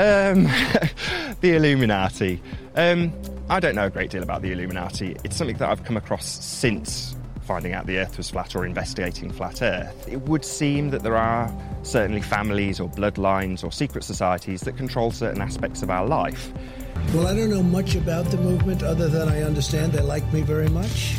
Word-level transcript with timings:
Um, 0.00 0.44
the 1.42 1.56
Illuminati. 1.56 2.40
Um, 2.74 3.12
I 3.50 3.60
don't 3.60 3.74
know 3.74 3.84
a 3.84 3.90
great 3.90 4.10
deal 4.10 4.22
about 4.22 4.40
the 4.40 4.50
Illuminati. 4.50 5.14
It's 5.24 5.36
something 5.36 5.58
that 5.58 5.68
I've 5.68 5.84
come 5.84 5.98
across 5.98 6.26
since 6.42 7.14
finding 7.42 7.74
out 7.74 7.84
the 7.84 7.98
Earth 7.98 8.16
was 8.16 8.30
flat 8.30 8.56
or 8.56 8.64
investigating 8.64 9.30
flat 9.30 9.60
Earth. 9.60 10.08
It 10.08 10.22
would 10.22 10.42
seem 10.42 10.88
that 10.90 11.02
there 11.02 11.18
are 11.18 11.52
certainly 11.82 12.22
families 12.22 12.80
or 12.80 12.88
bloodlines 12.88 13.62
or 13.62 13.70
secret 13.70 14.02
societies 14.04 14.62
that 14.62 14.78
control 14.78 15.10
certain 15.10 15.42
aspects 15.42 15.82
of 15.82 15.90
our 15.90 16.06
life. 16.06 16.50
Well, 17.12 17.26
I 17.26 17.34
don't 17.34 17.50
know 17.50 17.62
much 17.62 17.94
about 17.94 18.24
the 18.30 18.38
movement 18.38 18.82
other 18.82 19.08
than 19.08 19.28
I 19.28 19.42
understand 19.42 19.92
they 19.92 20.00
like 20.00 20.32
me 20.32 20.40
very 20.40 20.68
much. 20.68 21.14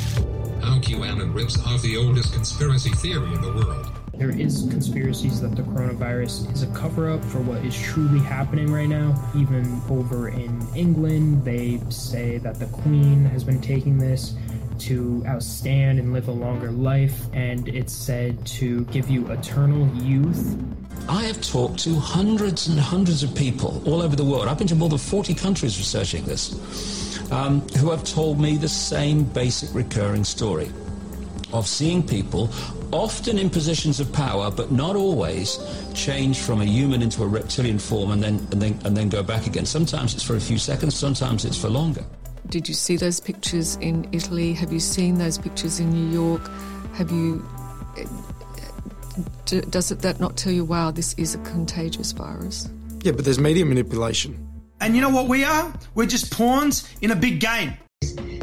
Now 0.61 0.79
QAnon 0.79 1.35
rips 1.35 1.63
off 1.67 1.83
the 1.83 1.97
oldest 1.97 2.33
conspiracy 2.33 2.89
theory 2.89 3.31
in 3.31 3.41
the 3.41 3.53
world. 3.53 4.00
There 4.21 4.29
is 4.29 4.67
conspiracies 4.69 5.41
that 5.41 5.55
the 5.55 5.63
coronavirus 5.63 6.53
is 6.53 6.61
a 6.61 6.67
cover 6.75 7.09
up 7.09 7.25
for 7.25 7.39
what 7.39 7.65
is 7.65 7.75
truly 7.75 8.19
happening 8.19 8.71
right 8.71 8.87
now. 8.87 9.15
Even 9.35 9.81
over 9.89 10.29
in 10.29 10.61
England, 10.75 11.43
they 11.43 11.81
say 11.89 12.37
that 12.37 12.59
the 12.59 12.67
Queen 12.67 13.25
has 13.25 13.43
been 13.43 13.59
taking 13.59 13.97
this 13.97 14.35
to 14.81 15.23
outstand 15.25 15.97
and 15.97 16.13
live 16.13 16.27
a 16.27 16.31
longer 16.31 16.69
life, 16.69 17.19
and 17.33 17.67
it's 17.67 17.93
said 17.93 18.45
to 18.45 18.85
give 18.85 19.09
you 19.09 19.25
eternal 19.31 19.87
youth. 20.03 20.55
I 21.09 21.23
have 21.23 21.41
talked 21.41 21.79
to 21.79 21.95
hundreds 21.95 22.67
and 22.67 22.79
hundreds 22.79 23.23
of 23.23 23.33
people 23.33 23.81
all 23.87 24.03
over 24.03 24.15
the 24.15 24.23
world. 24.23 24.47
I've 24.47 24.59
been 24.59 24.67
to 24.67 24.75
more 24.75 24.89
than 24.89 24.99
40 24.99 25.33
countries 25.33 25.79
researching 25.79 26.25
this, 26.25 27.31
um, 27.31 27.61
who 27.69 27.89
have 27.89 28.03
told 28.03 28.39
me 28.39 28.57
the 28.57 28.69
same 28.69 29.23
basic 29.23 29.73
recurring 29.73 30.25
story 30.25 30.71
of 31.53 31.67
seeing 31.67 32.05
people, 32.05 32.49
often 32.91 33.37
in 33.37 33.49
positions 33.49 33.99
of 33.99 34.11
power, 34.13 34.51
but 34.51 34.71
not 34.71 34.95
always, 34.95 35.59
change 35.93 36.39
from 36.39 36.61
a 36.61 36.65
human 36.65 37.01
into 37.01 37.23
a 37.23 37.27
reptilian 37.27 37.79
form 37.79 38.11
and 38.11 38.23
then, 38.23 38.35
and 38.51 38.61
then, 38.61 38.79
and 38.85 38.95
then 38.95 39.09
go 39.09 39.23
back 39.23 39.47
again. 39.47 39.65
Sometimes 39.65 40.13
it's 40.13 40.23
for 40.23 40.35
a 40.35 40.39
few 40.39 40.57
seconds, 40.57 40.95
sometimes 40.95 41.45
it's 41.45 41.57
for 41.57 41.69
longer. 41.69 42.05
Did 42.49 42.67
you 42.67 42.73
see 42.73 42.97
those 42.97 43.19
pictures 43.19 43.77
in 43.77 44.07
Italy? 44.11 44.53
Have 44.53 44.73
you 44.73 44.79
seen 44.79 45.17
those 45.17 45.37
pictures 45.37 45.79
in 45.79 45.89
New 45.91 46.11
York? 46.11 46.49
Have 46.93 47.11
you. 47.11 47.47
Eh, 47.97 48.05
does 49.69 49.91
it 49.91 49.99
that 49.99 50.19
not 50.19 50.37
tell 50.37 50.51
you, 50.51 50.63
wow, 50.63 50.91
this 50.91 51.13
is 51.15 51.35
a 51.35 51.37
contagious 51.39 52.13
virus? 52.13 52.69
Yeah, 53.03 53.11
but 53.11 53.25
there's 53.25 53.39
media 53.39 53.65
manipulation. 53.65 54.47
And 54.79 54.95
you 54.95 55.01
know 55.01 55.09
what 55.09 55.27
we 55.27 55.43
are? 55.43 55.73
We're 55.93 56.07
just 56.07 56.31
pawns 56.31 56.89
in 57.01 57.11
a 57.11 57.15
big 57.15 57.39
game. 57.39 57.73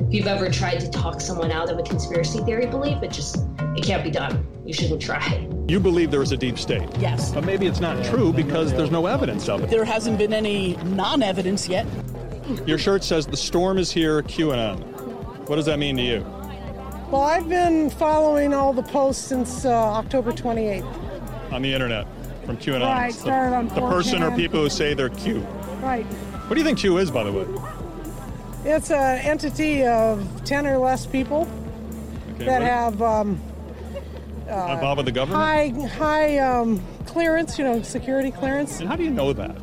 If 0.08 0.14
you've 0.14 0.26
ever 0.26 0.48
tried 0.48 0.80
to 0.80 0.88
talk 0.88 1.20
someone 1.20 1.52
out 1.52 1.68
of 1.68 1.78
a 1.78 1.82
conspiracy 1.82 2.38
theory 2.38 2.64
belief, 2.64 3.02
it 3.02 3.12
just 3.12 3.44
it 3.76 3.84
can't 3.84 4.02
be 4.02 4.10
done. 4.10 4.46
You 4.64 4.72
shouldn't 4.72 5.02
try. 5.02 5.46
You 5.68 5.78
believe 5.78 6.10
there 6.10 6.22
is 6.22 6.32
a 6.32 6.36
deep 6.38 6.58
state. 6.58 6.88
Yes. 6.98 7.30
But 7.30 7.44
maybe 7.44 7.66
it's 7.66 7.78
not 7.78 8.02
true 8.06 8.32
because 8.32 8.72
there's 8.72 8.90
no 8.90 9.04
evidence 9.04 9.50
of 9.50 9.62
it. 9.62 9.68
There 9.68 9.84
hasn't 9.84 10.16
been 10.16 10.32
any 10.32 10.76
non-evidence 10.76 11.68
yet. 11.68 11.86
Your 12.64 12.78
shirt 12.78 13.04
says 13.04 13.26
the 13.26 13.36
storm 13.36 13.76
is 13.76 13.92
here, 13.92 14.22
QAnon. 14.22 14.80
What 15.46 15.56
does 15.56 15.66
that 15.66 15.78
mean 15.78 15.98
to 15.98 16.02
you? 16.02 16.20
Well, 17.10 17.20
I've 17.20 17.50
been 17.50 17.90
following 17.90 18.54
all 18.54 18.72
the 18.72 18.84
posts 18.84 19.22
since 19.22 19.66
uh, 19.66 19.70
October 19.72 20.32
28th. 20.32 21.52
On 21.52 21.60
the 21.60 21.74
internet 21.74 22.06
from 22.46 22.56
QAnon. 22.56 22.80
Right, 22.80 23.12
the, 23.12 23.20
started 23.20 23.54
on 23.54 23.68
the 23.68 23.74
person 23.74 24.22
or 24.22 24.34
people 24.34 24.62
who 24.62 24.70
say 24.70 24.94
they're 24.94 25.10
Q. 25.10 25.40
Right. 25.82 26.06
What 26.06 26.54
do 26.54 26.60
you 26.60 26.64
think 26.64 26.78
Q 26.78 26.96
is, 26.96 27.10
by 27.10 27.24
the 27.24 27.32
way? 27.32 27.44
It's 28.64 28.90
an 28.90 29.18
entity 29.18 29.84
of 29.86 30.44
10 30.44 30.66
or 30.66 30.78
less 30.78 31.06
people 31.06 31.46
Okay, 32.34 32.44
that 32.46 32.60
what- 32.60 32.70
have 32.70 33.02
um, 33.02 33.40
uh, 34.48 34.72
Involved 34.74 34.98
with 34.98 35.06
the 35.06 35.12
government? 35.12 35.42
high, 35.42 35.68
high 35.96 36.38
um, 36.38 36.80
clearance, 37.06 37.58
you 37.58 37.64
know, 37.64 37.82
security 37.82 38.30
clearance. 38.30 38.80
And 38.80 38.88
how 38.88 38.96
do 38.96 39.04
you 39.04 39.10
know 39.10 39.32
that? 39.32 39.56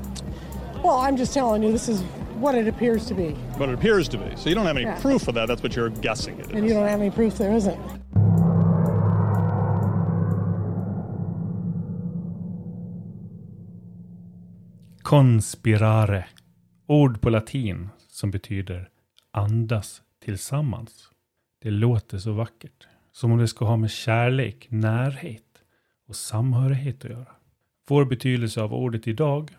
Well, 0.84 0.98
I'm 0.98 1.18
just 1.18 1.34
telling 1.34 1.64
you, 1.64 1.72
this 1.72 1.90
is 1.90 2.02
what 2.40 2.54
it 2.56 2.68
appears 2.68 3.06
to 3.08 3.14
be. 3.14 3.36
But 3.58 3.70
it 3.70 3.76
appears 3.76 4.08
to 4.10 4.18
be. 4.18 4.36
So 4.36 4.50
you 4.50 4.56
don't 4.56 4.66
have 4.66 4.76
any 4.78 4.86
Yeah. 4.86 5.00
proof 5.02 5.28
of 5.28 5.34
that. 5.36 5.48
That's 5.48 5.64
what 5.64 5.76
you're 5.76 5.90
guessing 5.90 6.38
it 6.40 6.48
is. 6.48 6.52
And 6.52 6.68
you 6.68 6.74
don't 6.74 6.88
have 6.88 7.00
any 7.02 7.10
proof 7.10 7.38
there 7.38 7.54
isn't. 7.56 7.80
Conspirare. 15.04 16.24
Ord 16.88 17.22
på 17.22 17.30
latin 17.30 17.90
som 18.08 18.32
betyder 18.32 18.90
andas 19.36 20.02
tillsammans. 20.20 21.12
Det 21.62 21.72
låter 21.72 22.18
så 22.18 22.32
vackert. 22.32 22.88
Som 23.12 23.32
om 23.32 23.38
det 23.38 23.48
ska 23.48 23.66
ha 23.66 23.78
med 23.78 23.92
kärlek, 23.92 24.68
närhet 24.70 25.64
och 26.08 26.16
samhörighet 26.16 27.06
att 27.06 27.12
göra. 27.12 27.36
Vår 27.88 28.06
betydelse 28.06 28.62
av 28.62 28.74
ordet 28.74 29.08
idag, 29.08 29.56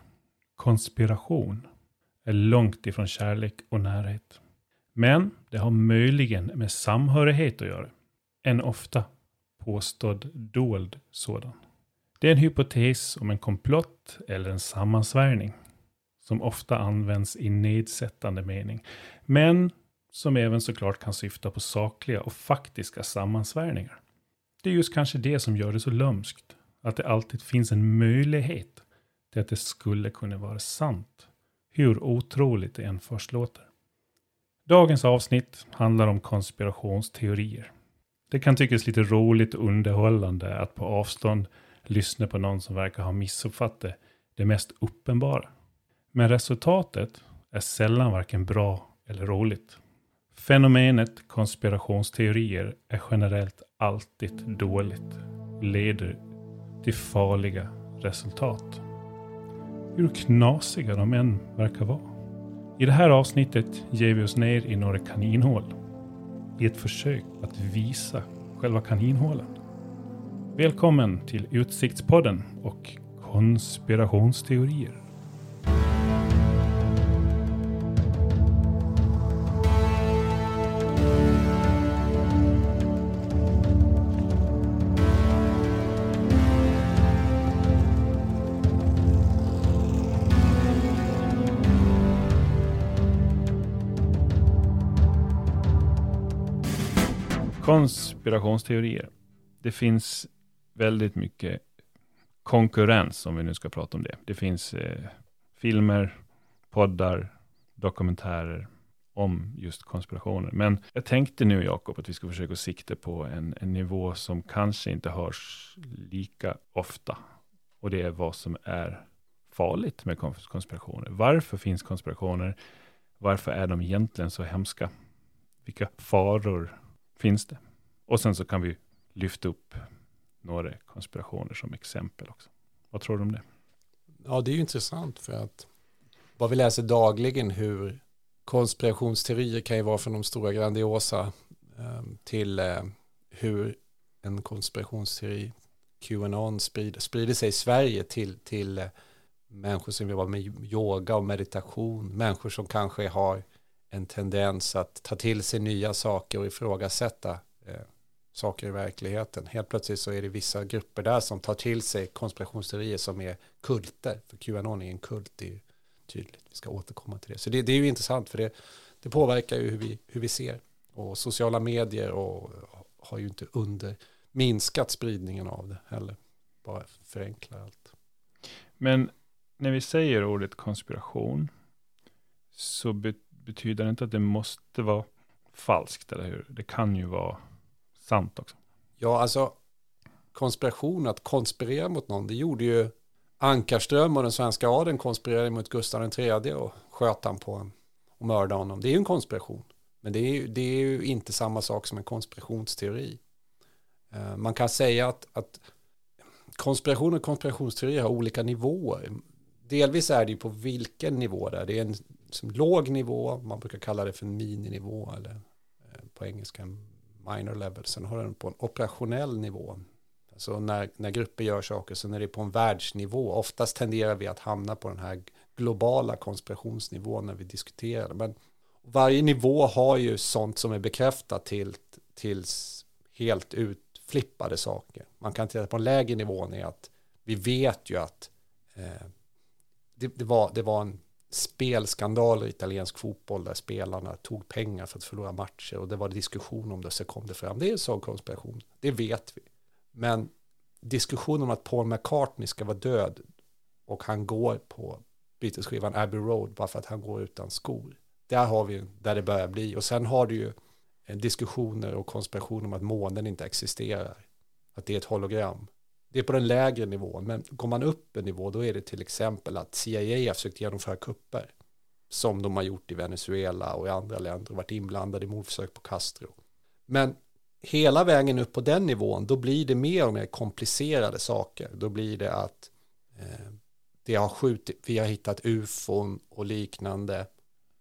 konspiration, 0.55 1.67
är 2.25 2.33
långt 2.33 2.87
ifrån 2.87 3.07
kärlek 3.07 3.53
och 3.69 3.81
närhet. 3.81 4.41
Men 4.93 5.31
det 5.49 5.57
har 5.57 5.71
möjligen 5.71 6.45
med 6.45 6.71
samhörighet 6.71 7.61
att 7.61 7.67
göra. 7.67 7.89
En 8.43 8.61
ofta 8.61 9.03
påstådd 9.59 10.29
dold 10.33 10.99
sådan. 11.11 11.51
Det 12.19 12.27
är 12.27 12.31
en 12.31 12.37
hypotes 12.37 13.17
om 13.17 13.29
en 13.29 13.37
komplott 13.37 14.17
eller 14.27 14.49
en 14.49 14.59
sammansvärjning 14.59 15.53
som 16.27 16.41
ofta 16.41 16.77
används 16.77 17.35
i 17.35 17.49
nedsättande 17.49 18.41
mening, 18.41 18.83
men 19.25 19.71
som 20.11 20.37
även 20.37 20.61
såklart 20.61 20.99
kan 20.99 21.13
syfta 21.13 21.51
på 21.51 21.59
sakliga 21.59 22.21
och 22.21 22.33
faktiska 22.33 23.03
sammansvärjningar. 23.03 23.99
Det 24.63 24.69
är 24.69 24.73
just 24.73 24.93
kanske 24.93 25.17
det 25.17 25.39
som 25.39 25.57
gör 25.57 25.73
det 25.73 25.79
så 25.79 25.89
lömskt, 25.89 26.45
att 26.81 26.95
det 26.95 27.07
alltid 27.07 27.41
finns 27.41 27.71
en 27.71 27.97
möjlighet 27.97 28.83
till 29.33 29.41
att 29.41 29.47
det 29.47 29.55
skulle 29.55 30.09
kunna 30.09 30.37
vara 30.37 30.59
sant, 30.59 31.27
hur 31.71 32.03
otroligt 32.03 32.75
det 32.75 32.83
än 32.83 32.99
först 32.99 33.31
låter. 33.31 33.63
Dagens 34.65 35.05
avsnitt 35.05 35.67
handlar 35.71 36.07
om 36.07 36.19
konspirationsteorier. 36.19 37.71
Det 38.31 38.39
kan 38.39 38.55
tyckas 38.55 38.87
lite 38.87 39.03
roligt 39.03 39.53
och 39.53 39.67
underhållande 39.67 40.59
att 40.59 40.75
på 40.75 40.85
avstånd 40.85 41.47
lyssna 41.83 42.27
på 42.27 42.37
någon 42.37 42.61
som 42.61 42.75
verkar 42.75 43.03
ha 43.03 43.11
missuppfattat 43.11 43.93
det 44.35 44.45
mest 44.45 44.71
uppenbara. 44.81 45.49
Men 46.17 46.29
resultatet 46.29 47.23
är 47.51 47.59
sällan 47.59 48.11
varken 48.11 48.45
bra 48.45 48.87
eller 49.07 49.25
roligt. 49.25 49.77
Fenomenet 50.37 51.27
konspirationsteorier 51.27 52.75
är 52.89 53.01
generellt 53.11 53.63
alltid 53.79 54.57
dåligt 54.59 55.19
och 55.57 55.63
leder 55.63 56.19
till 56.83 56.93
farliga 56.93 57.67
resultat. 58.01 58.81
Hur 59.95 60.07
knasiga 60.07 60.95
de 60.95 61.13
än 61.13 61.39
verkar 61.55 61.85
vara. 61.85 62.11
I 62.79 62.85
det 62.85 62.91
här 62.91 63.09
avsnittet 63.09 63.83
ger 63.91 64.13
vi 64.13 64.23
oss 64.23 64.37
ner 64.37 64.65
i 64.65 64.75
några 64.75 64.99
kaninhål 64.99 65.73
i 66.59 66.65
ett 66.65 66.77
försök 66.77 67.23
att 67.43 67.59
visa 67.59 68.23
själva 68.57 68.81
kaninhålen. 68.81 69.57
Välkommen 70.55 71.25
till 71.25 71.47
Utsiktspodden 71.51 72.43
och 72.63 72.97
konspirationsteorier. 73.21 75.06
Konspirationsteorier. 97.77 99.09
Det 99.61 99.71
finns 99.71 100.27
väldigt 100.73 101.15
mycket 101.15 101.61
konkurrens 102.43 103.25
om 103.25 103.35
vi 103.35 103.43
nu 103.43 103.53
ska 103.53 103.69
prata 103.69 103.97
om 103.97 104.03
det. 104.03 104.15
Det 104.25 104.33
finns 104.33 104.73
eh, 104.73 105.03
filmer, 105.55 106.17
poddar, 106.69 107.37
dokumentärer 107.75 108.67
om 109.13 109.53
just 109.57 109.83
konspirationer. 109.83 110.51
Men 110.51 110.83
jag 110.93 111.05
tänkte 111.05 111.45
nu 111.45 111.63
Jakob 111.63 111.99
att 111.99 112.09
vi 112.09 112.13
ska 112.13 112.27
försöka 112.27 112.55
sikta 112.55 112.95
på 112.95 113.25
en, 113.25 113.55
en 113.61 113.73
nivå 113.73 114.13
som 114.13 114.43
kanske 114.43 114.91
inte 114.91 115.09
hörs 115.09 115.73
lika 116.11 116.57
ofta. 116.73 117.17
Och 117.79 117.89
det 117.89 118.01
är 118.01 118.09
vad 118.09 118.35
som 118.35 118.57
är 118.63 119.05
farligt 119.51 120.05
med 120.05 120.17
konspirationer. 120.47 121.09
Varför 121.09 121.57
finns 121.57 121.83
konspirationer? 121.83 122.55
Varför 123.17 123.51
är 123.51 123.67
de 123.67 123.81
egentligen 123.81 124.31
så 124.31 124.43
hemska? 124.43 124.89
Vilka 125.65 125.87
faror 125.97 126.79
finns 127.19 127.45
det? 127.45 127.57
Och 128.07 128.19
sen 128.19 128.35
så 128.35 128.45
kan 128.45 128.61
vi 128.61 128.77
lyfta 129.13 129.47
upp 129.47 129.75
några 130.41 130.73
konspirationer 130.77 131.53
som 131.53 131.73
exempel 131.73 132.29
också. 132.29 132.49
Vad 132.89 133.01
tror 133.01 133.17
du 133.17 133.23
om 133.23 133.31
det? 133.31 133.41
Ja, 134.25 134.41
det 134.41 134.51
är 134.51 134.53
ju 134.53 134.61
intressant 134.61 135.19
för 135.19 135.33
att 135.33 135.67
vad 136.37 136.49
vi 136.49 136.55
läser 136.55 136.83
dagligen 136.83 137.49
hur 137.49 137.99
konspirationsteorier 138.45 139.61
kan 139.61 139.77
ju 139.77 139.83
vara 139.83 139.97
från 139.97 140.13
de 140.13 140.23
stora 140.23 140.53
grandiosa 140.53 141.33
ehm, 141.77 142.17
till 142.23 142.59
eh, 142.59 142.83
hur 143.29 143.75
en 144.21 144.41
konspirationsteori, 144.41 145.51
Qanon, 145.99 146.59
sprider, 146.59 146.99
sprider 146.99 147.33
sig 147.33 147.49
i 147.49 147.51
Sverige 147.51 148.03
till, 148.03 148.39
till 148.39 148.77
eh, 148.77 148.87
människor 149.47 149.91
som 149.91 150.09
jobbar 150.09 150.27
med 150.27 150.41
yoga 150.71 151.15
och 151.15 151.23
meditation, 151.23 152.07
människor 152.07 152.49
som 152.49 152.65
kanske 152.65 153.07
har 153.07 153.43
en 153.89 154.05
tendens 154.05 154.75
att 154.75 155.03
ta 155.03 155.15
till 155.15 155.43
sig 155.43 155.59
nya 155.59 155.93
saker 155.93 156.39
och 156.39 156.45
ifrågasätta 156.45 157.39
eh, 157.65 157.81
saker 158.37 158.67
i 158.67 158.71
verkligheten. 158.71 159.47
Helt 159.47 159.69
plötsligt 159.69 159.99
så 159.99 160.11
är 160.11 160.21
det 160.21 160.29
vissa 160.29 160.65
grupper 160.65 161.03
där 161.03 161.19
som 161.19 161.39
tar 161.39 161.53
till 161.53 161.81
sig 161.81 162.07
konspirationsteorier 162.07 162.97
som 162.97 163.21
är 163.21 163.37
kulter. 163.61 164.21
För 164.27 164.37
Qanon 164.37 164.81
är 164.81 164.91
en 164.91 164.97
kult, 164.97 165.31
det 165.35 165.53
är 165.53 165.61
tydligt. 166.05 166.43
Vi 166.49 166.55
ska 166.55 166.69
återkomma 166.69 167.17
till 167.17 167.33
det. 167.33 167.37
Så 167.37 167.49
det, 167.49 167.61
det 167.61 167.71
är 167.71 167.77
ju 167.77 167.87
intressant 167.87 168.29
för 168.29 168.37
det, 168.37 168.53
det 169.01 169.09
påverkar 169.09 169.57
ju 169.57 169.69
hur 169.69 169.77
vi, 169.77 169.99
hur 170.07 170.21
vi 170.21 170.27
ser. 170.27 170.59
Och 170.93 171.17
sociala 171.17 171.59
medier 171.59 172.11
och, 172.11 172.51
har 172.99 173.17
ju 173.17 173.27
inte 173.27 173.45
under 173.51 173.95
minskat 174.31 174.91
spridningen 174.91 175.47
av 175.47 175.67
det 175.67 175.77
heller. 175.87 176.15
Bara 176.63 176.83
förenklar 177.03 177.59
allt. 177.59 177.93
Men 178.77 179.11
när 179.57 179.71
vi 179.71 179.81
säger 179.81 180.25
ordet 180.25 180.55
konspiration 180.55 181.51
så 182.51 182.93
betyder 183.29 183.83
det 183.83 183.89
inte 183.89 184.03
att 184.03 184.11
det 184.11 184.19
måste 184.19 184.81
vara 184.81 185.03
falskt, 185.53 186.11
eller 186.11 186.25
hur? 186.25 186.45
Det 186.49 186.63
kan 186.63 186.95
ju 186.95 187.05
vara 187.05 187.37
sant 188.07 188.39
också. 188.39 188.55
Ja, 188.97 189.21
alltså 189.21 189.53
konspiration, 190.31 191.07
att 191.07 191.23
konspirera 191.23 191.89
mot 191.89 192.07
någon, 192.07 192.27
det 192.27 192.35
gjorde 192.35 192.63
ju 192.63 192.89
Ankarström 193.37 194.17
och 194.17 194.23
den 194.23 194.31
svenska 194.31 194.69
adeln 194.69 194.97
konspirerade 194.97 195.49
mot 195.49 195.69
Gustav 195.69 196.19
III 196.19 196.53
och 196.53 196.73
sköt 196.89 197.25
han 197.25 197.37
på 197.37 197.53
en 197.53 197.71
och 198.17 198.25
mördade 198.25 198.55
honom. 198.55 198.81
Det 198.81 198.87
är 198.87 198.91
ju 198.91 198.97
en 198.97 199.03
konspiration. 199.03 199.63
Men 200.01 200.13
det 200.13 200.19
är, 200.19 200.33
ju, 200.33 200.47
det 200.47 200.61
är 200.61 200.79
ju 200.79 201.05
inte 201.05 201.33
samma 201.33 201.61
sak 201.61 201.87
som 201.87 201.97
en 201.97 202.03
konspirationsteori. 202.03 203.19
Eh, 204.13 204.37
man 204.37 204.53
kan 204.53 204.69
säga 204.69 205.07
att, 205.07 205.27
att 205.33 205.59
konspiration 206.55 207.13
och 207.13 207.21
konspirationsteori 207.21 207.97
har 207.97 208.09
olika 208.09 208.43
nivåer. 208.43 209.11
Delvis 209.67 210.09
är 210.09 210.25
det 210.25 210.31
ju 210.31 210.37
på 210.37 210.49
vilken 210.49 211.15
nivå 211.15 211.49
det 211.49 211.57
är. 211.57 211.65
Det 211.65 211.77
är 211.77 211.81
en 211.81 211.95
som 212.29 212.51
låg 212.51 212.89
nivå, 212.89 213.37
man 213.37 213.59
brukar 213.59 213.79
kalla 213.79 214.05
det 214.05 214.13
för 214.13 214.25
en 214.25 214.37
mininivå 214.37 215.13
eller 215.17 215.41
eh, 215.85 216.01
på 216.13 216.25
engelska 216.25 216.61
en 216.61 216.96
minor 217.35 217.55
level. 217.55 217.85
Sen 217.85 218.05
har 218.05 218.17
den 218.17 218.33
på 218.33 218.47
en 218.47 218.53
operationell 218.57 219.39
nivå. 219.39 219.79
Alltså 220.31 220.59
när, 220.59 220.89
när 220.95 221.09
grupper 221.09 221.43
gör 221.43 221.61
saker, 221.61 221.95
så 221.95 222.07
när 222.07 222.19
det 222.19 222.25
är 222.25 222.27
på 222.27 222.41
en 222.41 222.51
världsnivå. 222.51 223.31
Oftast 223.31 223.75
tenderar 223.75 224.15
vi 224.15 224.27
att 224.27 224.39
hamna 224.39 224.75
på 224.75 224.89
den 224.89 224.99
här 224.99 225.23
globala 225.55 226.15
konspirationsnivån 226.15 227.25
när 227.25 227.33
vi 227.33 227.43
diskuterar. 227.43 228.13
Men 228.13 228.35
varje 228.81 229.21
nivå 229.21 229.65
har 229.65 229.97
ju 229.97 230.17
sånt 230.17 230.57
som 230.57 230.71
är 230.71 230.79
bekräftat 230.79 231.45
till, 231.45 231.75
tills 232.13 232.85
helt 233.13 233.53
utflippade 233.53 234.57
saker. 234.57 235.05
Man 235.17 235.33
kan 235.33 235.47
titta 235.47 235.67
på 235.67 235.77
en 235.77 235.83
lägre 235.83 236.15
nivå 236.15 236.53
är 236.53 236.65
att 236.65 236.89
vi 237.23 237.35
vet 237.35 237.89
ju 237.89 237.97
att 237.97 238.29
eh, 238.73 239.07
det, 239.95 240.07
det, 240.07 240.25
var, 240.25 240.51
det 240.53 240.61
var 240.61 240.81
en 240.81 240.99
spelskandal 241.29 242.43
i 242.43 242.49
italiensk 242.49 242.97
fotboll 242.97 243.43
där 243.43 243.53
spelarna 243.53 244.15
tog 244.15 244.47
pengar 244.47 244.85
för 244.85 244.97
att 244.97 245.03
förlora 245.03 245.31
matcher 245.31 245.77
och 245.77 245.87
det 245.87 245.95
var 245.95 246.09
diskussion 246.09 246.71
om 246.71 246.81
det 246.81 246.91
så 246.91 247.05
kom 247.05 247.27
det 247.27 247.33
fram. 247.33 247.59
Det 247.59 247.67
är 247.67 247.71
en 247.71 247.77
sån 247.77 248.01
konspiration, 248.01 248.61
det 248.79 248.91
vet 248.91 249.33
vi. 249.37 249.41
Men 249.91 250.29
diskussion 250.81 251.41
om 251.41 251.49
att 251.49 251.63
Paul 251.63 251.87
McCartney 251.87 252.47
ska 252.47 252.65
vara 252.65 252.77
död 252.77 253.19
och 253.85 254.03
han 254.03 254.27
går 254.27 254.55
på 254.55 254.99
Beatles-skivan 255.39 255.95
Abbey 255.95 256.19
Road 256.19 256.53
bara 256.53 256.67
för 256.67 256.79
att 256.79 256.85
han 256.85 257.01
går 257.01 257.21
utan 257.21 257.51
skor. 257.51 257.99
Där 258.27 258.45
har 258.45 258.63
vi 258.63 258.83
där 258.99 259.15
det 259.15 259.21
börjar 259.21 259.47
bli. 259.47 259.75
Och 259.75 259.83
sen 259.83 260.05
har 260.05 260.25
du 260.25 260.35
ju 260.35 260.53
diskussioner 261.15 261.93
och 261.93 262.05
konspirationer 262.05 262.65
om 262.65 262.73
att 262.73 262.81
månen 262.81 263.27
inte 263.27 263.45
existerar. 263.45 264.25
Att 264.73 264.85
det 264.85 264.93
är 264.93 264.97
ett 264.97 265.05
hologram. 265.05 265.67
Det 266.09 266.19
är 266.19 266.23
på 266.23 266.33
den 266.33 266.47
lägre 266.47 266.85
nivån, 266.85 267.27
men 267.27 267.43
går 267.49 267.67
man 267.67 267.83
upp 267.83 268.17
en 268.17 268.25
nivå 268.25 268.49
då 268.49 268.65
är 268.65 268.73
det 268.73 268.81
till 268.81 269.01
exempel 269.01 269.57
att 269.57 269.75
CIA 269.75 270.29
har 270.29 270.33
försökt 270.33 270.61
genomföra 270.61 270.95
kupper. 270.95 271.51
Som 272.09 272.41
de 272.41 272.55
har 272.55 272.63
gjort 272.63 272.91
i 272.91 272.95
Venezuela 272.95 273.73
och 273.73 273.87
i 273.87 273.89
andra 273.89 274.17
länder 274.17 274.51
och 274.51 274.57
varit 274.57 274.71
inblandade 274.71 275.25
i 275.25 275.29
mordförsök 275.29 275.73
på 275.73 275.81
Castro. 275.81 276.33
Men 276.85 277.15
hela 277.61 278.03
vägen 278.03 278.39
upp 278.39 278.53
på 278.53 278.61
den 278.61 278.85
nivån, 278.85 279.25
då 279.25 279.35
blir 279.35 279.65
det 279.65 279.75
mer 279.75 280.07
och 280.07 280.13
mer 280.13 280.25
komplicerade 280.25 281.19
saker. 281.19 281.69
Då 281.73 281.89
blir 281.89 282.17
det 282.17 282.33
att 282.33 282.71
eh, 283.19 283.51
det 284.03 284.15
har 284.15 284.29
skjutit, 284.29 284.83
vi 284.85 284.97
har 284.97 285.05
hittat 285.05 285.45
ufon 285.45 286.19
och 286.29 286.45
liknande. 286.45 287.27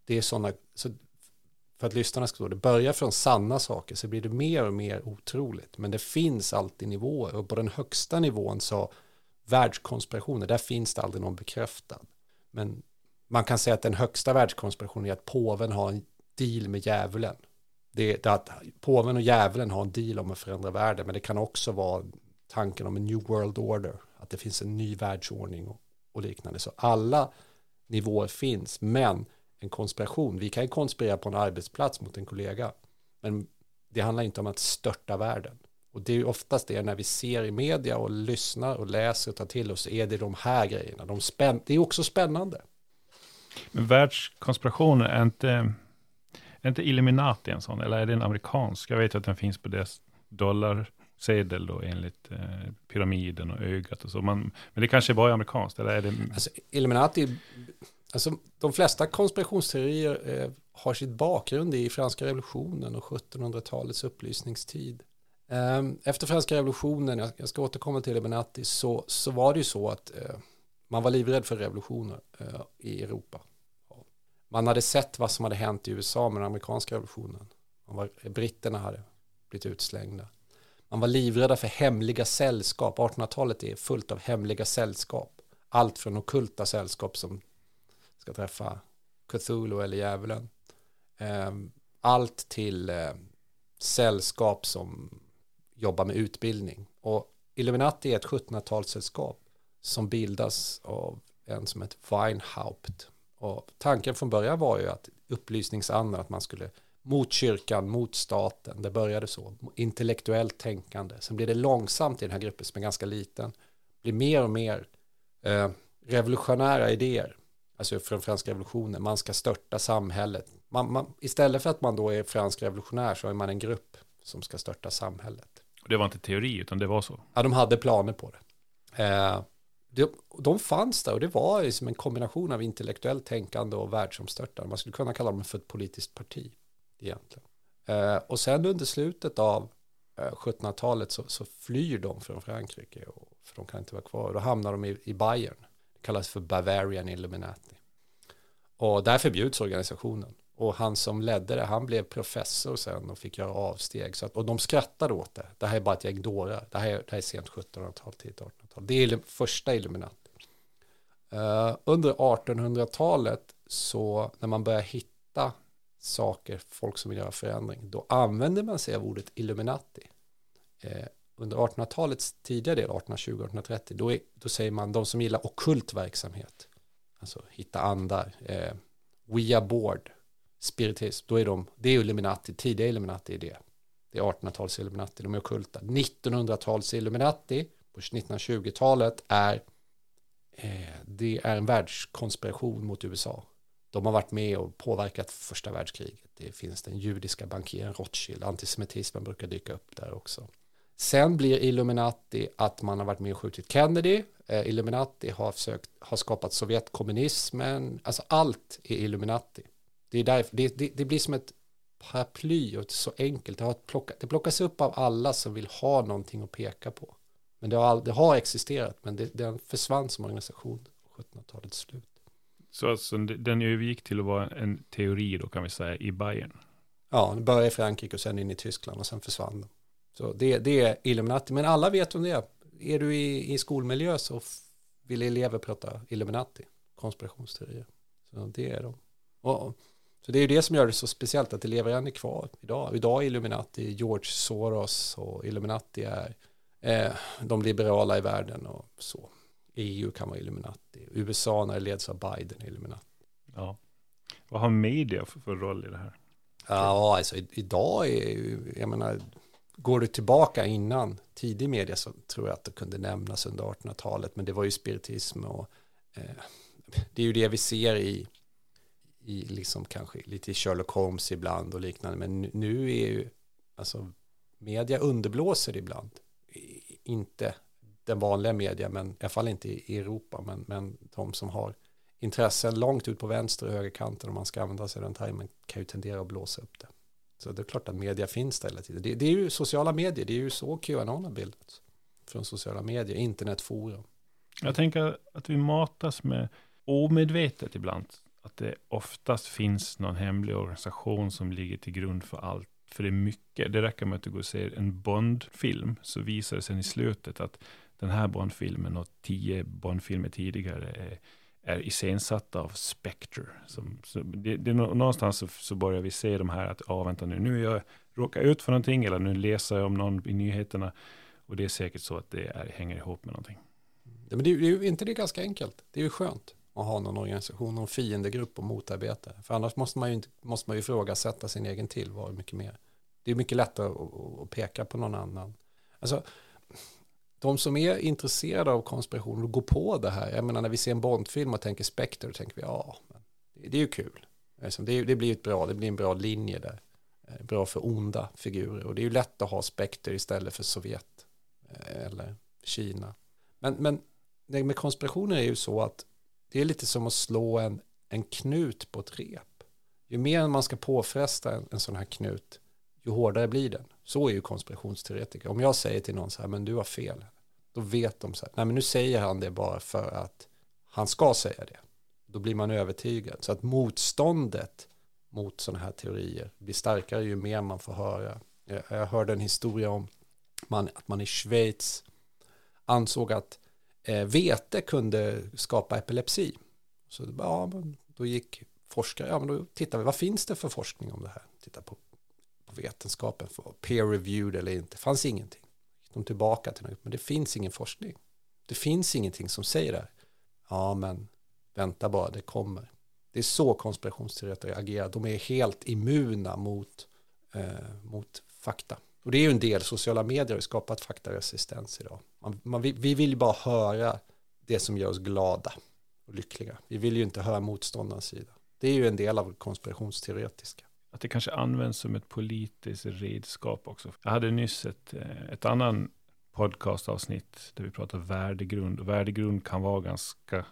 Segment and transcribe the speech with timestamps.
[0.05, 0.90] Det är sådana, så
[1.78, 4.75] för att lyssnarna ska förstå, det börjar från sanna saker så blir det mer och
[4.75, 5.78] mer otroligt.
[5.78, 8.93] Men det finns alltid nivåer och på den högsta nivån så
[9.44, 12.00] världskonspirationer, där finns det aldrig någon bekräftad.
[12.50, 12.82] Men
[13.28, 17.37] man kan säga att den högsta världskonspirationen är att påven har en deal med djävulen.
[17.93, 18.50] Det är att
[18.81, 22.05] påven och djävulen har en deal om att förändra världen, men det kan också vara
[22.49, 25.81] tanken om en new world order, att det finns en ny världsordning och,
[26.12, 26.58] och liknande.
[26.58, 27.32] Så alla
[27.87, 29.26] nivåer finns, men
[29.61, 30.38] en konspiration.
[30.38, 32.73] Vi kan ju konspirera på en arbetsplats mot en kollega.
[33.20, 33.47] Men
[33.88, 35.58] det handlar inte om att störta världen.
[35.93, 39.31] Och det är ju oftast det när vi ser i media och lyssnar och läser
[39.31, 41.05] och tar till oss är det de här grejerna.
[41.05, 42.62] De spänn det är också spännande.
[43.73, 45.73] Men världskonspirationer är inte,
[46.61, 47.81] är inte Illuminati en sån?
[47.81, 48.91] Eller är det en amerikansk?
[48.91, 52.38] Jag vet att den finns på deras dollarsedel då enligt eh,
[52.93, 54.23] pyramiden och ögat och så.
[54.23, 55.79] Man, men det kanske bara är amerikanskt?
[55.79, 56.12] Eller är det...
[56.32, 57.37] Alltså, Illuminati
[58.12, 65.03] Alltså, de flesta konspirationsteorier eh, har sitt bakgrund i franska revolutionen och 1700-talets upplysningstid.
[65.49, 69.59] Eh, efter franska revolutionen, jag, jag ska återkomma till det Benatti, så, så var det
[69.61, 70.37] ju så att eh,
[70.88, 73.40] man var livrädd för revolutioner eh, i Europa.
[74.49, 77.47] Man hade sett vad som hade hänt i USA med den amerikanska revolutionen.
[77.87, 79.02] Man var, britterna hade
[79.49, 80.28] blivit utslängda.
[80.88, 82.99] Man var livrädda för hemliga sällskap.
[82.99, 85.40] 1800-talet är fullt av hemliga sällskap.
[85.69, 87.40] Allt från okulta sällskap som
[88.18, 88.80] ska träffa
[89.28, 90.49] Cthulhu eller djävulen.
[91.18, 93.14] Ehm, allt till eh,
[93.78, 95.20] sällskap som
[95.75, 96.87] jobbar med utbildning.
[97.00, 99.37] Och Illuminati är ett 1700-talssällskap
[99.80, 103.08] som bildas av en som heter Weinhaupt.
[103.38, 106.70] Och tanken från början var ju att upplysningsandan, att man skulle
[107.02, 108.82] mot kyrkan, mot staten.
[108.82, 111.14] Det började så, intellektuellt tänkande.
[111.20, 113.52] Sen blir det långsamt i den här gruppen som är ganska liten,
[114.02, 114.88] blir mer och mer
[115.42, 115.70] eh,
[116.06, 117.37] revolutionära idéer
[117.76, 120.47] alltså från franska revolutionen, man ska störta samhället.
[120.68, 123.97] Man, man, istället för att man då är fransk revolutionär så är man en grupp
[124.23, 125.62] som ska störta samhället.
[125.88, 127.21] Det var inte teori utan det var så?
[127.35, 128.38] Ja, de hade planer på det.
[129.04, 129.42] Eh,
[129.88, 134.68] de, de fanns där och det var liksom en kombination av intellektuellt tänkande och världsomstörtande.
[134.68, 136.52] Man skulle kunna kalla dem för ett politiskt parti
[136.99, 137.49] egentligen.
[137.87, 139.68] Eh, och sen under slutet av
[140.18, 144.33] eh, 1700-talet så, så, flyr de från Frankrike och, för de kan inte vara kvar.
[144.33, 145.66] Då hamnar de i, i Bayern
[146.07, 147.77] kallas för Bavarian Illuminati.
[148.77, 150.35] Och där förbjuds organisationen.
[150.57, 154.17] Och han som ledde det, han blev professor sen och fick göra avsteg.
[154.17, 155.47] Så att, och de skrattade åt det.
[155.59, 156.67] Det här är bara ett gäng dårar.
[156.71, 158.87] Det här är, det här är sent 1700-tal, tidigt 1800-tal.
[158.87, 160.15] Det är första Illuminati.
[161.33, 165.53] Uh, under 1800-talet så när man börjar hitta
[165.99, 170.11] saker, folk som vill göra förändring, då använder man sig av ordet Illuminati.
[170.85, 170.91] Uh,
[171.37, 176.69] under 1800-talets tidiga del, 1820-1830, då, då säger man de som gillar okult verksamhet,
[177.19, 178.75] alltså hitta andar, eh,
[179.25, 180.11] we are board,
[180.59, 183.57] spiritism, då är de, det är Illuminati, tidiga Illuminati är det.
[184.11, 185.81] Det är 1800-tals Illuminati, de är okulta.
[185.81, 189.62] 1900-tals Illuminati på 1920-talet är
[190.52, 190.71] eh,
[191.07, 193.45] det är en världskonspiration mot USA.
[193.90, 196.31] De har varit med och påverkat första världskriget.
[196.35, 200.49] Det finns den judiska bankiren Rothschild, antisemitismen brukar dyka upp där också.
[200.97, 204.23] Sen blir Illuminati att man har varit med och skjutit Kennedy.
[204.47, 208.00] Eh, Illuminati har, försökt, har skapat Sovjetkommunismen.
[208.03, 209.62] Alltså allt är Illuminati.
[210.09, 211.53] Det, är där, det, det, det blir som ett
[211.99, 213.59] paraply och så enkelt.
[213.59, 217.15] Det, har plockat, det plockas upp av alla som vill ha någonting att peka på.
[217.59, 222.05] Men det har, det har existerat, men det, den försvann som organisation på 1700-talets slut.
[222.71, 226.53] Så alltså, den övergick till att vara en teori då kan vi säga i Bayern?
[227.11, 229.71] Ja, den började i Frankrike och sen in i Tyskland och sen försvann den.
[230.18, 232.42] Så det, det är Illuminati, men alla vet om det är.
[232.80, 234.40] Är du i, i skolmiljö så
[235.02, 237.87] vill elever prata Illuminati, konspirationsteorier.
[238.30, 238.94] Så det är de.
[239.40, 239.76] Och,
[240.26, 242.49] så det är ju det som gör det så speciellt att elever än är kvar
[242.61, 242.96] idag.
[242.96, 246.35] Idag är Illuminati George Soros och Illuminati är
[246.80, 249.28] eh, de liberala i världen och så.
[249.75, 251.08] EU kan vara Illuminati.
[251.11, 253.25] USA när det leds av Biden är Illuminati.
[253.54, 253.76] Ja.
[254.49, 256.16] Vad har media för, för roll i det här?
[256.68, 259.20] Ja, alltså idag är ju, jag menar,
[259.76, 264.37] går du tillbaka innan tidig media så tror jag att det kunde nämnas under 1800-talet,
[264.37, 265.71] men det var ju spiritism och
[266.14, 266.42] eh,
[267.14, 268.26] det är ju det vi ser i,
[269.25, 273.28] i liksom kanske lite i Sherlock Holmes ibland och liknande, men nu är ju,
[273.75, 274.12] alltså
[274.59, 276.11] media underblåser ibland
[277.04, 277.54] inte
[278.04, 281.75] den vanliga media, men i alla fall inte i Europa, men, men de som har
[282.21, 285.49] intressen långt ut på vänster och högerkanten om man ska använda sig av den termen
[285.66, 286.87] kan ju tendera att blåsa upp det.
[287.38, 289.02] Så det är klart att media finns där hela tiden.
[289.02, 291.83] Det, det är ju sociala medier, det är ju så Qanon har bildats.
[292.26, 294.02] Från sociala medier, internetforum.
[294.62, 296.49] Jag tänker att vi matas med
[296.85, 298.07] omedvetet ibland.
[298.43, 303.09] Att det oftast finns någon hemlig organisation som ligger till grund för allt för det
[303.09, 303.73] är mycket.
[303.73, 306.83] Det räcker med att du går och ser en Bond-film så visar det sig i
[306.83, 307.59] slutet att
[307.99, 311.19] den här Bond-filmen och tio Bond-filmer tidigare är,
[311.66, 313.42] är iscensatta av Spectre.
[313.66, 317.04] Som, så det, det, någonstans så, så börjar vi se de här att, ja ah,
[317.04, 317.82] vänta nu, nu jag
[318.14, 320.92] råkar ut för någonting eller nu läser jag om någon i nyheterna.
[321.46, 323.58] Och det är säkert så att det är, hänger ihop med någonting.
[324.28, 325.85] Ja, men det är ju inte det ganska enkelt.
[325.90, 329.32] Det är ju skönt att ha någon organisation, någon fiendegrupp och motarbeta.
[329.42, 332.78] För annars måste man ju, måste man ju ifrågasätta sin egen tillvaro mycket mer.
[333.23, 335.54] Det är mycket lättare att, att peka på någon annan.
[335.99, 336.23] Alltså,
[337.38, 340.76] de som är intresserade av konspiration och går på det här, jag menar när vi
[340.76, 342.97] ser en Bondfilm och tänker Spectre, då tänker vi ja,
[343.55, 344.26] det är ju kul.
[344.62, 346.81] Liksom, det, det blir ett bra, det blir en bra linje där.
[347.28, 350.62] Eh, bra för onda figurer och det är ju lätt att ha Spectre istället för
[350.62, 351.26] Sovjet
[351.69, 353.14] eh, eller Kina.
[353.59, 354.00] Men, men
[354.49, 356.07] med konspirationer är ju så att
[356.49, 359.62] det är lite som att slå en, en knut på ett rep.
[360.09, 362.61] Ju mer man ska påfresta en, en sån här knut,
[363.02, 363.85] ju hårdare blir den.
[364.07, 365.49] Så är ju konspirationsteoretiker.
[365.49, 367.25] Om jag säger till någon så här, men du har fel,
[367.73, 370.49] då vet de så här, nej men nu säger han det bara för att
[370.85, 371.79] han ska säga det.
[372.27, 373.37] Då blir man övertygad.
[373.41, 374.89] Så att motståndet
[375.29, 378.41] mot sådana här teorier blir starkare ju mer man får höra.
[378.65, 380.09] Jag, jag hörde en historia om
[380.69, 382.05] man, att man i Schweiz
[382.85, 383.59] ansåg att
[384.03, 386.57] eh, vete kunde skapa epilepsi.
[387.09, 387.71] Så ja,
[388.07, 391.29] då gick forskare, ja men då tittar vi, vad finns det för forskning om det
[391.29, 391.43] här?
[391.65, 391.97] Titta på,
[392.78, 395.62] vetenskapen, för peer-reviewed eller inte, det fanns ingenting.
[396.12, 398.14] De tillbaka till något, men det finns ingen forskning.
[398.66, 400.11] Det finns ingenting som säger det här.
[400.68, 401.28] Ja, men
[401.75, 402.90] vänta bara, det kommer.
[403.33, 405.09] Det är så konspirationsteoretiker agerar.
[405.09, 407.09] De är helt immuna mot,
[407.54, 408.99] eh, mot fakta.
[409.23, 412.18] Och det är ju en del, sociala medier har skapat faktaresistens idag.
[412.38, 414.21] Man, man, vi, vi vill bara höra
[414.61, 415.73] det som gör oss glada
[416.26, 416.78] och lyckliga.
[416.88, 418.52] Vi vill ju inte höra motståndarens sida.
[418.78, 420.86] Det är ju en del av konspirationsteoretiska.
[421.16, 424.12] Att det kanske används som ett politiskt redskap också.
[424.23, 426.11] Jag hade nyss ett, eh, ett annan
[426.52, 429.00] podcastavsnitt där vi pratar värdegrund.
[429.00, 430.66] Och värdegrund kan vara ganska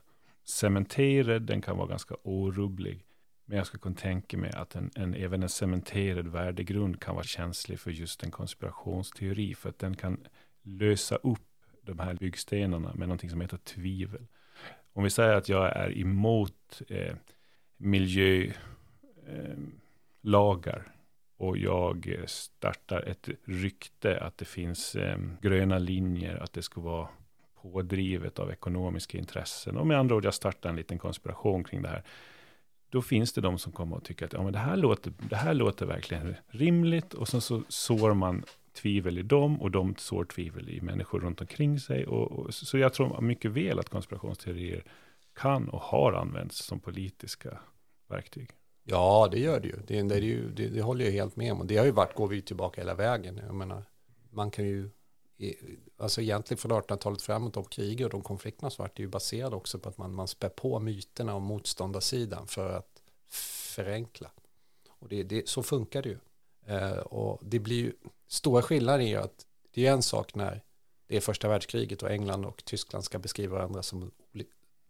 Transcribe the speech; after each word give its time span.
cementerad, 0.45 1.43
den 1.43 1.63
kan 1.63 1.77
vara 1.77 1.89
ganska 1.89 2.17
orubblig. 2.23 3.05
Men 3.45 3.59
jag 3.59 3.67
skulle 3.67 3.81
kunna 3.81 3.95
tänka 3.95 4.39
mig 4.39 4.51
att 4.51 4.75
en, 4.75 4.91
en, 4.95 5.15
även 5.15 5.43
en 5.43 5.49
cementerad 5.49 6.29
värdegrund 6.29 7.01
kan 7.01 7.15
vara 7.15 7.25
känslig 7.25 7.81
för 7.81 7.91
just 7.91 8.23
en 8.23 8.31
konspirationsteori. 8.31 9.55
För 9.55 9.69
att 9.69 9.79
den 9.79 9.97
kan 9.97 10.19
lösa 10.63 11.17
upp 11.17 11.49
de 11.83 11.99
här 11.99 12.15
byggstenarna 12.15 12.95
med 12.95 13.09
någonting 13.09 13.31
som 13.31 13.41
heter 13.41 13.57
tvivel. 13.57 14.27
Om 14.93 15.05
vi 15.05 15.11
säger 15.11 15.35
att 15.35 15.49
jag 15.49 15.77
är 15.77 15.99
emot 15.99 16.83
eh, 16.89 17.15
miljö, 17.77 18.53
eh, 19.27 19.57
lagar, 20.25 20.93
och 21.37 21.59
jag 21.59 22.09
eh, 22.09 22.27
startar 22.27 23.03
ett 23.03 23.29
rykte 23.45 24.21
att 24.21 24.39
det 24.39 24.45
finns 24.45 24.95
eh, 24.95 25.19
gröna 25.41 25.79
linjer, 25.79 26.37
att 26.37 26.53
det 26.53 26.63
ska 26.63 26.81
vara 26.81 27.09
pådrivet 27.63 28.39
av 28.39 28.51
ekonomiska 28.51 29.19
intressen. 29.19 29.77
Och 29.77 29.87
med 29.87 29.99
andra 29.99 30.17
ord, 30.17 30.25
jag 30.25 30.35
startar 30.35 30.71
en 30.71 30.77
liten 30.77 30.99
konspiration 30.99 31.65
kring 31.65 31.83
det 31.83 31.89
här. 31.89 32.03
Då 32.91 33.03
finns 33.03 33.33
det 33.33 33.41
de 33.41 33.59
som 33.59 33.73
kommer 33.73 33.97
att 33.97 34.05
tycka 34.05 34.25
att 34.25 34.33
ja, 34.33 34.43
men 34.43 34.53
det, 34.53 34.59
här 34.59 34.77
låter, 34.77 35.13
det 35.29 35.37
här 35.37 35.55
låter 35.55 35.87
verkligen 35.87 36.35
rimligt. 36.49 37.15
Och 37.15 37.29
sen 37.29 37.41
så 37.41 37.63
sår 37.69 38.15
man 38.15 38.45
tvivel 38.83 39.19
i 39.19 39.23
dem 39.23 39.63
och 39.63 39.71
de 39.71 39.95
sår 39.97 40.25
tvivel 40.25 40.69
i 40.71 40.81
människor 40.81 41.21
runt 41.21 41.41
omkring 41.41 41.81
sig. 41.81 42.07
Och, 42.07 42.33
och, 42.33 42.55
så 42.55 42.79
jag 42.79 42.95
tror 42.95 43.21
mycket 43.21 43.51
väl 43.51 43.79
att 43.79 43.89
konspirationsteorier 43.89 44.85
kan 45.35 45.69
och 45.69 45.81
har 45.81 46.13
använts 46.13 46.59
som 46.59 46.81
politiska 46.81 47.59
verktyg. 48.09 48.51
Ja, 48.85 49.29
det 49.31 49.39
gör 49.39 49.61
det 49.61 49.69
ju. 49.69 49.77
Det, 49.87 50.03
det, 50.03 50.19
ju, 50.19 50.51
det, 50.51 50.69
det 50.69 50.83
håller 50.83 51.05
jag 51.05 51.13
helt 51.13 51.37
med 51.37 51.53
om. 51.53 51.67
Det 51.67 51.77
har 51.77 51.85
ju 51.85 51.91
varit, 51.91 52.15
går 52.15 52.29
vi 52.29 52.43
tillbaka 52.43 52.81
hela 52.81 52.95
vägen. 52.95 53.41
Jag 53.47 53.55
menar, 53.55 53.85
man 54.31 54.51
kan 54.51 54.65
ju, 54.65 54.91
alltså 55.97 56.21
egentligen 56.21 56.59
från 56.59 56.73
1800-talet 56.73 57.23
framåt, 57.23 57.55
de 57.55 57.65
krig 57.65 58.05
och 58.05 58.11
de 58.11 58.23
konflikterna 58.23 58.71
som 58.71 58.83
varit, 58.83 58.97
det 58.97 59.03
ju 59.03 59.09
baserade 59.09 59.57
också 59.57 59.79
på 59.79 59.89
att 59.89 59.99
man, 59.99 60.15
man 60.15 60.29
spär 60.29 60.49
på 60.49 60.81
myterna 60.81 61.35
om 61.35 61.43
motståndarsidan 61.43 62.47
för 62.47 62.71
att 62.71 63.03
förenkla. 63.75 64.31
Och 64.89 65.09
det, 65.09 65.23
det, 65.23 65.49
så 65.49 65.63
funkar 65.63 66.03
det 66.03 66.09
ju. 66.09 66.19
Eh, 66.67 66.99
och 66.99 67.41
det 67.43 67.59
blir 67.59 67.77
ju, 67.77 67.93
stora 68.27 68.63
skillnaden 68.63 69.01
är 69.01 69.11
ju 69.11 69.17
att 69.17 69.47
det 69.71 69.87
är 69.87 69.93
en 69.93 70.03
sak 70.03 70.35
när 70.35 70.63
det 71.07 71.17
är 71.17 71.21
första 71.21 71.49
världskriget 71.49 72.03
och 72.03 72.11
England 72.11 72.45
och 72.45 72.65
Tyskland 72.65 73.05
ska 73.05 73.19
beskriva 73.19 73.57
varandra 73.57 73.83
som 73.83 74.11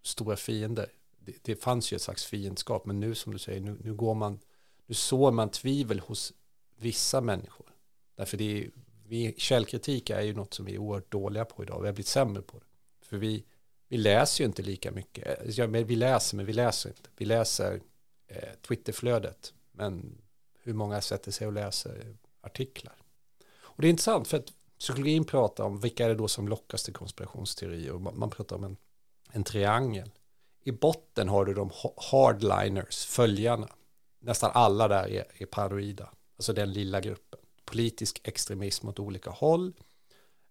stora 0.03 0.37
fiender 0.37 0.89
det, 1.25 1.33
det 1.43 1.57
fanns 1.57 1.93
ju 1.93 1.95
ett 1.95 2.03
slags 2.03 2.25
fiendskap, 2.25 2.87
men 2.87 3.01
nu 3.01 3.15
som 3.15 3.33
du 3.33 3.39
säger, 3.39 3.61
nu, 3.61 3.77
nu 3.81 3.95
går 3.95 4.15
man, 4.15 4.41
nu 4.87 4.95
sår 4.95 5.31
man 5.31 5.51
tvivel 5.51 6.01
hos 6.01 6.33
vissa 6.77 7.21
människor. 7.21 7.67
Därför 8.15 8.37
det 8.37 8.59
är, 8.59 8.71
vi, 9.07 9.35
källkritik 9.39 10.11
är 10.11 10.21
ju 10.21 10.35
något 10.35 10.55
som 10.55 10.65
vi 10.65 10.75
är 10.75 10.79
oerhört 10.79 11.13
dåliga 11.13 11.45
på 11.45 11.63
idag, 11.63 11.81
vi 11.81 11.87
har 11.87 11.93
blivit 11.93 12.07
sämre 12.07 12.43
på 12.43 12.59
det. 12.59 12.65
För 13.07 13.17
vi, 13.17 13.45
vi 13.89 13.97
läser 13.97 14.45
ju 14.45 14.47
inte 14.47 14.63
lika 14.63 14.91
mycket, 14.93 15.57
ja, 15.57 15.67
men 15.67 15.87
vi 15.87 15.97
läser 15.97 16.37
men 16.37 16.47
vi 16.47 16.53
läser 16.53 16.91
inte. 16.91 17.11
Vi 17.17 17.25
läser 17.25 17.81
eh, 18.27 18.49
Twitterflödet, 18.69 19.55
men 19.73 20.19
hur 20.63 20.75
många 20.75 21.01
sätter 21.01 21.31
sig 21.31 21.47
och 21.47 21.53
läser 21.53 22.17
artiklar? 22.41 22.97
Och 23.59 23.83
det 23.83 23.89
är 23.89 23.91
intressant 23.91 24.29
för 24.29 24.37
att 24.37 24.53
psykologin 24.79 25.25
pratar 25.25 25.65
om 25.65 25.81
vilka 25.81 26.05
är 26.05 26.09
det 26.09 26.15
då 26.15 26.29
som 26.29 26.49
lockas 26.49 26.83
till 26.83 26.95
konspirationsteorier 26.95 27.93
och 27.93 28.01
man, 28.01 28.19
man 28.19 28.31
pratar 28.31 28.57
om 28.57 28.65
en, 28.65 28.77
en 29.33 29.45
triangel 29.45 30.11
i 30.65 30.73
botten 30.73 31.29
har 31.29 31.45
du 31.45 31.55
de 31.55 31.71
hardliners, 31.97 33.05
följarna. 33.05 33.69
Nästan 34.19 34.51
alla 34.55 34.89
där 34.89 35.09
är, 35.09 35.25
är 35.39 35.47
paranoida, 35.47 36.11
alltså 36.37 36.53
den 36.53 36.73
lilla 36.73 37.01
gruppen. 37.01 37.41
Politisk 37.65 38.21
extremism 38.25 38.89
åt 38.89 38.99
olika 38.99 39.31
håll. 39.31 39.73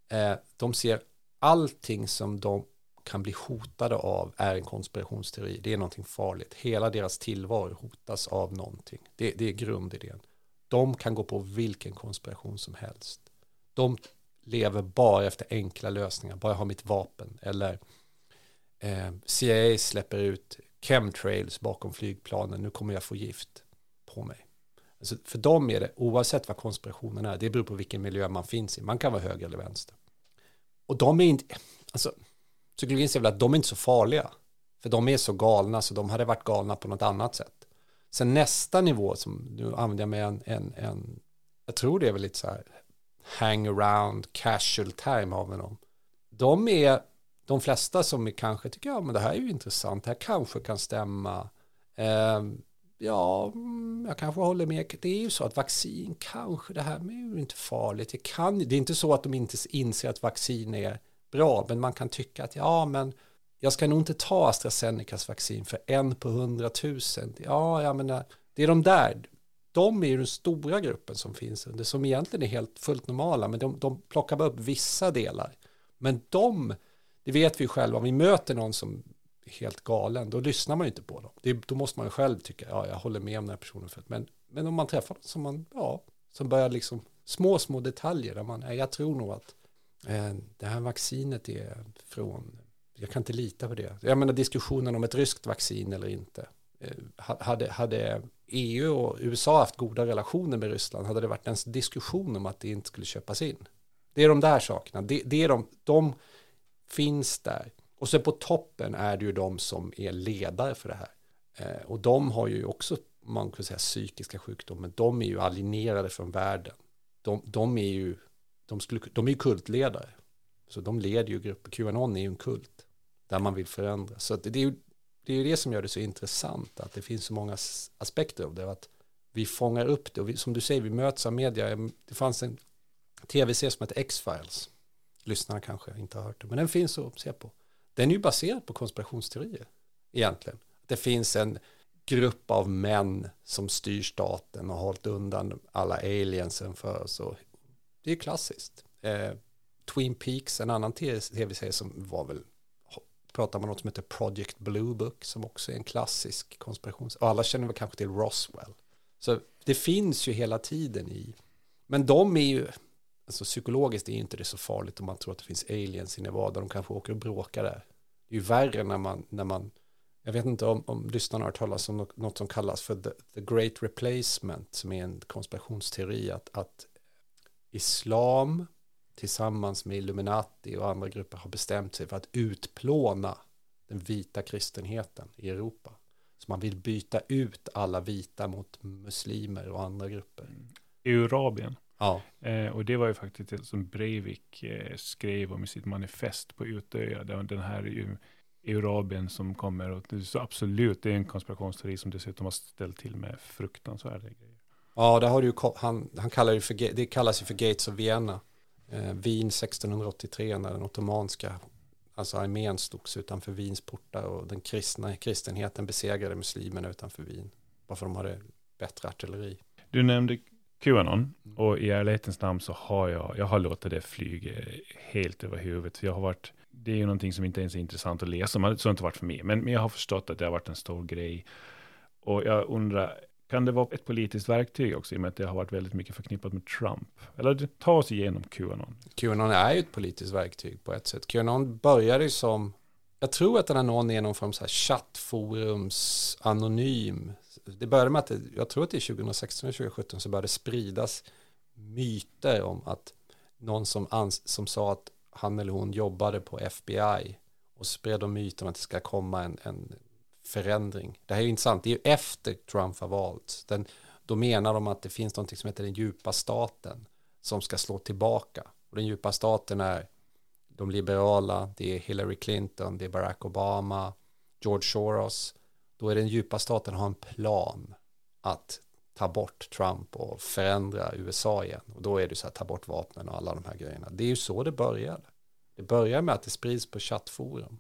Eh, 0.10 0.34
de 0.58 0.74
ser 0.74 1.02
allting 1.40 2.08
som 2.08 2.40
de 2.40 2.66
kan 3.04 3.24
bli 3.24 3.34
hotade 3.48 3.96
av 3.96 4.34
är 4.38 4.56
en 4.56 4.64
konspirationsteori. 4.64 5.60
Det 5.64 5.74
är 5.74 5.78
någonting 5.78 6.04
farligt. 6.04 6.54
Hela 6.54 6.90
deras 6.90 7.18
tillvaro 7.18 7.74
hotas 7.74 8.28
av 8.28 8.54
någonting. 8.54 9.00
Det, 9.16 9.32
det 9.32 9.46
är 9.46 9.52
grundidén. 9.52 10.20
De 10.68 10.96
kan 10.96 11.16
gå 11.16 11.24
på 11.24 11.40
vilken 11.40 11.94
konspiration 11.94 12.58
som 12.58 12.74
helst. 12.74 13.22
De 13.74 13.98
lever 14.44 14.82
bara 14.82 15.26
efter 15.26 15.48
enkla 15.50 15.90
lösningar. 15.90 16.36
Bara 16.36 16.54
ha 16.54 16.66
mitt 16.66 16.86
vapen. 16.86 17.40
Eller 17.42 17.80
Eh, 18.84 19.12
CIA 19.26 19.78
släpper 19.78 20.18
ut 20.18 20.60
chemtrails 20.82 21.60
bakom 21.60 21.94
flygplanen, 21.94 22.62
nu 22.62 22.70
kommer 22.70 22.94
jag 22.94 23.04
få 23.04 23.16
gift 23.16 23.64
på 24.06 24.24
mig. 24.24 24.48
Alltså 25.00 25.16
för 25.26 25.38
dem 25.38 25.70
är 25.70 25.80
det, 25.80 25.92
oavsett 25.96 26.48
vad 26.48 26.58
konspirationen 26.58 27.26
är, 27.26 27.38
det 27.38 27.50
beror 27.50 27.64
på 27.64 27.74
vilken 27.74 28.02
miljö 28.02 28.28
man 28.28 28.44
finns 28.44 28.78
i, 28.78 28.82
man 28.82 28.98
kan 28.98 29.12
vara 29.12 29.22
höger 29.22 29.46
eller 29.46 29.58
vänster. 29.58 29.96
Och 30.86 30.98
de 30.98 31.22
är 31.22 31.26
inte, 31.26 31.56
alltså, 31.94 32.12
psykologin 32.78 33.10
säger 33.10 33.24
väl 33.24 33.34
att 33.34 33.40
de 33.40 33.54
är 33.54 33.56
inte 33.56 33.68
så 33.68 33.76
farliga, 33.76 34.32
för 34.82 34.90
de 34.90 35.08
är 35.08 35.18
så 35.18 35.34
galna 35.34 35.82
så 35.82 35.94
de 35.94 36.10
hade 36.10 36.26
varit 36.26 36.44
galna 36.44 36.76
på 36.76 36.88
något 36.88 37.02
annat 37.02 37.36
sätt. 37.36 37.68
Sen 38.12 38.34
nästa 38.34 38.82
nivå, 38.82 39.16
som 39.16 39.48
nu 39.52 39.76
använder 39.76 40.02
jag 40.02 40.10
med 40.10 40.26
en, 40.26 40.42
en, 40.46 40.74
en 40.74 41.20
jag 41.66 41.76
tror 41.76 42.00
det 42.00 42.08
är 42.08 42.14
väl 42.14 42.22
lite 42.22 42.40
så 42.40 42.48
här 42.48 42.64
hang 43.24 43.68
around 43.68 44.34
casual 44.34 44.92
time 44.92 45.36
av 45.36 45.58
dem. 45.58 45.78
De 46.30 46.68
är 46.68 47.02
de 47.46 47.62
flesta 47.62 48.04
som 48.04 48.28
är 48.28 48.32
kanske 48.32 48.70
tycker 48.70 48.90
ja 48.90 49.02
men 49.02 49.14
det 49.14 49.20
här 49.20 49.32
är 49.34 49.38
ju 49.38 49.50
intressant, 49.50 50.04
det 50.04 50.10
här 50.10 50.18
kanske 50.20 50.60
kan 50.60 50.78
stämma. 50.78 51.50
Eh, 51.96 52.42
ja, 52.98 53.52
mm, 53.56 54.06
jag 54.08 54.18
kanske 54.18 54.42
håller 54.42 54.66
med. 54.66 54.96
Det 55.02 55.10
är 55.10 55.20
ju 55.20 55.30
så 55.30 55.44
att 55.44 55.56
vaccin 55.56 56.16
kanske, 56.20 56.74
det 56.74 56.82
här 56.82 56.96
är 56.96 57.34
ju 57.34 57.40
inte 57.40 57.56
farligt. 57.56 58.10
Det, 58.12 58.24
kan, 58.24 58.60
det 58.60 58.76
är 58.76 58.78
inte 58.78 58.96
så 58.96 59.14
att 59.14 59.24
de 59.24 59.34
inte 59.34 59.58
inser 59.70 60.10
att 60.10 60.22
vaccin 60.22 60.76
är 60.76 61.00
bra, 61.32 61.66
men 61.70 61.80
man 61.80 61.94
kan 61.94 62.10
tycka 62.10 62.44
att 62.44 62.56
ja, 62.56 62.86
men 62.86 63.14
jag 63.60 63.74
ska 63.74 63.88
nog 63.88 64.00
inte 64.00 64.14
ta 64.14 64.50
AstraZenecas 64.50 65.28
vaccin 65.28 65.66
för 65.66 65.80
en 65.88 66.16
på 66.16 66.30
hundratusen. 66.30 67.34
Ja, 67.38 67.84
jag 67.84 67.96
menar, 67.96 68.18
eh, 68.18 68.24
det 68.54 68.64
är 68.64 68.68
de 68.68 68.84
där. 68.84 69.24
De 69.72 70.04
är 70.04 70.08
ju 70.08 70.18
den 70.18 70.28
stora 70.28 70.80
gruppen 70.80 71.16
som 71.16 71.34
finns, 71.34 71.68
under, 71.68 71.84
som 71.84 72.06
egentligen 72.06 72.44
är 72.44 72.48
helt 72.48 72.80
fullt 72.80 73.08
normala, 73.08 73.48
men 73.48 73.60
de, 73.60 73.80
de 73.80 74.02
plockar 74.02 74.36
bara 74.36 74.48
upp 74.48 74.60
vissa 74.60 75.12
delar. 75.12 75.56
Men 75.98 76.22
de 76.30 76.74
det 77.24 77.32
vet 77.32 77.62
vi 77.62 77.68
själva, 77.68 77.98
om 77.98 78.04
vi 78.04 78.12
möter 78.12 78.56
någon 78.56 78.74
som 78.74 79.04
är 79.46 79.52
helt 79.52 79.84
galen, 79.84 80.30
då 80.30 80.40
lyssnar 80.40 80.76
man 80.76 80.88
ju 80.88 80.90
inte 80.90 81.02
på 81.02 81.20
dem. 81.20 81.32
Det, 81.42 81.54
då 81.68 81.76
måste 81.76 82.00
man 82.00 82.08
ju 82.08 82.12
själv 82.12 82.40
tycka, 82.40 82.66
ja, 82.70 82.88
jag 82.88 82.96
håller 82.96 83.20
med 83.20 83.40
om 83.40 83.46
den 83.46 83.50
här 83.50 83.58
personen. 83.58 83.90
Men, 84.08 84.28
men 84.50 84.68
om 84.68 84.74
man 84.74 84.88
träffar 84.88 85.16
någon 85.16 85.24
som 85.24 85.42
man, 85.42 85.66
ja, 85.74 86.02
som 86.32 86.50
börjar 86.50 86.70
liksom, 86.70 87.02
små, 87.26 87.60
små 87.60 87.80
detaljer 87.80 88.36
där 88.36 88.44
man, 88.44 88.60
nej, 88.60 88.78
jag 88.78 88.92
tror 88.92 89.16
nog 89.16 89.32
att 89.32 89.56
eh, 90.08 90.34
det 90.58 90.66
här 90.66 90.80
vaccinet 90.80 91.50
är 91.50 91.86
från, 92.06 92.60
jag 92.96 93.10
kan 93.10 93.20
inte 93.20 93.34
lita 93.34 93.68
på 93.68 93.76
det. 93.76 93.98
Jag 94.02 94.18
menar 94.18 94.34
diskussionen 94.34 94.96
om 94.96 95.04
ett 95.04 95.16
ryskt 95.16 95.46
vaccin 95.46 95.94
eller 95.94 96.08
inte. 96.08 96.48
Eh, 96.80 96.92
hade, 97.18 97.72
hade 97.72 98.22
EU 98.48 98.96
och 98.96 99.18
USA 99.20 99.60
haft 99.60 99.78
goda 99.78 100.06
relationer 100.06 100.58
med 100.58 100.72
Ryssland 100.72 101.08
hade 101.08 101.22
det 101.22 101.28
varit 101.28 101.48
en 101.48 101.56
diskussion 101.66 102.36
om 102.36 102.46
att 102.46 102.60
det 102.60 102.70
inte 102.70 102.88
skulle 102.88 103.06
köpas 103.06 103.42
in. 103.42 103.68
Det 104.14 104.24
är 104.24 104.30
de 104.30 104.40
där 104.40 104.60
sakerna. 104.60 105.02
Det, 105.02 105.22
det 105.26 105.44
är 105.44 105.48
de, 105.48 105.68
de 105.84 106.14
finns 106.96 107.40
där. 107.40 107.72
Och 107.96 108.10
sen 108.10 108.22
på 108.22 108.32
toppen 108.32 108.96
är 108.96 109.18
det 109.18 109.26
ju 109.26 109.32
de 109.32 109.60
som 109.60 109.94
är 109.98 110.12
ledare 110.12 110.76
för 110.76 110.90
det 110.90 110.96
här. 110.96 111.12
Eh, 111.56 111.86
och 111.86 112.00
de 112.00 112.32
har 112.32 112.48
ju 112.48 112.66
också, 112.66 112.98
man 113.22 113.52
kan 113.52 113.66
säga 113.66 113.78
psykiska 113.78 114.40
sjukdomar, 114.40 114.82
men 114.82 114.94
de 114.96 115.22
är 115.22 115.26
ju 115.26 115.40
alienerade 115.40 116.10
från 116.10 116.32
världen. 116.32 116.74
De, 117.22 117.42
de 117.46 117.78
är 117.78 117.92
ju, 117.92 118.16
de, 118.66 118.80
skulle, 118.80 119.02
de 119.14 119.28
är 119.28 119.32
ju 119.32 119.38
kultledare. 119.38 120.10
Så 120.68 120.82
de 120.82 121.00
leder 121.00 121.30
ju 121.30 121.40
grupper. 121.40 121.72
Qanon 121.72 122.18
är 122.18 122.22
ju 122.22 122.28
en 122.28 122.36
kult 122.36 122.86
där 123.28 123.40
man 123.40 123.54
vill 123.54 123.68
förändra. 123.68 124.20
Så 124.20 124.36
det 124.36 124.60
är 124.60 124.64
ju 124.64 124.74
det, 125.26 125.34
är 125.34 125.38
ju 125.38 125.44
det 125.44 125.58
som 125.58 125.74
gör 125.74 125.82
det 125.82 125.88
så 125.88 126.00
intressant, 126.00 126.80
att 126.80 126.92
det 126.92 127.02
finns 127.02 127.26
så 127.26 127.34
många 127.34 127.58
aspekter 127.98 128.44
av 128.44 128.56
det. 128.56 128.72
Att 128.72 128.90
vi 129.32 129.46
fångar 129.46 129.86
upp 129.86 130.14
det 130.14 130.22
och 130.22 130.30
vi, 130.30 130.38
som 130.38 130.54
du 130.54 130.62
säger, 130.62 130.82
vi 130.82 130.90
möts 130.90 131.26
av 131.26 131.34
media. 131.34 131.76
Det 132.06 132.16
fanns 132.16 132.44
en 132.44 132.58
tv-serie 133.28 133.72
som 133.72 133.84
heter 133.84 134.00
X-Files 134.00 134.70
lyssnarna 135.24 135.62
kanske 135.62 135.92
inte 135.98 136.18
har 136.18 136.26
hört 136.26 136.42
det, 136.42 136.48
men 136.48 136.58
den 136.58 136.68
finns 136.68 136.98
att 136.98 137.20
se 137.20 137.34
på. 137.34 137.52
Den 137.94 138.10
är 138.10 138.14
ju 138.14 138.20
baserad 138.20 138.66
på 138.66 138.74
konspirationsteorier 138.74 139.68
egentligen. 140.12 140.60
Det 140.86 140.98
finns 140.98 141.36
en 141.36 141.60
grupp 142.06 142.52
av 142.52 142.70
män 142.70 143.30
som 143.44 143.70
styr 143.70 144.02
staten 144.02 144.70
och 144.70 144.76
har 144.76 144.84
hållit 144.84 145.08
undan 145.08 145.60
alla 145.72 145.96
aliensen 145.96 146.76
för 146.76 147.04
oss. 147.04 147.20
Och 147.20 147.36
det 148.04 148.12
är 148.12 148.16
klassiskt. 148.16 148.86
Eh, 149.02 149.32
Twin 149.94 150.16
Peaks, 150.16 150.62
en 150.62 150.70
annan 150.70 150.92
tv-serie 150.94 151.72
som 151.72 151.94
var 151.96 152.26
väl 152.26 152.44
pratar 153.34 153.60
man 153.60 153.70
om 153.70 153.70
något 153.70 153.80
som 153.80 153.88
heter 153.88 154.02
Project 154.02 154.60
Blue 154.60 154.96
Book 154.96 155.26
som 155.26 155.46
också 155.46 155.72
är 155.72 155.76
en 155.76 155.84
klassisk 155.84 156.60
konspirations... 156.60 157.16
Och 157.16 157.28
alla 157.28 157.44
känner 157.44 157.68
väl 157.68 157.76
kanske 157.76 157.98
till 157.98 158.10
Roswell. 158.10 158.74
Så 159.20 159.40
det 159.66 159.74
finns 159.74 160.28
ju 160.28 160.32
hela 160.32 160.60
tiden 160.60 161.12
i... 161.12 161.36
Men 161.88 162.06
de 162.06 162.38
är 162.38 162.42
ju 162.42 162.68
alltså 163.26 163.44
psykologiskt 163.44 164.10
är 164.10 164.14
inte 164.14 164.38
det 164.38 164.44
så 164.44 164.58
farligt 164.58 165.00
om 165.00 165.06
man 165.06 165.18
tror 165.18 165.32
att 165.32 165.38
det 165.38 165.46
finns 165.46 165.66
aliens 165.70 166.20
i 166.20 166.22
Nevada. 166.22 166.60
De 166.60 166.70
kanske 166.70 166.94
åker 166.94 167.14
och 167.14 167.20
bråkar 167.20 167.64
där. 167.64 167.86
Det 168.28 168.36
är 168.36 168.40
ju 168.40 168.46
värre 168.46 168.84
när 168.84 168.98
man, 168.98 169.26
när 169.30 169.44
man 169.44 169.72
jag 170.24 170.34
vet 170.34 170.46
inte 170.46 170.66
om, 170.66 170.84
om 170.88 171.10
lyssnarna 171.10 171.46
har 171.46 171.48
hört 171.52 171.58
talas 171.58 171.90
om 171.90 171.98
något, 171.98 172.18
något 172.18 172.38
som 172.38 172.48
kallas 172.48 172.82
för 172.82 172.96
the, 172.96 173.10
the, 173.34 173.42
Great 173.42 173.84
Replacement 173.84 174.76
som 174.76 174.92
är 174.92 175.04
en 175.04 175.22
konspirationsteori 175.28 176.32
att, 176.32 176.50
att 176.54 176.88
islam 177.72 178.68
tillsammans 179.16 179.86
med 179.86 179.98
Illuminati 179.98 180.78
och 180.78 180.90
andra 180.90 181.10
grupper 181.10 181.38
har 181.38 181.50
bestämt 181.50 181.96
sig 181.96 182.08
för 182.08 182.18
att 182.18 182.30
utplåna 182.32 183.38
den 183.88 184.00
vita 184.00 184.42
kristenheten 184.42 185.28
i 185.36 185.50
Europa. 185.50 185.94
Så 186.38 186.46
man 186.52 186.60
vill 186.60 186.76
byta 186.76 187.22
ut 187.28 187.70
alla 187.74 188.00
vita 188.00 188.48
mot 188.48 188.84
muslimer 188.84 189.70
och 189.70 189.84
andra 189.84 190.10
grupper. 190.10 190.44
Mm. 190.44 190.68
Eurabien. 191.04 191.76
Ja. 192.04 192.22
Eh, 192.50 192.68
och 192.68 192.86
det 192.86 192.98
var 192.98 193.08
ju 193.08 193.14
faktiskt 193.14 193.50
det 193.50 193.66
som 193.66 193.88
Breivik 193.88 194.64
eh, 194.64 194.96
skrev 194.96 195.54
om 195.54 195.64
i 195.64 195.68
sitt 195.68 195.86
manifest 195.86 196.56
på 196.56 196.66
Utöya. 196.66 197.24
Den 197.24 197.60
här 197.60 198.18
Eurabien 198.64 199.30
som 199.30 199.56
kommer. 199.56 199.90
Och 199.90 200.06
det, 200.10 200.22
så 200.22 200.40
absolut, 200.40 201.02
det 201.02 201.12
är 201.12 201.16
en 201.16 201.26
konspirationsteori 201.26 201.98
som 201.98 202.12
dessutom 202.12 202.46
har 202.46 202.52
ställt 202.52 202.98
till 202.98 203.16
med 203.16 203.40
fruktansvärda 203.40 204.20
grejer. 204.20 204.58
Ja, 204.96 205.20
det 205.20 205.28
har 205.28 205.42
du 205.42 205.54
han, 205.76 206.10
han 206.18 206.30
kallar 206.30 206.54
det 206.54 206.62
för, 206.62 206.74
det 206.74 207.06
kallas 207.06 207.42
ju 207.42 207.46
för 207.46 207.54
Gates 207.54 207.88
of 207.88 207.94
Vienna. 207.94 208.40
Eh, 208.92 209.14
Wien 209.14 209.48
1683 209.48 210.58
när 210.58 210.72
den 210.72 210.84
ottomanska 210.84 211.60
alltså 212.16 212.38
armén 212.38 212.78
slogs 212.78 213.18
utanför 213.18 213.52
Wiens 213.52 213.82
portar 213.82 214.24
och 214.24 214.48
den 214.48 214.62
kristna 214.62 215.16
kristenheten 215.16 215.86
besegrade 215.86 216.36
muslimerna 216.36 216.90
utanför 216.90 217.24
Wien. 217.24 217.52
Bara 217.88 217.96
för 217.96 218.06
att 218.06 218.14
de 218.14 218.16
hade 218.16 218.40
bättre 218.78 219.10
artilleri. 219.10 219.58
Du 219.92 220.04
nämnde 220.04 220.38
Qanon 220.84 221.34
och 221.56 221.78
i 221.78 221.90
ärlighetens 221.90 222.42
namn 222.42 222.60
så 222.60 222.74
har 222.74 223.10
jag, 223.10 223.36
jag 223.38 223.46
har 223.46 223.60
låtit 223.60 223.92
det 223.92 224.02
flyga 224.02 224.52
helt 224.96 225.44
över 225.44 225.58
huvudet. 225.58 225.98
För 225.98 226.08
jag 226.08 226.14
har 226.14 226.22
varit, 226.22 226.54
det 226.72 226.92
är 226.92 226.96
ju 226.96 227.06
någonting 227.06 227.34
som 227.34 227.46
inte 227.46 227.60
ens 227.62 227.76
är 227.76 227.80
intressant 227.80 228.24
att 228.24 228.30
läsa, 228.30 228.60
men 228.60 228.78
så 228.78 228.90
har 228.90 228.92
det 228.92 228.94
inte 228.94 229.04
varit 229.04 229.18
för 229.18 229.26
mig. 229.26 229.44
Men, 229.44 229.60
men 229.60 229.74
jag 229.74 229.82
har 229.82 229.90
förstått 229.90 230.30
att 230.30 230.38
det 230.38 230.46
har 230.46 230.52
varit 230.52 230.70
en 230.70 230.76
stor 230.76 231.04
grej. 231.04 231.46
Och 232.20 232.44
jag 232.44 232.70
undrar, 232.70 233.14
kan 233.50 233.66
det 233.66 233.72
vara 233.72 233.88
ett 233.92 234.06
politiskt 234.06 234.50
verktyg 234.50 234.98
också 234.98 235.16
i 235.16 235.18
och 235.18 235.22
med 235.22 235.30
att 235.30 235.36
det 235.36 235.46
har 235.46 235.56
varit 235.56 235.72
väldigt 235.72 235.94
mycket 235.94 236.16
förknippat 236.16 236.54
med 236.54 236.66
Trump? 236.66 237.20
Eller 237.36 237.68
ta 237.80 237.92
oss 237.92 238.12
igenom 238.12 238.44
Qanon. 238.44 238.96
Qanon 239.16 239.52
är 239.52 239.74
ju 239.74 239.80
ett 239.80 239.92
politiskt 239.92 240.34
verktyg 240.34 240.84
på 240.84 240.94
ett 240.94 241.08
sätt. 241.08 241.28
Qanon 241.28 241.78
började 241.78 242.24
ju 242.24 242.30
som, 242.30 242.74
jag 243.20 243.32
tror 243.32 243.60
att 243.60 243.68
den 243.68 243.76
här 243.76 243.84
någon 243.84 244.12
är 244.12 244.22
någon 244.22 244.36
form 244.36 244.52
här 244.60 244.68
chattforums 244.68 246.38
anonym. 246.42 247.32
Det 247.66 247.88
började 247.88 248.10
med 248.10 248.20
att, 248.20 248.28
det, 248.28 248.42
jag 248.56 248.70
tror 248.70 248.84
att 248.84 248.90
det 248.90 248.98
är 248.98 249.16
2016 249.16 249.68
eller 249.68 249.78
2017 249.78 250.20
så 250.20 250.30
började 250.30 250.44
det 250.44 250.50
spridas 250.50 251.24
myter 251.74 252.62
om 252.62 252.82
att 252.86 253.14
någon 253.58 253.86
som, 253.86 254.08
ans, 254.12 254.48
som 254.48 254.68
sa 254.68 254.92
att 254.92 255.12
han 255.30 255.60
eller 255.60 255.72
hon 255.72 255.92
jobbade 255.92 256.40
på 256.40 256.60
FBI 256.60 257.38
och 257.78 257.86
spred 257.86 258.20
de 258.20 258.34
myter 258.34 258.66
om 258.66 258.70
att 258.70 258.76
det 258.76 258.82
ska 258.82 259.00
komma 259.00 259.44
en, 259.44 259.58
en 259.64 259.96
förändring. 260.46 261.20
Det 261.26 261.34
här 261.34 261.42
är 261.42 261.44
ju 261.44 261.50
intressant, 261.50 261.84
det 261.84 261.90
är 261.90 261.92
ju 261.92 262.02
efter 262.04 262.54
Trump 262.54 263.00
har 263.00 263.08
valt. 263.08 263.64
Den, 263.68 263.86
då 264.26 264.36
menar 264.36 264.74
de 264.74 264.88
att 264.88 265.02
det 265.02 265.10
finns 265.10 265.36
något 265.36 265.58
som 265.58 265.68
heter 265.68 265.84
den 265.84 265.94
djupa 265.94 266.34
staten 266.34 267.08
som 267.42 267.62
ska 267.62 267.78
slå 267.78 268.00
tillbaka. 268.00 268.64
Och 268.90 268.96
den 268.96 269.06
djupa 269.08 269.32
staten 269.32 269.82
är 269.82 270.08
de 270.68 270.92
liberala, 270.92 271.74
det 271.78 271.96
är 271.96 272.00
Hillary 272.00 272.36
Clinton, 272.36 272.98
det 272.98 273.06
är 273.06 273.10
Barack 273.10 273.46
Obama, 273.46 274.14
George 274.60 274.84
Soros. 274.84 275.56
Då 276.04 276.10
är 276.10 276.16
den 276.16 276.28
djupa 276.28 276.60
staten 276.60 276.94
har 276.94 277.06
en 277.06 277.14
plan 277.14 277.96
att 278.42 278.80
ta 279.14 279.28
bort 279.28 279.70
Trump 279.70 280.16
och 280.16 280.42
förändra 280.42 281.16
USA 281.16 281.66
igen. 281.66 281.82
Och 281.96 282.02
då 282.02 282.18
är 282.18 282.28
det 282.28 282.36
så 282.36 282.48
här, 282.48 282.52
ta 282.52 282.66
bort 282.66 282.88
vapnen 282.88 283.30
och 283.30 283.38
alla 283.38 283.56
de 283.56 283.66
här 283.66 283.76
grejerna. 283.76 284.10
Det 284.12 284.24
är 284.24 284.28
ju 284.28 284.36
så 284.36 284.64
det 284.64 284.72
började. 284.72 285.24
Det 285.76 285.84
börjar 285.84 286.22
med 286.22 286.36
att 286.36 286.44
det 286.44 286.50
sprids 286.50 286.86
på 286.86 287.00
chattforum 287.00 287.80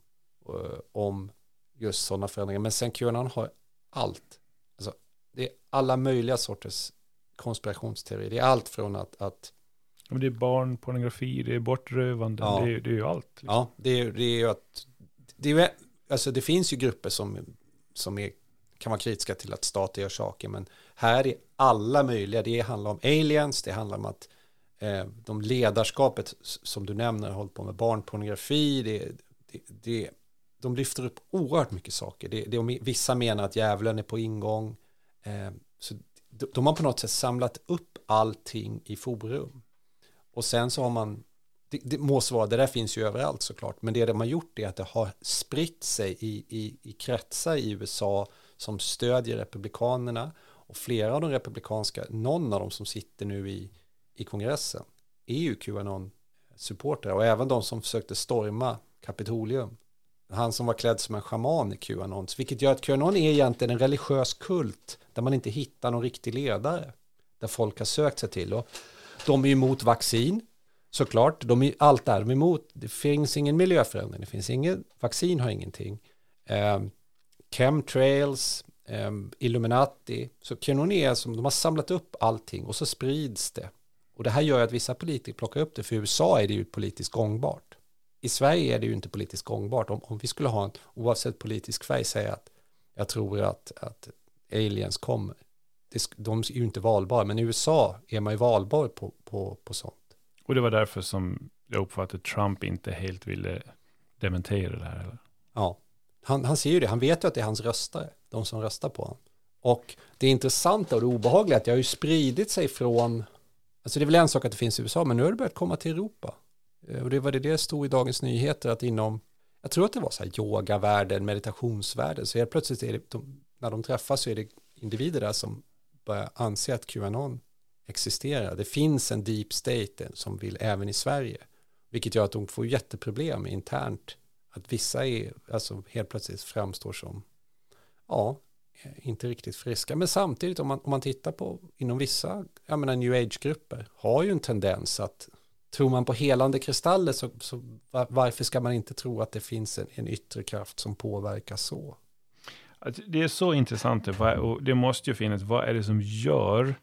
eh, 0.49 0.79
om 0.91 1.31
just 1.73 2.05
sådana 2.05 2.27
förändringar. 2.27 2.59
Men 2.59 2.71
sen 2.71 2.91
Qanon 2.91 3.27
har 3.27 3.51
allt. 3.89 4.39
Alltså, 4.75 4.93
det 5.31 5.43
är 5.43 5.49
alla 5.69 5.97
möjliga 5.97 6.37
sorters 6.37 6.91
konspirationsteorier. 7.35 8.29
Det 8.29 8.37
är 8.37 8.43
allt 8.43 8.69
från 8.69 8.95
att, 8.95 9.21
att 9.21 9.53
det 10.09 10.25
är 10.25 10.31
barnpornografi, 10.31 11.43
det 11.43 11.55
är 11.55 11.59
bortrövande, 11.59 12.43
ja. 12.43 12.61
det, 12.65 12.73
är, 12.73 12.79
det 12.79 12.89
är 12.89 12.93
ju 12.93 13.05
allt. 13.05 13.27
Liksom. 13.35 13.47
Ja, 13.47 13.67
det 13.77 13.99
är, 13.99 14.11
det 14.11 14.23
är 14.23 14.37
ju 14.37 14.49
att, 14.49 14.87
det, 15.35 15.51
är, 15.51 15.69
alltså 16.09 16.31
det 16.31 16.41
finns 16.41 16.73
ju 16.73 16.77
grupper 16.77 17.09
som, 17.09 17.55
som 17.93 18.17
är, 18.17 18.31
kan 18.77 18.89
vara 18.89 18.99
kritiska 18.99 19.35
till 19.35 19.53
att 19.53 19.63
stater 19.63 20.01
gör 20.01 20.09
saker, 20.09 20.49
men 20.49 20.65
här 20.95 21.27
är 21.27 21.35
alla 21.55 22.03
möjliga, 22.03 22.43
det 22.43 22.59
handlar 22.59 22.91
om 22.91 22.99
aliens, 23.03 23.63
det 23.63 23.71
handlar 23.71 23.97
om 23.97 24.05
att 24.05 24.29
eh, 24.79 25.05
de 25.25 25.41
ledarskapet 25.41 26.33
som 26.41 26.85
du 26.85 26.93
nämner 26.93 27.27
har 27.27 27.35
hållit 27.35 27.53
på 27.53 27.63
med 27.63 27.75
barnpornografi, 27.75 28.81
det, 28.81 29.11
det, 29.51 29.61
det 29.67 30.09
de 30.63 30.75
lyfter 30.75 31.05
upp 31.05 31.19
oerhört 31.31 31.71
mycket 31.71 31.93
saker. 31.93 32.29
Det, 32.29 32.45
det, 32.45 32.79
vissa 32.81 33.15
menar 33.15 33.43
att 33.43 33.55
djävulen 33.55 33.99
är 33.99 34.03
på 34.03 34.19
ingång. 34.19 34.75
Eh, 35.23 35.51
så 35.79 35.95
de, 36.29 36.47
de, 36.53 36.65
har 36.65 36.73
på 36.73 36.83
något 36.83 36.99
sätt 36.99 37.09
samlat 37.09 37.57
upp 37.65 37.97
allting 38.05 38.81
i 38.85 38.95
forum. 38.95 39.61
Och 40.33 40.45
sen 40.45 40.71
så 40.71 40.83
har 40.83 40.89
man, 40.89 41.23
det, 41.73 41.79
det 41.83 41.97
må 41.97 42.21
vara, 42.31 42.47
det 42.47 42.57
där 42.57 42.67
finns 42.67 42.97
ju 42.97 43.07
överallt 43.07 43.41
såklart, 43.41 43.81
men 43.81 43.93
det 43.93 44.05
de 44.05 44.19
har 44.19 44.27
gjort 44.27 44.59
är 44.59 44.67
att 44.67 44.75
det 44.75 44.87
har 44.89 45.09
spritt 45.21 45.83
sig 45.83 46.17
i, 46.19 46.45
i, 46.49 46.77
i 46.83 46.91
kretsar 46.91 47.55
i 47.55 47.71
USA 47.71 48.27
som 48.57 48.79
stödjer 48.79 49.37
republikanerna 49.37 50.31
och 50.41 50.77
flera 50.77 51.15
av 51.15 51.21
de 51.21 51.29
republikanska, 51.29 52.03
någon 52.09 52.53
av 52.53 52.59
dem 52.59 52.71
som 52.71 52.85
sitter 52.85 53.25
nu 53.25 53.49
i, 53.49 53.69
i 54.15 54.23
kongressen 54.23 54.83
är 55.25 55.37
ju 55.37 55.55
Qanon-supportrar 55.55 57.11
och 57.11 57.25
även 57.25 57.47
de 57.47 57.63
som 57.63 57.81
försökte 57.81 58.15
storma 58.15 58.77
Kapitolium 59.01 59.77
han 60.33 60.53
som 60.53 60.65
var 60.65 60.73
klädd 60.73 60.99
som 60.99 61.15
en 61.15 61.21
schaman 61.21 61.73
i 61.73 61.77
Qanon, 61.77 62.27
vilket 62.37 62.61
gör 62.61 62.71
att 62.71 62.81
Qanon 62.81 63.15
är 63.15 63.31
egentligen 63.31 63.71
en 63.71 63.79
religiös 63.79 64.33
kult 64.33 64.99
där 65.13 65.21
man 65.21 65.33
inte 65.33 65.49
hittar 65.49 65.91
någon 65.91 66.01
riktig 66.01 66.33
ledare, 66.33 66.93
där 67.39 67.47
folk 67.47 67.79
har 67.79 67.85
sökt 67.85 68.19
sig 68.19 68.29
till. 68.29 68.53
Och 68.53 68.67
de 69.25 69.45
är 69.45 69.49
emot 69.49 69.83
vaccin, 69.83 70.41
såklart, 70.95 71.43
de 71.43 71.63
är, 71.63 71.73
allt 71.79 72.07
är 72.07 72.19
de 72.19 72.31
emot. 72.31 72.69
Det 72.73 72.87
finns 72.87 73.37
ingen 73.37 73.57
miljöförändring, 73.57 74.21
det 74.21 74.27
finns 74.27 74.49
ingen, 74.49 74.83
vaccin 74.99 75.39
har 75.39 75.49
ingenting. 75.49 75.99
Eh, 76.45 76.81
chemtrails, 77.55 78.65
eh, 78.87 79.11
Illuminati, 79.39 80.29
så 80.41 80.55
Qanon 80.55 80.91
är 80.91 81.13
som, 81.13 81.35
de 81.35 81.45
har 81.45 81.51
samlat 81.51 81.91
upp 81.91 82.15
allting 82.19 82.65
och 82.65 82.75
så 82.75 82.85
sprids 82.85 83.51
det. 83.51 83.69
Och 84.15 84.23
det 84.23 84.29
här 84.29 84.41
gör 84.41 84.63
att 84.63 84.71
vissa 84.71 84.95
politiker 84.95 85.33
plockar 85.33 85.61
upp 85.61 85.75
det, 85.75 85.83
för 85.83 85.95
i 85.95 85.99
USA 85.99 86.41
är 86.41 86.47
det 86.47 86.53
ju 86.53 86.65
politiskt 86.65 87.11
gångbart 87.11 87.77
i 88.23 88.29
Sverige 88.29 88.75
är 88.75 88.79
det 88.79 88.85
ju 88.85 88.93
inte 88.93 89.09
politiskt 89.09 89.43
gångbart. 89.43 89.89
Om, 89.89 89.99
om 90.03 90.17
vi 90.17 90.27
skulle 90.27 90.49
ha 90.49 90.63
en, 90.63 90.71
oavsett 90.93 91.39
politisk 91.39 91.83
färg, 91.83 92.03
säga 92.03 92.33
att 92.33 92.49
jag 92.95 93.07
tror 93.07 93.41
att, 93.41 93.71
att 93.75 94.09
aliens 94.51 94.97
kommer. 94.97 95.35
Det, 95.89 96.07
de 96.17 96.39
är 96.39 96.51
ju 96.51 96.63
inte 96.63 96.79
valbara, 96.79 97.25
men 97.25 97.39
i 97.39 97.41
USA 97.41 97.99
är 98.07 98.19
man 98.19 98.33
ju 98.33 98.37
valbar 98.37 98.87
på, 98.87 99.13
på, 99.23 99.57
på 99.63 99.73
sånt. 99.73 99.95
Och 100.43 100.55
det 100.55 100.61
var 100.61 100.71
därför 100.71 101.01
som 101.01 101.49
jag 101.67 101.81
uppfattade 101.81 102.23
Trump 102.23 102.63
inte 102.63 102.91
helt 102.91 103.27
ville 103.27 103.61
dementera 104.19 104.79
det 104.79 104.85
här? 104.85 104.99
Eller? 104.99 105.17
Ja, 105.53 105.79
han, 106.23 106.45
han 106.45 106.57
ser 106.57 106.69
ju 106.71 106.79
det. 106.79 106.87
Han 106.87 106.99
vet 106.99 107.23
ju 107.23 107.27
att 107.27 107.33
det 107.33 107.41
är 107.41 107.45
hans 107.45 107.61
röstare, 107.61 108.09
de 108.29 108.45
som 108.45 108.61
röstar 108.61 108.89
på 108.89 109.03
honom. 109.03 109.17
Och 109.61 109.95
det 110.17 110.27
intressanta 110.27 110.95
och 110.95 111.01
det 111.01 111.07
obehagliga 111.07 111.55
är 111.55 111.59
att 111.59 111.65
det 111.65 111.71
har 111.71 111.77
ju 111.77 111.83
spridit 111.83 112.51
sig 112.51 112.67
från, 112.67 113.23
alltså 113.83 113.99
det 113.99 114.03
är 114.03 114.05
väl 114.05 114.15
en 114.15 114.27
sak 114.27 114.45
att 114.45 114.51
det 114.51 114.57
finns 114.57 114.79
i 114.79 114.81
USA, 114.81 115.03
men 115.03 115.17
nu 115.17 115.23
har 115.23 115.29
det 115.29 115.35
börjat 115.37 115.53
komma 115.53 115.75
till 115.75 115.91
Europa. 115.91 116.35
Eh, 116.87 117.03
och 117.03 117.09
det 117.09 117.19
var 117.19 117.31
det 117.31 117.39
det 117.39 117.57
stod 117.57 117.85
i 117.85 117.89
Dagens 117.89 118.21
Nyheter 118.21 118.69
att 118.69 118.83
inom, 118.83 119.19
jag 119.61 119.71
tror 119.71 119.85
att 119.85 119.93
det 119.93 119.99
var 119.99 120.09
så 120.09 120.23
här 120.23 120.31
yogavärlden, 120.39 121.25
meditationsvärlden, 121.25 122.25
så 122.25 122.37
helt 122.37 122.51
plötsligt 122.51 122.83
är 122.83 122.93
det, 122.93 123.11
de, 123.11 123.43
när 123.57 123.71
de 123.71 123.83
träffas 123.83 124.21
så 124.21 124.29
är 124.29 124.35
det 124.35 124.47
individer 124.75 125.21
där 125.21 125.33
som 125.33 125.63
börjar 126.05 126.29
anse 126.33 126.75
att 126.75 126.85
Qanon 126.85 127.39
existerar. 127.85 128.55
Det 128.55 128.65
finns 128.65 129.11
en 129.11 129.23
deep 129.23 129.53
state 129.53 130.09
som 130.13 130.37
vill 130.37 130.57
även 130.59 130.89
i 130.89 130.93
Sverige, 130.93 131.37
vilket 131.89 132.15
gör 132.15 132.25
att 132.25 132.31
de 132.31 132.47
får 132.47 132.67
jätteproblem 132.67 133.47
internt. 133.47 134.17
Att 134.49 134.73
vissa 134.73 135.07
är, 135.07 135.33
alltså 135.51 135.83
helt 135.89 136.09
plötsligt 136.09 136.41
framstår 136.41 136.93
som, 136.93 137.23
ja, 138.07 138.39
inte 138.95 139.27
riktigt 139.27 139.55
friska. 139.55 139.95
Men 139.95 140.07
samtidigt 140.07 140.59
om 140.59 140.67
man, 140.67 140.79
om 140.83 140.91
man 140.91 141.01
tittar 141.01 141.31
på 141.31 141.59
inom 141.77 141.97
vissa, 141.97 142.45
jag 142.65 142.79
menar 142.79 142.95
new 142.95 143.13
age-grupper, 143.13 143.87
har 143.95 144.23
ju 144.23 144.31
en 144.31 144.39
tendens 144.39 144.99
att 144.99 145.29
tror 145.73 145.89
man 145.89 146.05
på 146.05 146.13
helande 146.13 146.59
kristaller 146.59 147.11
så, 147.11 147.29
så 147.39 147.61
varför 148.09 148.43
ska 148.43 148.59
man 148.59 148.73
inte 148.73 148.93
tro 148.93 149.21
att 149.21 149.31
det 149.31 149.39
finns 149.39 149.79
en, 149.79 149.87
en 149.91 150.07
yttre 150.07 150.43
kraft 150.43 150.79
som 150.79 150.95
påverkar 150.95 151.55
så? 151.55 151.97
Det 153.07 153.21
är 153.21 153.27
så 153.27 153.53
intressant 153.53 154.07
och 154.39 154.63
det 154.63 154.75
måste 154.75 155.09
ju 155.09 155.13
finnas, 155.13 155.41
vad 155.41 155.69
är 155.69 155.73
det 155.73 155.83
som 155.83 156.01
gör 156.01 156.75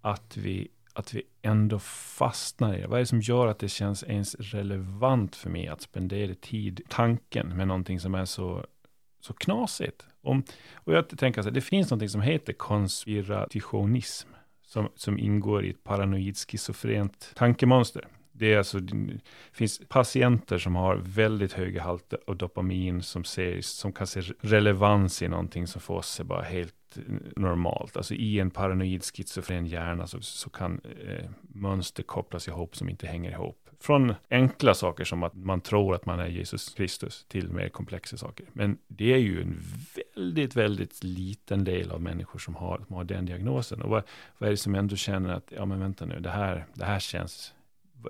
att 0.00 0.36
vi, 0.36 0.68
att 0.92 1.14
vi 1.14 1.22
ändå 1.42 1.78
fastnar 1.78 2.74
i 2.74 2.80
det? 2.80 2.86
Vad 2.86 2.98
är 2.98 3.02
det 3.02 3.06
som 3.06 3.20
gör 3.20 3.46
att 3.46 3.58
det 3.58 3.68
känns 3.68 4.02
ens 4.04 4.34
relevant 4.34 5.36
för 5.36 5.50
mig 5.50 5.68
att 5.68 5.82
spendera 5.82 6.34
tid, 6.34 6.80
tanken 6.88 7.56
med 7.56 7.68
någonting 7.68 8.00
som 8.00 8.14
är 8.14 8.24
så, 8.24 8.66
så 9.20 9.32
knasigt? 9.32 10.06
Om, 10.22 10.42
och 10.74 10.92
jag 10.92 11.18
tänker 11.18 11.42
så 11.42 11.48
här, 11.48 11.54
det 11.54 11.60
finns 11.60 11.90
någonting 11.90 12.08
som 12.08 12.20
heter 12.20 12.52
konspirationism 12.52 14.28
som, 14.68 14.88
som 14.94 15.18
ingår 15.18 15.64
i 15.64 15.70
ett 15.70 15.84
paranoid 15.84 16.36
schizofrent 16.36 17.32
tankemönster. 17.34 18.08
Det, 18.32 18.52
är 18.52 18.58
alltså, 18.58 18.80
det 18.80 19.20
finns 19.52 19.80
patienter 19.88 20.58
som 20.58 20.76
har 20.76 20.96
väldigt 20.96 21.52
höga 21.52 21.82
halter 21.82 22.18
av 22.26 22.36
dopamin 22.36 23.02
som, 23.02 23.24
ser, 23.24 23.60
som 23.60 23.92
kan 23.92 24.06
se 24.06 24.20
relevans 24.40 25.22
i 25.22 25.28
någonting 25.28 25.66
som 25.66 25.80
för 25.80 25.94
oss 25.94 26.20
är 26.20 26.24
bara 26.24 26.42
helt 26.42 26.74
normalt. 27.36 27.96
Alltså 27.96 28.14
i 28.14 28.40
en 28.40 28.50
paranoid 28.50 29.04
schizofren 29.04 29.66
hjärna 29.66 30.06
så, 30.06 30.20
så 30.20 30.50
kan 30.50 30.80
eh, 31.06 31.30
mönster 31.42 32.02
kopplas 32.02 32.48
ihop 32.48 32.76
som 32.76 32.88
inte 32.88 33.06
hänger 33.06 33.30
ihop. 33.30 33.68
Från 33.80 34.14
enkla 34.30 34.74
saker 34.74 35.04
som 35.04 35.22
att 35.22 35.34
man 35.34 35.60
tror 35.60 35.94
att 35.94 36.06
man 36.06 36.20
är 36.20 36.26
Jesus 36.26 36.74
Kristus 36.74 37.24
till 37.28 37.48
mer 37.48 37.68
komplexa 37.68 38.16
saker. 38.16 38.46
Men 38.52 38.78
det 38.88 39.12
är 39.12 39.18
ju 39.18 39.42
en 39.42 39.62
väldigt, 40.14 40.56
väldigt 40.56 41.04
liten 41.04 41.64
del 41.64 41.90
av 41.90 42.02
människor 42.02 42.38
som 42.38 42.54
har, 42.54 42.80
som 42.86 42.96
har 42.96 43.04
den 43.04 43.26
diagnosen. 43.26 43.82
Och 43.82 43.90
vad, 43.90 44.02
vad 44.38 44.46
är 44.46 44.50
det 44.50 44.56
som 44.56 44.74
ändå 44.74 44.96
känner 44.96 45.30
att, 45.30 45.52
ja 45.56 45.64
men 45.64 45.80
vänta 45.80 46.06
nu, 46.06 46.20
det 46.20 46.30
här, 46.30 46.66
det 46.74 46.84
här 46.84 46.98
känns 46.98 47.54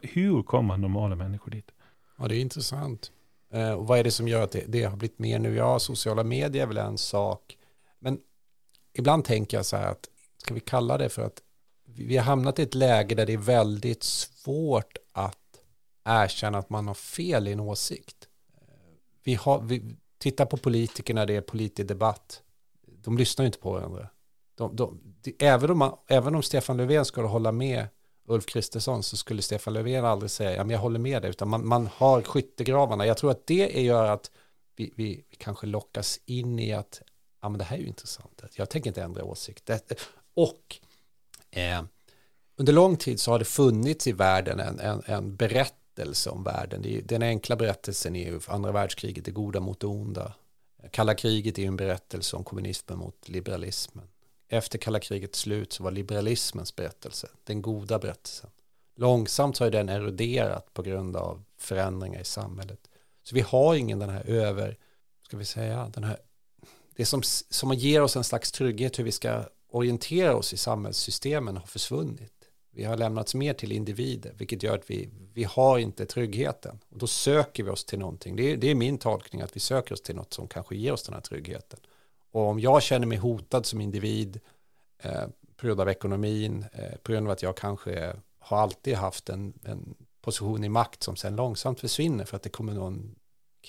hur 0.03 0.43
kommer 0.43 0.77
normala 0.77 1.17
människor 1.17 1.51
dit? 1.51 1.71
Ja, 2.19 2.29
det 2.29 2.37
är 2.37 2.41
intressant. 2.41 3.13
Eh, 3.51 3.73
och 3.73 3.87
vad 3.87 3.99
är 3.99 4.05
det 4.05 4.11
som 4.11 4.29
gör 4.29 4.43
att 4.43 4.53
det, 4.53 4.65
det, 4.69 4.85
har 4.85 4.97
blivit 4.97 5.19
mer 5.19 5.39
nu? 5.39 5.55
Ja, 5.55 5.79
sociala 5.79 6.25
medier 6.25 6.63
är 6.63 6.67
väl 6.67 6.79
en 6.79 6.99
sak. 6.99 7.59
Men 7.99 8.21
ibland 8.93 9.25
tänker 9.25 9.57
jag 9.57 9.67
så 9.67 9.77
här 9.77 9.87
att, 9.87 10.09
ska 10.37 10.55
vi 10.55 10.61
kalla 10.61 10.99
det 10.99 11.09
för 11.09 11.23
att 11.23 11.43
vi 11.85 12.17
har 12.17 12.25
hamnat 12.25 12.59
i 12.59 12.63
ett 12.63 12.75
läge 12.75 13.15
där 13.15 13.27
det 13.27 13.33
är 13.33 13.39
väldigt 13.39 14.03
svårt 14.03 14.97
att 15.13 15.39
erkänna 16.05 16.59
att 16.59 16.71
man 16.71 16.87
har 16.87 16.95
fel 16.95 17.49
i 17.49 17.53
en 17.53 17.61
åsikt. 17.61 18.29
vi 19.25 19.35
har, 19.35 19.61
vi, 19.61 19.97
titta 20.19 20.47
på 20.47 20.57
politiker 20.57 21.15
när 21.15 21.27
det 21.27 21.37
är 21.37 21.41
politisk 21.41 21.89
debatt. 21.89 22.43
De 22.87 23.19
lyssnar 23.19 23.43
ju 23.43 23.47
inte 23.47 23.59
på 23.59 23.73
varandra. 23.73 24.09
De, 24.55 24.77
de, 24.77 25.01
de, 25.23 25.37
även, 25.39 25.71
om 25.71 25.79
man, 25.79 25.97
även 26.07 26.35
om 26.35 26.43
Stefan 26.43 26.77
Löfven 26.77 27.05
skulle 27.05 27.27
hålla 27.27 27.53
med 27.53 27.87
Ulf 28.29 28.47
Kristersson 28.47 29.03
så 29.03 29.17
skulle 29.17 29.43
Stefan 29.43 29.75
Löfven 29.75 30.05
aldrig 30.05 30.31
säga 30.31 30.57
ja, 30.57 30.65
men 30.65 30.71
jag 30.71 30.81
håller 30.81 30.99
med 30.99 31.23
dig, 31.23 31.31
utan 31.31 31.49
man, 31.49 31.67
man 31.67 31.87
har 31.87 32.23
skyttegravarna. 32.23 33.07
Jag 33.07 33.17
tror 33.17 33.31
att 33.31 33.47
det 33.47 33.83
gör 33.83 34.05
att 34.05 34.31
vi, 34.77 34.93
vi, 34.97 35.25
vi 35.31 35.37
kanske 35.37 35.67
lockas 35.67 36.21
in 36.25 36.59
i 36.59 36.73
att 36.73 37.03
ja, 37.41 37.49
men 37.49 37.59
det 37.59 37.65
här 37.65 37.77
är 37.77 37.81
ju 37.81 37.87
intressant, 37.87 38.43
jag 38.55 38.71
tänker 38.71 38.91
inte 38.91 39.03
ändra 39.03 39.25
åsikt. 39.25 39.71
Och 40.35 40.77
eh, 41.51 41.83
under 42.57 42.73
lång 42.73 42.97
tid 42.97 43.21
så 43.21 43.31
har 43.31 43.39
det 43.39 43.45
funnits 43.45 44.07
i 44.07 44.13
världen 44.13 44.61
en, 44.61 44.81
en, 44.81 45.03
en 45.07 45.37
berättelse 45.37 46.31
om 46.31 46.45
världen. 46.45 47.03
Den 47.05 47.23
enkla 47.23 47.57
berättelsen 47.57 48.17
är 48.17 48.31
ju 48.31 48.41
andra 48.47 48.73
världskriget, 48.73 49.25
det 49.25 49.31
goda 49.31 49.61
mot 49.61 49.81
det 49.81 49.87
onda. 49.87 50.35
Kalla 50.91 51.15
kriget 51.15 51.59
är 51.59 51.63
ju 51.63 51.69
en 51.69 51.77
berättelse 51.77 52.37
om 52.37 52.45
kommunismen 52.45 52.99
mot 52.99 53.29
liberalismen. 53.29 54.09
Efter 54.49 54.79
kalla 54.79 55.01
krigets 55.01 55.39
slut 55.39 55.73
så 55.73 55.83
var 55.83 55.91
liberalismens 55.91 56.77
berättelse 56.77 57.29
den 57.45 57.63
goda 57.63 57.99
berättelsen. 57.99 58.51
Långsamt 58.95 59.59
har 59.59 59.71
den 59.71 59.89
eroderat 59.89 60.75
på 60.75 60.83
grund 60.83 61.17
av 61.17 61.43
förändringar 61.57 62.21
i 62.21 62.25
samhället. 62.25 62.89
Så 63.23 63.35
vi 63.35 63.41
har 63.41 63.75
ingen 63.75 63.99
den 63.99 64.11
här 64.11 64.27
över, 64.27 64.77
ska 65.23 65.37
vi 65.37 65.45
säga, 65.45 65.91
den 65.95 66.05
här, 66.05 66.19
det 66.99 67.05
som, 67.05 67.23
som 67.23 67.73
ger 67.75 68.03
oss 68.03 68.17
en 68.17 68.25
slags 68.25 68.53
trygghet 68.53 68.99
hur 68.99 69.05
vi 69.05 69.13
ska 69.13 69.45
orientera 69.71 70.37
oss 70.37 70.53
i 70.53 70.57
samhällssystemen 70.57 71.57
har 71.57 71.67
försvunnit. 71.67 72.33
Vi 72.71 72.85
har 72.85 72.97
lämnats 72.97 73.35
mer 73.35 73.55
till 73.55 73.73
individer, 73.73 74.33
vilket 74.37 74.63
gör 74.63 74.75
att 74.75 74.91
vi, 74.91 75.09
vi 75.35 75.45
har 75.45 75.79
inte 75.79 76.07
tryggheten. 76.07 76.79
Och 76.89 76.99
då 76.99 77.07
söker 77.07 77.63
vi 77.63 77.71
oss 77.71 77.85
till 77.85 77.99
någonting. 77.99 78.37
Det 78.37 78.53
är, 78.53 78.57
det 78.57 78.71
är 78.71 78.75
min 78.75 78.99
tolkning 78.99 79.43
att 79.43 79.57
vi 79.57 79.61
söker 79.61 79.95
oss 79.95 80.01
till 80.01 80.17
något 80.17 80.35
som 80.35 80.49
kanske 80.49 80.77
ger 80.77 80.93
oss 80.93 81.03
den 81.03 81.15
här 81.15 81.21
tryggheten. 81.21 81.81
Och 82.31 82.43
om 82.43 82.61
jag 82.61 82.83
känner 82.83 83.07
mig 83.07 83.19
hotad 83.19 83.67
som 83.67 83.81
individ 83.81 84.41
eh, 84.99 85.25
på 85.57 85.67
grund 85.67 85.81
av 85.81 85.89
ekonomin, 85.89 86.65
eh, 86.73 86.99
på 87.03 87.13
grund 87.13 87.27
av 87.27 87.33
att 87.33 87.43
jag 87.43 87.57
kanske 87.57 88.17
har 88.39 88.59
alltid 88.59 88.95
haft 88.95 89.29
en, 89.29 89.53
en 89.65 89.95
position 90.21 90.65
i 90.65 90.69
makt 90.69 91.03
som 91.03 91.17
sen 91.17 91.37
långsamt 91.37 91.81
försvinner 91.81 92.25
för 92.25 92.37
att 92.37 92.43
det 92.43 92.51
kommer 92.51 92.73
någon 92.73 93.15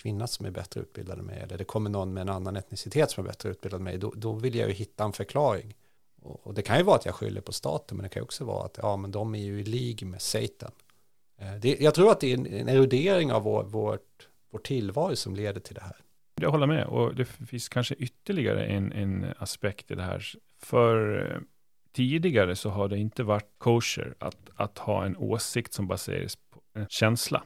kvinna 0.01 0.27
som 0.27 0.45
är 0.45 0.51
bättre 0.51 0.81
utbildad 0.81 1.19
än 1.19 1.25
mig 1.25 1.39
eller 1.39 1.57
det 1.57 1.63
kommer 1.63 1.89
någon 1.89 2.13
med 2.13 2.21
en 2.21 2.29
annan 2.29 2.55
etnicitet 2.55 3.11
som 3.11 3.25
är 3.25 3.29
bättre 3.29 3.49
utbildad 3.49 3.79
än 3.79 3.83
mig, 3.83 3.97
då, 3.97 4.13
då 4.15 4.33
vill 4.33 4.55
jag 4.55 4.67
ju 4.67 4.73
hitta 4.73 5.03
en 5.03 5.13
förklaring. 5.13 5.75
Och, 6.21 6.47
och, 6.47 6.53
det 6.53 6.61
kan 6.61 6.77
ju 6.77 6.83
vara 6.83 6.95
att 6.95 7.05
jag 7.05 7.15
skyller 7.15 7.41
på 7.41 7.51
staten, 7.51 7.97
men 7.97 8.03
det 8.03 8.09
kan 8.09 8.19
ju 8.19 8.23
också 8.23 8.45
vara 8.45 8.65
att 8.65 8.79
ja, 8.81 8.97
men 8.97 9.11
de 9.11 9.35
är 9.35 9.39
ju 9.39 9.59
i 9.59 9.63
lig 9.63 10.05
med 10.05 10.21
Satan. 10.21 10.71
Eh, 11.37 11.55
det, 11.55 11.79
jag 11.79 11.93
tror 11.93 12.11
att 12.11 12.19
det 12.19 12.33
är 12.33 12.37
en, 12.37 12.45
en 12.45 12.69
erodering 12.69 13.31
av 13.31 13.43
vår, 13.43 13.63
vårt, 13.63 14.27
vår 14.49 14.59
tillvaro 14.59 15.15
som 15.15 15.35
leder 15.35 15.61
till 15.61 15.75
det 15.75 15.81
här. 15.81 15.95
Jag 16.41 16.51
håller 16.51 16.67
med 16.67 16.85
och 16.85 17.15
det 17.15 17.25
finns 17.25 17.69
kanske 17.69 17.95
ytterligare 17.95 18.65
en, 18.65 18.91
en 18.91 19.33
aspekt 19.37 19.91
i 19.91 19.95
det 19.95 20.03
här. 20.03 20.25
För 20.59 21.25
eh, 21.31 21.41
tidigare 21.91 22.55
så 22.55 22.69
har 22.69 22.87
det 22.87 22.97
inte 22.97 23.23
varit 23.23 23.49
kosher 23.57 24.15
att, 24.19 24.49
att 24.55 24.77
ha 24.77 25.05
en 25.05 25.17
åsikt 25.17 25.73
som 25.73 25.87
baseras 25.87 26.35
på 26.35 26.61
en 26.73 26.87
känsla. 26.89 27.43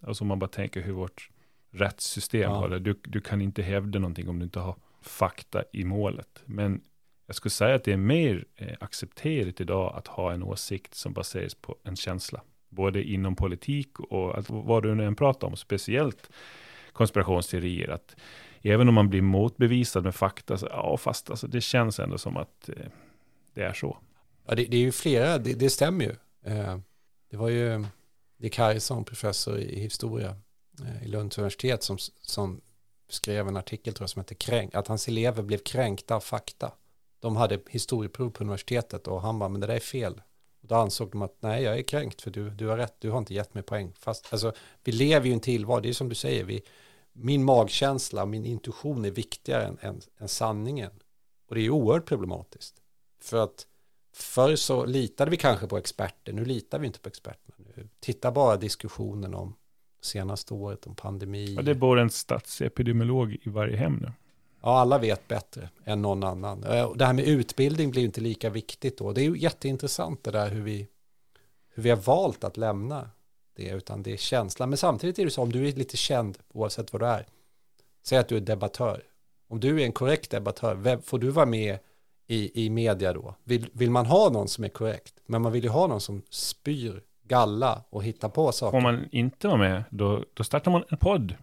Alltså 0.00 0.24
om 0.24 0.28
man 0.28 0.38
bara 0.38 0.50
tänker 0.50 0.80
hur 0.80 0.92
vårt 0.92 1.30
rättssystem 1.70 2.40
ja. 2.40 2.48
har 2.48 2.68
det. 2.68 2.78
Du, 2.78 3.00
du 3.02 3.20
kan 3.20 3.40
inte 3.40 3.62
hävda 3.62 3.98
någonting 3.98 4.28
om 4.28 4.38
du 4.38 4.44
inte 4.44 4.60
har 4.60 4.76
fakta 5.02 5.64
i 5.72 5.84
målet. 5.84 6.42
Men 6.44 6.80
jag 7.26 7.36
skulle 7.36 7.50
säga 7.50 7.74
att 7.74 7.84
det 7.84 7.92
är 7.92 7.96
mer 7.96 8.44
eh, 8.56 8.76
accepterat 8.80 9.60
idag 9.60 9.94
att 9.96 10.06
ha 10.06 10.32
en 10.32 10.42
åsikt 10.42 10.94
som 10.94 11.12
baseras 11.12 11.54
på 11.54 11.76
en 11.84 11.96
känsla. 11.96 12.40
Både 12.68 13.02
inom 13.02 13.36
politik 13.36 14.00
och 14.00 14.38
att, 14.38 14.50
vad 14.50 14.82
du 14.82 14.94
nu 14.94 15.04
än 15.04 15.16
pratar 15.16 15.46
om, 15.46 15.56
speciellt 15.56 16.30
konspirationsteorier. 16.92 17.88
Att 17.88 18.16
även 18.62 18.88
om 18.88 18.94
man 18.94 19.08
blir 19.08 19.22
motbevisad 19.22 20.04
med 20.04 20.14
fakta, 20.14 20.58
så, 20.58 20.66
ja 20.70 20.96
fast 20.96 21.30
alltså, 21.30 21.46
det 21.46 21.60
känns 21.60 22.00
ändå 22.00 22.18
som 22.18 22.36
att 22.36 22.68
eh, 22.68 22.86
det 23.54 23.62
är 23.62 23.72
så. 23.72 23.98
Ja, 24.46 24.54
det, 24.54 24.64
det, 24.64 24.76
är 24.76 24.80
ju 24.80 24.92
flera, 24.92 25.38
det, 25.38 25.54
det 25.54 25.70
stämmer 25.70 26.04
ju. 26.04 26.14
Eh, 26.52 26.78
det 27.30 27.36
var 27.36 27.48
ju 27.48 27.84
Dick 28.36 28.58
Harrison, 28.58 29.04
professor 29.04 29.58
i 29.58 29.80
historia 29.80 30.36
Eh, 30.86 31.04
i 31.04 31.08
Lunds 31.08 31.38
universitet, 31.38 31.82
som, 31.82 31.98
som 32.20 32.60
skrev 33.08 33.48
en 33.48 33.56
artikel 33.56 33.94
tror 33.94 34.02
jag 34.02 34.10
som 34.10 34.20
heter 34.20 34.34
Kränk, 34.34 34.74
att 34.74 34.88
hans 34.88 35.08
elever 35.08 35.42
blev 35.42 35.58
kränkta 35.58 36.14
av 36.14 36.20
fakta. 36.20 36.72
De 37.20 37.36
hade 37.36 37.60
historieprov 37.70 38.30
på 38.30 38.44
universitetet 38.44 39.08
och 39.08 39.22
han 39.22 39.38
bara, 39.38 39.48
men 39.48 39.60
det 39.60 39.66
där 39.66 39.74
är 39.74 39.80
fel. 39.80 40.22
Och 40.62 40.68
då 40.68 40.74
ansåg 40.74 41.10
de 41.10 41.22
att 41.22 41.36
nej, 41.40 41.62
jag 41.62 41.78
är 41.78 41.82
kränkt 41.82 42.22
för 42.22 42.30
du, 42.30 42.50
du 42.50 42.66
har 42.66 42.76
rätt, 42.76 42.94
du 42.98 43.10
har 43.10 43.18
inte 43.18 43.34
gett 43.34 43.54
mig 43.54 43.62
poäng. 43.62 43.92
Fast 43.98 44.32
alltså, 44.32 44.52
vi 44.84 44.92
lever 44.92 45.26
ju 45.26 45.32
i 45.32 45.34
en 45.34 45.40
tillvaro, 45.40 45.80
det 45.80 45.88
är 45.88 45.92
som 45.92 46.08
du 46.08 46.14
säger, 46.14 46.44
vi, 46.44 46.62
min 47.12 47.44
magkänsla, 47.44 48.26
min 48.26 48.44
intuition 48.44 49.04
är 49.04 49.10
viktigare 49.10 49.64
än, 49.64 49.78
än, 49.80 50.00
än 50.18 50.28
sanningen. 50.28 50.92
Och 51.48 51.54
det 51.54 51.60
är 51.60 51.62
ju 51.62 51.70
oerhört 51.70 52.06
problematiskt. 52.06 52.74
För 53.20 53.36
att 53.36 53.66
förr 54.12 54.56
så 54.56 54.84
litade 54.84 55.30
vi 55.30 55.36
kanske 55.36 55.66
på 55.66 55.78
experter, 55.78 56.32
nu 56.32 56.44
litar 56.44 56.78
vi 56.78 56.86
inte 56.86 57.00
på 57.00 57.08
experterna. 57.08 57.54
Nu. 57.76 57.88
Titta 58.00 58.32
bara 58.32 58.56
diskussionen 58.56 59.34
om 59.34 59.54
senaste 60.00 60.54
året, 60.54 60.86
om 60.86 60.94
pandemi. 60.94 61.54
Ja, 61.54 61.62
det 61.62 61.74
bor 61.74 61.98
en 61.98 62.10
statsepidemiolog 62.10 63.32
i 63.42 63.50
varje 63.50 63.76
hem 63.76 63.96
nu. 63.96 64.12
Ja, 64.62 64.78
alla 64.78 64.98
vet 64.98 65.28
bättre 65.28 65.68
än 65.84 66.02
någon 66.02 66.24
annan. 66.24 66.64
Eh, 66.64 66.92
det 66.94 67.04
här 67.04 67.12
med 67.12 67.24
utbildning 67.24 67.90
blir 67.90 68.04
inte 68.04 68.20
lika 68.20 68.50
viktigt 68.50 68.98
då. 68.98 69.12
Det 69.12 69.20
är 69.20 69.24
ju 69.24 69.38
jätteintressant 69.38 70.24
det 70.24 70.30
där 70.30 70.50
hur 70.50 70.62
vi, 70.62 70.88
hur 71.74 71.82
vi 71.82 71.90
har 71.90 71.96
valt 71.96 72.44
att 72.44 72.56
lämna 72.56 73.10
det, 73.56 73.70
utan 73.70 74.02
det 74.02 74.12
är 74.12 74.16
känslan. 74.16 74.68
Men 74.68 74.78
samtidigt 74.78 75.18
är 75.18 75.24
det 75.24 75.30
så, 75.30 75.42
om 75.42 75.52
du 75.52 75.68
är 75.68 75.72
lite 75.72 75.96
känd, 75.96 76.38
oavsett 76.52 76.92
vad 76.92 77.02
du 77.02 77.06
är, 77.06 77.26
säg 78.02 78.18
att 78.18 78.28
du 78.28 78.36
är 78.36 78.40
debattör. 78.40 79.02
Om 79.48 79.60
du 79.60 79.80
är 79.80 79.84
en 79.84 79.92
korrekt 79.92 80.30
debattör, 80.30 81.00
får 81.02 81.18
du 81.18 81.30
vara 81.30 81.46
med 81.46 81.78
i, 82.26 82.64
i 82.66 82.70
media 82.70 83.12
då? 83.12 83.34
Vill, 83.44 83.70
vill 83.72 83.90
man 83.90 84.06
ha 84.06 84.30
någon 84.30 84.48
som 84.48 84.64
är 84.64 84.68
korrekt? 84.68 85.14
Men 85.26 85.42
man 85.42 85.52
vill 85.52 85.64
ju 85.64 85.70
ha 85.70 85.86
någon 85.86 86.00
som 86.00 86.22
spyr 86.30 87.02
galla 87.30 87.82
och 87.90 88.04
hittar 88.04 88.28
på 88.28 88.52
saker. 88.52 88.76
Om 88.76 88.82
man 88.82 89.08
inte 89.12 89.48
var 89.48 89.56
med, 89.56 89.84
då, 89.90 90.24
då 90.34 90.44
startar 90.44 90.70
man 90.70 90.84
en 90.88 90.98
podd. 90.98 91.34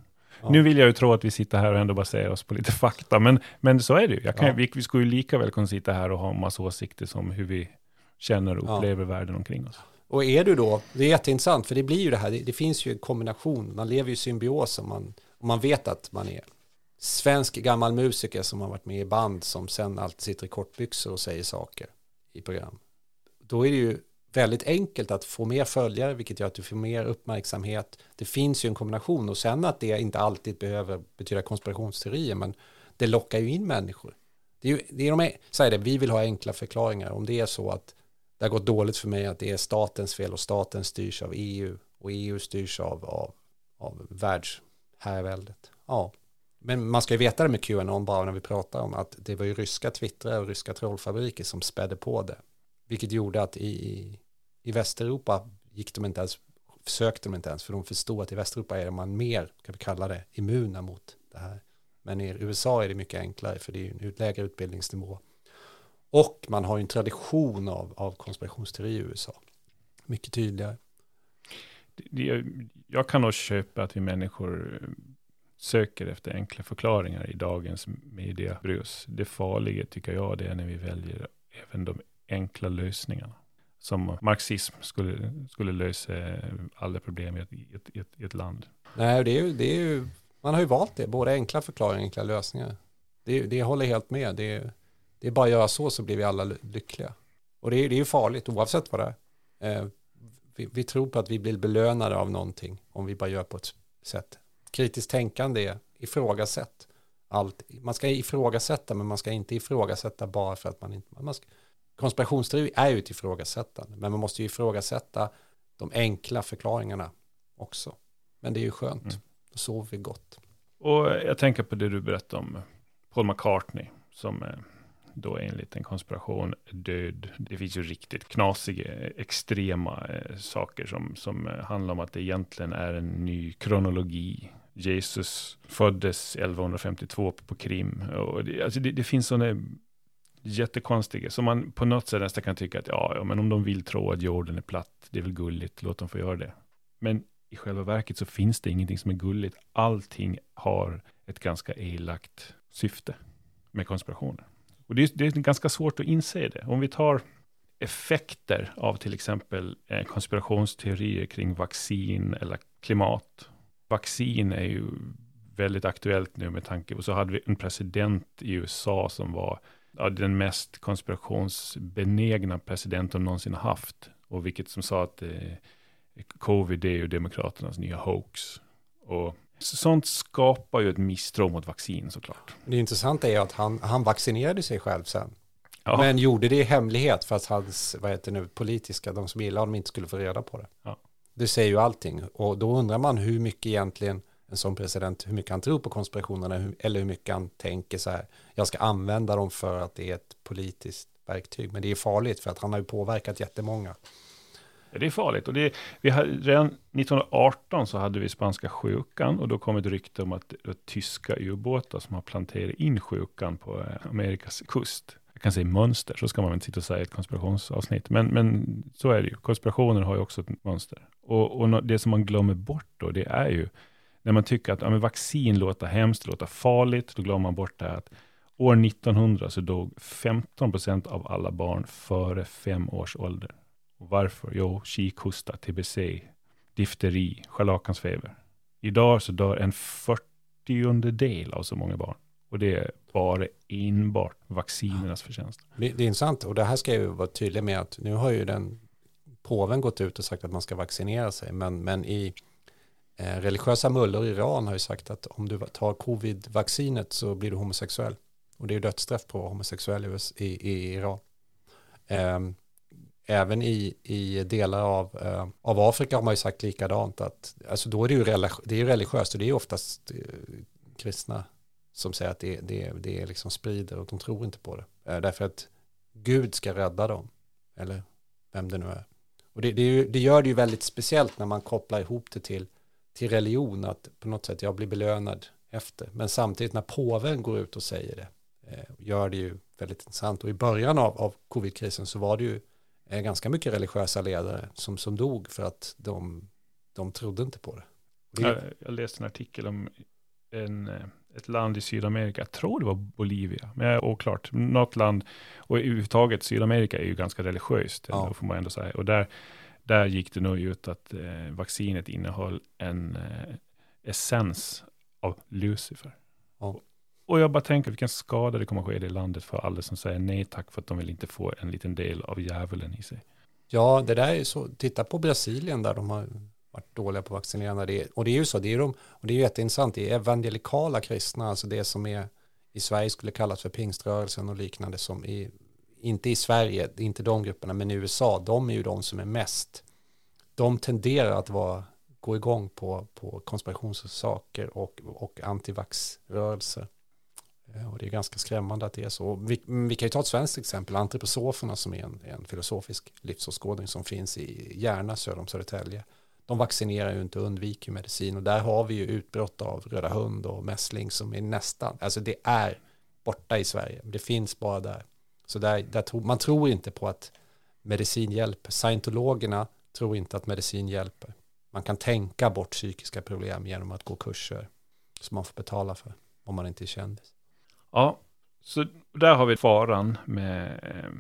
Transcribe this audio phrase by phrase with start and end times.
[0.42, 0.50] Ja.
[0.50, 2.72] Nu vill jag ju tro att vi sitter här och ändå baserar oss på lite
[2.84, 4.22] fakta, men, men så är det ju.
[4.24, 4.54] Jag kan, ja.
[4.54, 7.32] vi, vi skulle ju lika väl kunna sitta här och ha en massa åsikter som
[7.32, 7.70] hur vi
[8.18, 9.10] känner och upplever ja.
[9.10, 9.80] världen omkring oss.
[10.08, 12.54] Och är du då, det är jätteintressant, för det blir ju det här, det, det
[12.54, 16.12] finns ju en kombination, man lever ju i symbios om man, om man vet att
[16.12, 16.42] man är
[16.98, 21.12] svensk gammal musiker som har varit med i band som sen alltid sitter i kortbyxor
[21.12, 21.88] och säger saker
[22.34, 22.80] i program.
[23.40, 23.98] Då är det ju
[24.38, 28.00] väldigt enkelt att få mer följare, vilket gör att du får mer uppmärksamhet.
[28.16, 32.54] Det finns ju en kombination och sen att det inte alltid behöver betyda konspirationsteorier, men
[32.98, 34.18] det lockar ju in människor.
[34.62, 37.12] Det är ju, det är de, säger det, vi vill ha enkla förklaringar.
[37.12, 37.96] Om det är så att
[38.38, 41.32] det har gått dåligt för mig, att det är statens fel och staten styrs av
[41.36, 43.34] EU och EU styrs av, av,
[43.78, 45.72] av världsherraväldet.
[45.88, 46.12] Ja,
[46.60, 49.36] men man ska ju veta det med Qanon bara när vi pratar om att det
[49.36, 52.38] var ju ryska twittrar och ryska trollfabriker som spädde på det.
[52.88, 54.20] Vilket gjorde att i, i
[54.68, 56.40] i Västeuropa gick de inte ens,
[56.84, 59.80] försökte de inte ens, för de förstod att i Västeuropa är man mer, kan vi
[59.80, 61.62] kalla det, immuna mot det här.
[62.02, 65.20] Men i USA är det mycket enklare, för det är ju en lägre utbildningsnivå.
[66.10, 69.42] Och man har ju en tradition av, av konspirationsteori i USA.
[70.06, 70.76] Mycket tydligare.
[72.88, 74.90] Jag kan nog köpa att vi människor eh,
[75.58, 79.06] söker efter enkla förklaringar i dagens mediebrus.
[79.08, 83.36] Det farliga tycker jag det är när vi väljer även de enkla lösningarna.
[83.80, 86.44] Som marxism skulle, skulle lösa eh,
[86.76, 88.66] alla problem i ett, i ett, i ett, land.
[88.96, 90.08] Nej, det är, ju, det är ju,
[90.42, 92.76] man har ju valt det, både enkla förklaringar och enkla lösningar.
[93.24, 94.36] Det, det håller helt med.
[94.36, 94.72] Det,
[95.20, 97.14] det är bara att göra så så blir vi alla lyckliga.
[97.60, 99.14] Och det är, det är ju farligt oavsett vad det
[99.60, 99.82] är.
[99.82, 99.88] Eh,
[100.56, 103.58] vi, vi, tror på att vi blir belönade av någonting om vi bara gör på
[103.58, 104.40] ett sätt.
[104.72, 106.88] Kritiskt tänkande är, ifrågasätt
[107.28, 107.64] allt.
[107.68, 111.24] Man ska ifrågasätta, men man ska inte ifrågasätta bara för att man inte...
[111.24, 111.46] Man ska,
[111.98, 115.30] konspirationsteori är ju ett ifrågasättande, men man måste ju ifrågasätta
[115.78, 117.12] de enkla förklaringarna
[117.58, 117.96] också.
[118.40, 119.16] Men det är ju skönt, mm.
[119.52, 120.40] då sover vi gott.
[120.80, 122.58] Och jag tänker på det du berättade om
[123.14, 124.44] Paul McCartney, som
[125.14, 127.30] då enligt en konspiration död.
[127.38, 132.74] Det finns ju riktigt knasiga, extrema eh, saker som, som handlar om att det egentligen
[132.74, 134.52] är en ny kronologi.
[134.74, 138.02] Jesus föddes 1152 på Krim.
[138.02, 139.62] Och det, alltså det, det finns sådana
[140.48, 143.64] jättekonstiga, som man på något sätt nästan kan tycka att ja, ja, men om de
[143.64, 146.54] vill tro att jorden är platt, det är väl gulligt, låt dem få göra det.
[147.00, 149.58] Men i själva verket så finns det ingenting som är gulligt.
[149.74, 153.16] Allting har ett ganska elakt syfte
[153.72, 154.48] med konspirationer.
[154.88, 156.66] Och det är, det är ganska svårt att inse det.
[156.68, 157.22] Om vi tar
[157.80, 163.50] effekter av till exempel eh, konspirationsteorier kring vaccin eller klimat.
[163.88, 164.84] Vaccin är ju
[165.56, 169.60] väldigt aktuellt nu med tanke på så hade vi en president i USA som var
[169.98, 174.10] ja, den mest konspirationsbenägna president de någonsin haft.
[174.28, 175.30] Och vilket som sa att eh,
[176.38, 178.62] covid är ju demokraternas nya hoax.
[179.06, 182.56] Och Sånt skapar ju ett misstro mot vaccin såklart.
[182.66, 185.36] Det intressanta är att han, han vaccinerade sig själv sen.
[185.84, 185.98] Ja.
[185.98, 189.62] Men gjorde det i hemlighet för att hans, vad heter nu, politiska, de som gillar
[189.62, 190.68] honom inte skulle få reda på det.
[190.84, 190.98] Ja.
[191.34, 192.24] Det säger ju allting.
[192.34, 195.90] Och då undrar man hur mycket egentligen en sån president, hur mycket han tror på
[195.90, 200.12] konspirationerna eller hur mycket han tänker så här, jag ska använda dem för att det
[200.12, 201.74] är ett politiskt verktyg.
[201.74, 203.96] Men det är farligt för att han har ju påverkat jättemånga.
[204.92, 205.48] Det är farligt.
[205.48, 209.86] Och det, vi hade, redan 1918 så hade vi spanska sjukan och då kom ett
[209.86, 214.64] rykte om att det var tyska ubåtar som har planterat in sjukan på eh, Amerikas
[214.68, 215.18] kust.
[215.34, 218.10] Jag kan säga mönster, så ska man inte sitta och säga ett konspirationsavsnitt.
[218.10, 219.36] Men, men så är det ju.
[219.36, 221.08] Konspirationer har ju också ett mönster.
[221.22, 223.70] Och, och det som man glömmer bort då, det är ju
[224.28, 227.80] när man tycker att ja, men vaccin låter hemskt, låter farligt, då glömmer man bort
[227.80, 228.10] det här att
[228.58, 233.52] år 1900 så dog 15 procent av alla barn före fem års ålder.
[233.98, 234.52] Och varför?
[234.56, 235.98] Jo, kikhosta, tbc,
[236.74, 238.36] difteri, scharlakansfeber.
[238.82, 242.16] Idag så dör en fyrtiondel av så många barn.
[242.50, 245.60] Och det är bara enbart vaccinernas förtjänst.
[245.76, 248.14] Det, det är intressant och det här ska jag ju vara tydlig med att nu
[248.14, 248.80] har ju den
[249.42, 251.52] påven gått ut och sagt att man ska vaccinera sig.
[251.52, 252.34] Men, men i
[253.20, 257.52] Eh, religiösa mullor i Iran har ju sagt att om du tar covid-vaccinet så blir
[257.52, 258.16] du homosexuell.
[258.58, 261.20] Och det är dödsstraff på homosexuell i, i, i Iran.
[262.10, 262.56] Um,
[263.26, 267.90] även i, i delar av, eh, av Afrika har man ju sagt likadant att alltså
[267.90, 270.18] då är det ju religi det är religiöst och det är oftast eh,
[270.98, 271.44] kristna
[271.94, 274.86] som säger att det, det, det är liksom sprider och de tror inte på det.
[275.04, 275.68] Därför att
[276.14, 277.30] Gud ska rädda dem,
[277.76, 278.04] eller
[278.52, 279.06] vem det nu är.
[279.54, 282.32] Och det, det, är ju, det, gör det ju väldigt speciellt när man kopplar ihop
[282.32, 282.68] det till,
[283.18, 286.10] till religion, att på något sätt jag blir belönad efter.
[286.14, 288.28] Men samtidigt när påven går ut och säger det,
[288.72, 290.44] eh, gör det ju väldigt intressant.
[290.44, 292.62] Och i början av, av covid-krisen så var det ju
[293.10, 296.50] ganska mycket religiösa ledare som, som dog för att de,
[296.94, 297.84] de trodde inte på det.
[298.32, 299.90] det jag, jag läste en artikel om
[300.52, 304.50] en, eh, ett land i Sydamerika, jag tror det var Bolivia, men jag är oklart,
[304.52, 305.24] något land,
[305.58, 308.34] och överhuvudtaget Sydamerika är ju ganska religiöst, ja.
[308.34, 309.28] får man ändå säga, och där,
[309.88, 313.56] där gick det nog ut att eh, vaccinet innehöll en eh,
[314.04, 314.84] essens
[315.20, 316.16] av Lucifer.
[316.60, 316.82] Ja.
[317.26, 319.82] Och jag bara tänker vilken skada det kommer att ske i det landet för alla
[319.82, 322.94] som säger nej tack för att de vill inte få en liten del av djävulen
[322.94, 323.24] i sig.
[323.68, 324.68] Ja, det där är så.
[324.78, 326.28] Titta på Brasilien där de har
[326.72, 328.08] varit dåliga på vaccinerande.
[328.16, 330.16] Och det är ju så, det är de, och det är ju jätteintressant, det är
[330.16, 332.28] evangelikala kristna, alltså det som är
[332.74, 335.50] i Sverige skulle kallas för pingströrelsen och liknande som i,
[336.02, 339.26] inte i Sverige, inte de grupperna, men i USA, de är ju de som är
[339.26, 339.84] mest,
[340.56, 341.84] de tenderar att vara,
[342.20, 346.88] gå igång på, på konspirationssaker och, och antivaxrörelser.
[347.74, 349.36] Eh, och det är ganska skrämmande att det är så.
[349.36, 353.88] Vi, vi kan ju ta ett svenskt exempel, antroposoferna som är en, en filosofisk livsåskådning
[353.88, 356.04] som finns i Järna söder om Södertälje.
[356.46, 360.10] De vaccinerar ju inte och undviker medicin och där har vi ju utbrott av röda
[360.10, 362.80] hund och mässling som är nästan, alltså det är
[363.24, 365.06] borta i Sverige, det finns bara där.
[365.48, 367.32] Så där, där tro, man tror inte på att
[367.82, 368.72] medicin hjälper.
[368.72, 369.68] Scientologerna
[369.98, 371.34] tror inte att medicin hjälper.
[371.72, 374.68] Man kan tänka bort psykiska problem genom att gå kurser
[375.22, 377.34] som man får betala för om man inte är kändis.
[377.92, 378.20] Ja,
[378.62, 381.12] så där har vi faran med eh,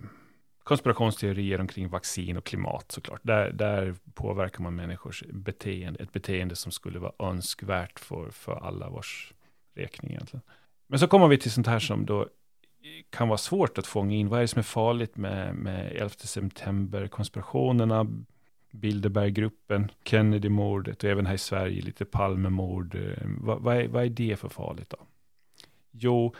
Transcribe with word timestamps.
konspirationsteorier 0.63 1.61
omkring 1.61 1.89
vaccin 1.89 2.38
och 2.38 2.43
klimat 2.43 2.91
såklart. 2.91 3.19
Där, 3.23 3.51
där 3.51 3.95
påverkar 4.13 4.63
man 4.63 4.75
människors 4.75 5.23
beteende, 5.30 6.03
ett 6.03 6.11
beteende 6.11 6.55
som 6.55 6.71
skulle 6.71 6.99
vara 6.99 7.13
önskvärt 7.19 7.99
för, 7.99 8.30
för 8.30 8.55
alla 8.55 8.89
vars 8.89 9.34
räkning 9.75 10.11
egentligen. 10.11 10.43
Men 10.88 10.99
så 10.99 11.07
kommer 11.07 11.28
vi 11.28 11.38
till 11.38 11.51
sånt 11.51 11.67
här 11.67 11.80
som 11.80 12.05
då 12.05 12.28
kan 13.09 13.27
vara 13.27 13.38
svårt 13.38 13.77
att 13.77 13.88
fånga 13.88 14.15
in. 14.15 14.29
Vad 14.29 14.39
är 14.39 14.41
det 14.41 14.47
som 14.47 14.59
är 14.59 14.63
farligt 14.63 15.17
med, 15.17 15.55
med 15.55 15.91
11 15.91 16.09
september-konspirationerna? 16.09 18.07
Bilderberggruppen, 18.71 19.91
Kennedy-mordet 20.03 21.03
och 21.03 21.09
även 21.09 21.25
här 21.25 21.33
i 21.33 21.38
Sverige 21.38 21.81
lite 21.81 22.05
Palmemord. 22.05 22.97
Vad, 23.41 23.61
vad, 23.61 23.77
är, 23.77 23.88
vad 23.88 24.05
är 24.05 24.09
det 24.09 24.39
för 24.39 24.49
farligt 24.49 24.89
då? 24.89 24.97
Jo, 25.91 26.35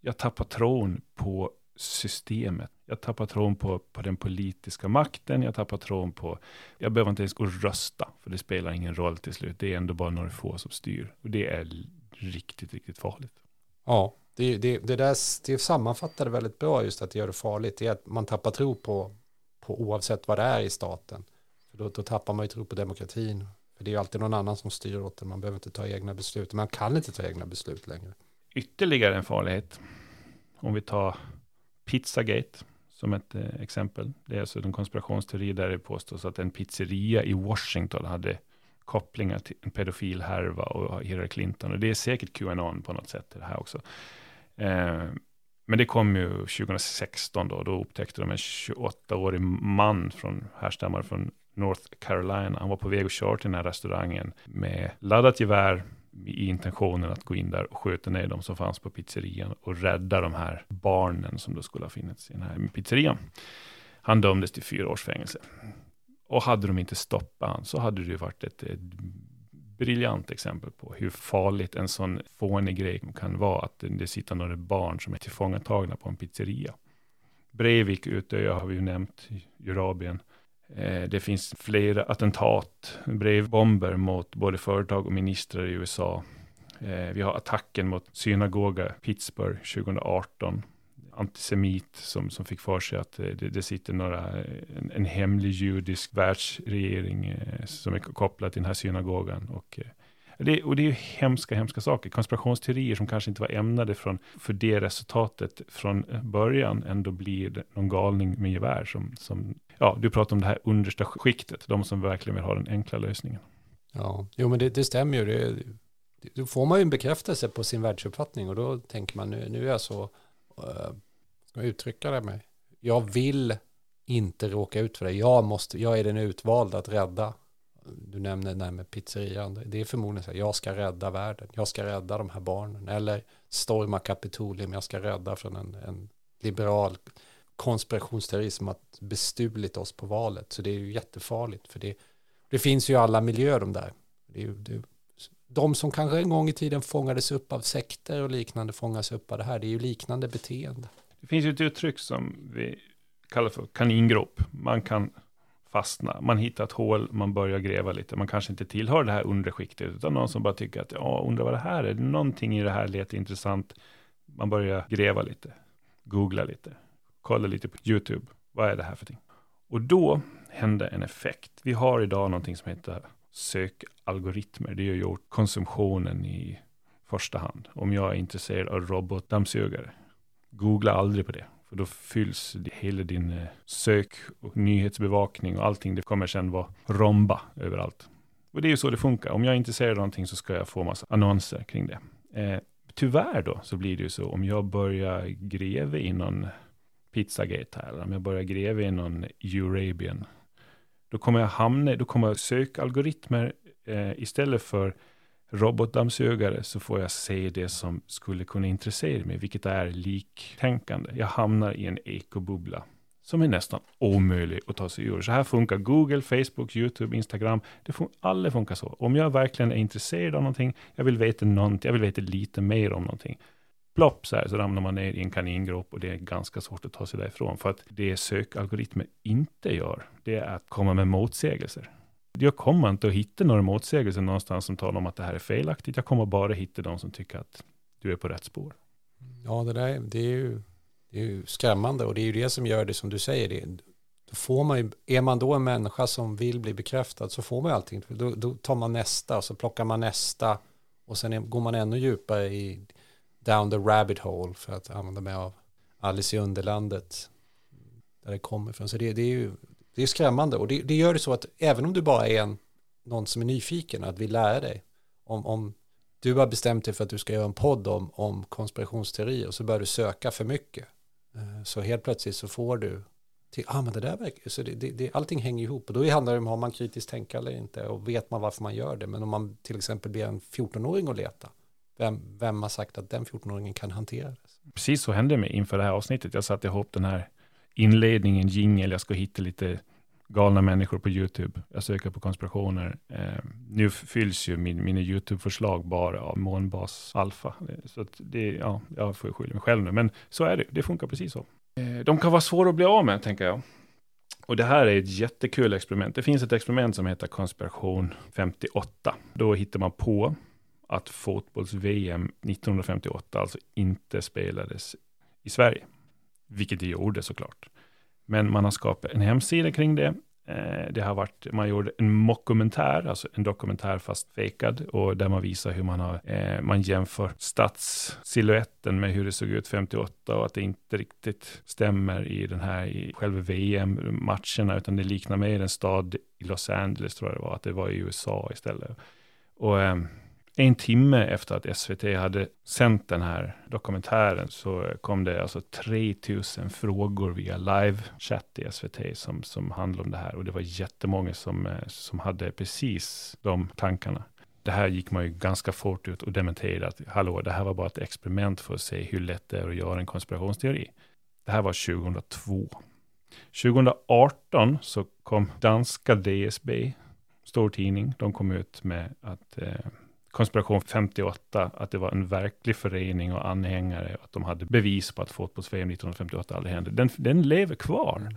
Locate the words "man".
18.06-18.26, 22.34-22.44, 25.26-25.40, 26.52-26.68, 49.40-50.10, 116.66-116.78, 119.16-119.30, 154.50-154.82, 156.20-156.38, 157.12-157.34, 158.16-158.26, 164.24-164.50, 224.82-224.94, 244.64-244.78, 245.20-245.38, 247.62-247.70, 248.74-248.92, 249.84-250.00, 251.60-251.74, 276.56-276.70, 278.30-278.40, 278.62-278.74, 279.28-279.56, 309.80-309.90, 318.50-318.64, 321.52-321.68, 325.28-325.42, 325.82-326.00, 326.60-326.82, 355.10-355.24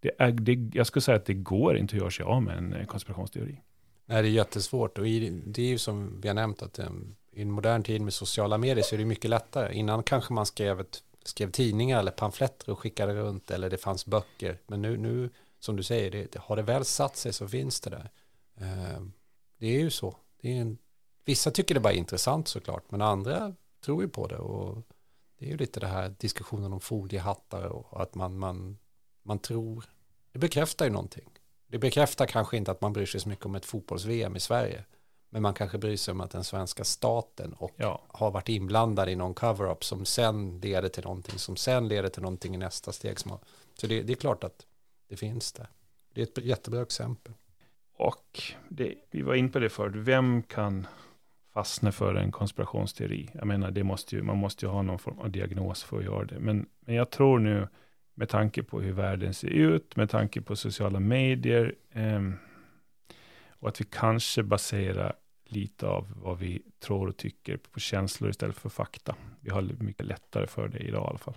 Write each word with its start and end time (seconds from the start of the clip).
Det 0.00 0.10
är, 0.18 0.30
det, 0.30 0.76
jag 0.76 0.86
skulle 0.86 1.00
säga 1.02 1.16
att 1.16 1.26
det 1.26 1.34
går 1.34 1.76
inte 1.76 1.96
att 1.96 2.00
göra 2.00 2.10
sig 2.10 2.24
av 2.24 2.42
med 2.42 2.58
en 2.58 2.72
eh, 2.72 2.86
konspirationsteori. 2.86 3.60
Nej, 4.06 4.22
det 4.22 4.28
är 4.28 4.30
jättesvårt 4.30 4.98
och 4.98 5.08
i, 5.08 5.42
det 5.46 5.62
är 5.62 5.66
ju 5.66 5.78
som 5.78 6.20
vi 6.20 6.28
har 6.28 6.34
nämnt 6.34 6.62
att 6.62 6.78
um, 6.78 7.16
i 7.32 7.42
en 7.42 7.50
modern 7.50 7.82
tid 7.82 8.00
med 8.00 8.12
sociala 8.12 8.58
medier 8.58 8.84
så 8.84 8.94
är 8.94 8.98
det 8.98 9.04
mycket 9.04 9.30
lättare. 9.30 9.74
Innan 9.74 10.02
kanske 10.02 10.32
man 10.32 10.46
skrev, 10.46 10.80
ett, 10.80 11.02
skrev 11.24 11.50
tidningar 11.50 11.98
eller 11.98 12.10
pamfletter 12.10 12.72
och 12.72 12.78
skickade 12.78 13.14
runt 13.14 13.50
eller 13.50 13.70
det 13.70 13.78
fanns 13.78 14.06
böcker. 14.06 14.58
Men 14.66 14.82
nu, 14.82 14.96
nu 14.96 15.30
som 15.60 15.76
du 15.76 15.82
säger, 15.82 16.10
det, 16.10 16.38
har 16.38 16.56
det 16.56 16.62
väl 16.62 16.84
satt 16.84 17.16
sig 17.16 17.32
så 17.32 17.48
finns 17.48 17.80
det 17.80 17.90
där. 17.90 18.10
Uh, 18.60 19.06
det 19.58 19.66
är 19.66 19.80
ju 19.80 19.90
så. 19.90 20.16
Det 20.40 20.56
är 20.56 20.60
en 20.60 20.78
Vissa 21.24 21.50
tycker 21.50 21.74
det 21.74 21.80
bara 21.80 21.92
är 21.92 21.96
intressant 21.96 22.48
såklart, 22.48 22.90
men 22.90 23.02
andra 23.02 23.54
tror 23.84 24.02
ju 24.02 24.08
på 24.08 24.26
det. 24.26 24.38
Och 24.38 24.82
det 25.38 25.46
är 25.46 25.50
ju 25.50 25.56
lite 25.56 25.80
det 25.80 25.86
här 25.86 26.14
diskussionen 26.18 26.72
om 26.72 26.80
foliehattar 26.80 27.66
och 27.66 28.02
att 28.02 28.14
man, 28.14 28.38
man, 28.38 28.78
man 29.22 29.38
tror. 29.38 29.84
Det 30.32 30.38
bekräftar 30.38 30.84
ju 30.84 30.90
någonting. 30.90 31.28
Det 31.66 31.78
bekräftar 31.78 32.26
kanske 32.26 32.56
inte 32.56 32.70
att 32.70 32.80
man 32.80 32.92
bryr 32.92 33.06
sig 33.06 33.20
så 33.20 33.28
mycket 33.28 33.46
om 33.46 33.54
ett 33.54 33.66
fotbolls-VM 33.66 34.36
i 34.36 34.40
Sverige. 34.40 34.84
Men 35.30 35.42
man 35.42 35.54
kanske 35.54 35.78
bryr 35.78 35.96
sig 35.96 36.12
om 36.12 36.20
att 36.20 36.30
den 36.30 36.44
svenska 36.44 36.84
staten 36.84 37.52
och 37.52 37.72
ja. 37.76 38.02
har 38.08 38.30
varit 38.30 38.48
inblandad 38.48 39.08
i 39.08 39.16
någon 39.16 39.34
cover-up 39.34 39.84
som 39.84 40.04
sen 40.04 40.60
leder 40.60 40.88
till 40.88 41.04
någonting 41.04 41.38
som 41.38 41.56
sen 41.56 41.88
leder 41.88 42.08
till 42.08 42.22
någonting 42.22 42.54
i 42.54 42.58
nästa 42.58 42.92
steg. 42.92 43.18
så 43.18 43.38
det, 43.80 44.02
det 44.02 44.12
är 44.12 44.16
klart 44.16 44.44
att 44.44 44.66
det 45.08 45.16
finns 45.16 45.52
det. 45.52 45.66
Det 46.14 46.20
är 46.20 46.24
ett 46.24 46.44
jättebra 46.44 46.82
exempel. 46.82 47.32
Och 47.96 48.42
det, 48.68 48.94
vi 49.10 49.22
var 49.22 49.34
in 49.34 49.52
på 49.52 49.58
det 49.58 49.68
förut, 49.68 49.92
vem 49.96 50.42
kan 50.42 50.86
fastna 51.52 51.92
för 51.92 52.14
en 52.14 52.32
konspirationsteori. 52.32 53.30
Jag 53.34 53.46
menar, 53.46 53.70
det 53.70 53.84
måste 53.84 54.16
ju, 54.16 54.22
man 54.22 54.38
måste 54.38 54.66
ju 54.66 54.72
ha 54.72 54.82
någon 54.82 54.98
form 54.98 55.18
av 55.18 55.30
diagnos 55.30 55.84
för 55.84 55.98
att 55.98 56.04
göra 56.04 56.24
det. 56.24 56.38
Men, 56.38 56.66
men 56.80 56.94
jag 56.94 57.10
tror 57.10 57.38
nu, 57.38 57.68
med 58.14 58.28
tanke 58.28 58.62
på 58.62 58.80
hur 58.80 58.92
världen 58.92 59.34
ser 59.34 59.48
ut, 59.48 59.96
med 59.96 60.10
tanke 60.10 60.40
på 60.40 60.56
sociala 60.56 61.00
medier, 61.00 61.74
eh, 61.92 62.30
och 63.48 63.68
att 63.68 63.80
vi 63.80 63.84
kanske 63.84 64.42
baserar 64.42 65.12
lite 65.44 65.86
av 65.86 66.06
vad 66.16 66.38
vi 66.38 66.62
tror 66.80 67.08
och 67.08 67.16
tycker 67.16 67.56
på 67.56 67.80
känslor 67.80 68.30
istället 68.30 68.56
för 68.56 68.68
fakta. 68.68 69.16
Vi 69.40 69.50
har 69.50 69.62
mycket 69.62 70.06
lättare 70.06 70.46
för 70.46 70.68
det 70.68 70.78
idag 70.78 71.04
i 71.04 71.08
alla 71.08 71.18
fall. 71.18 71.36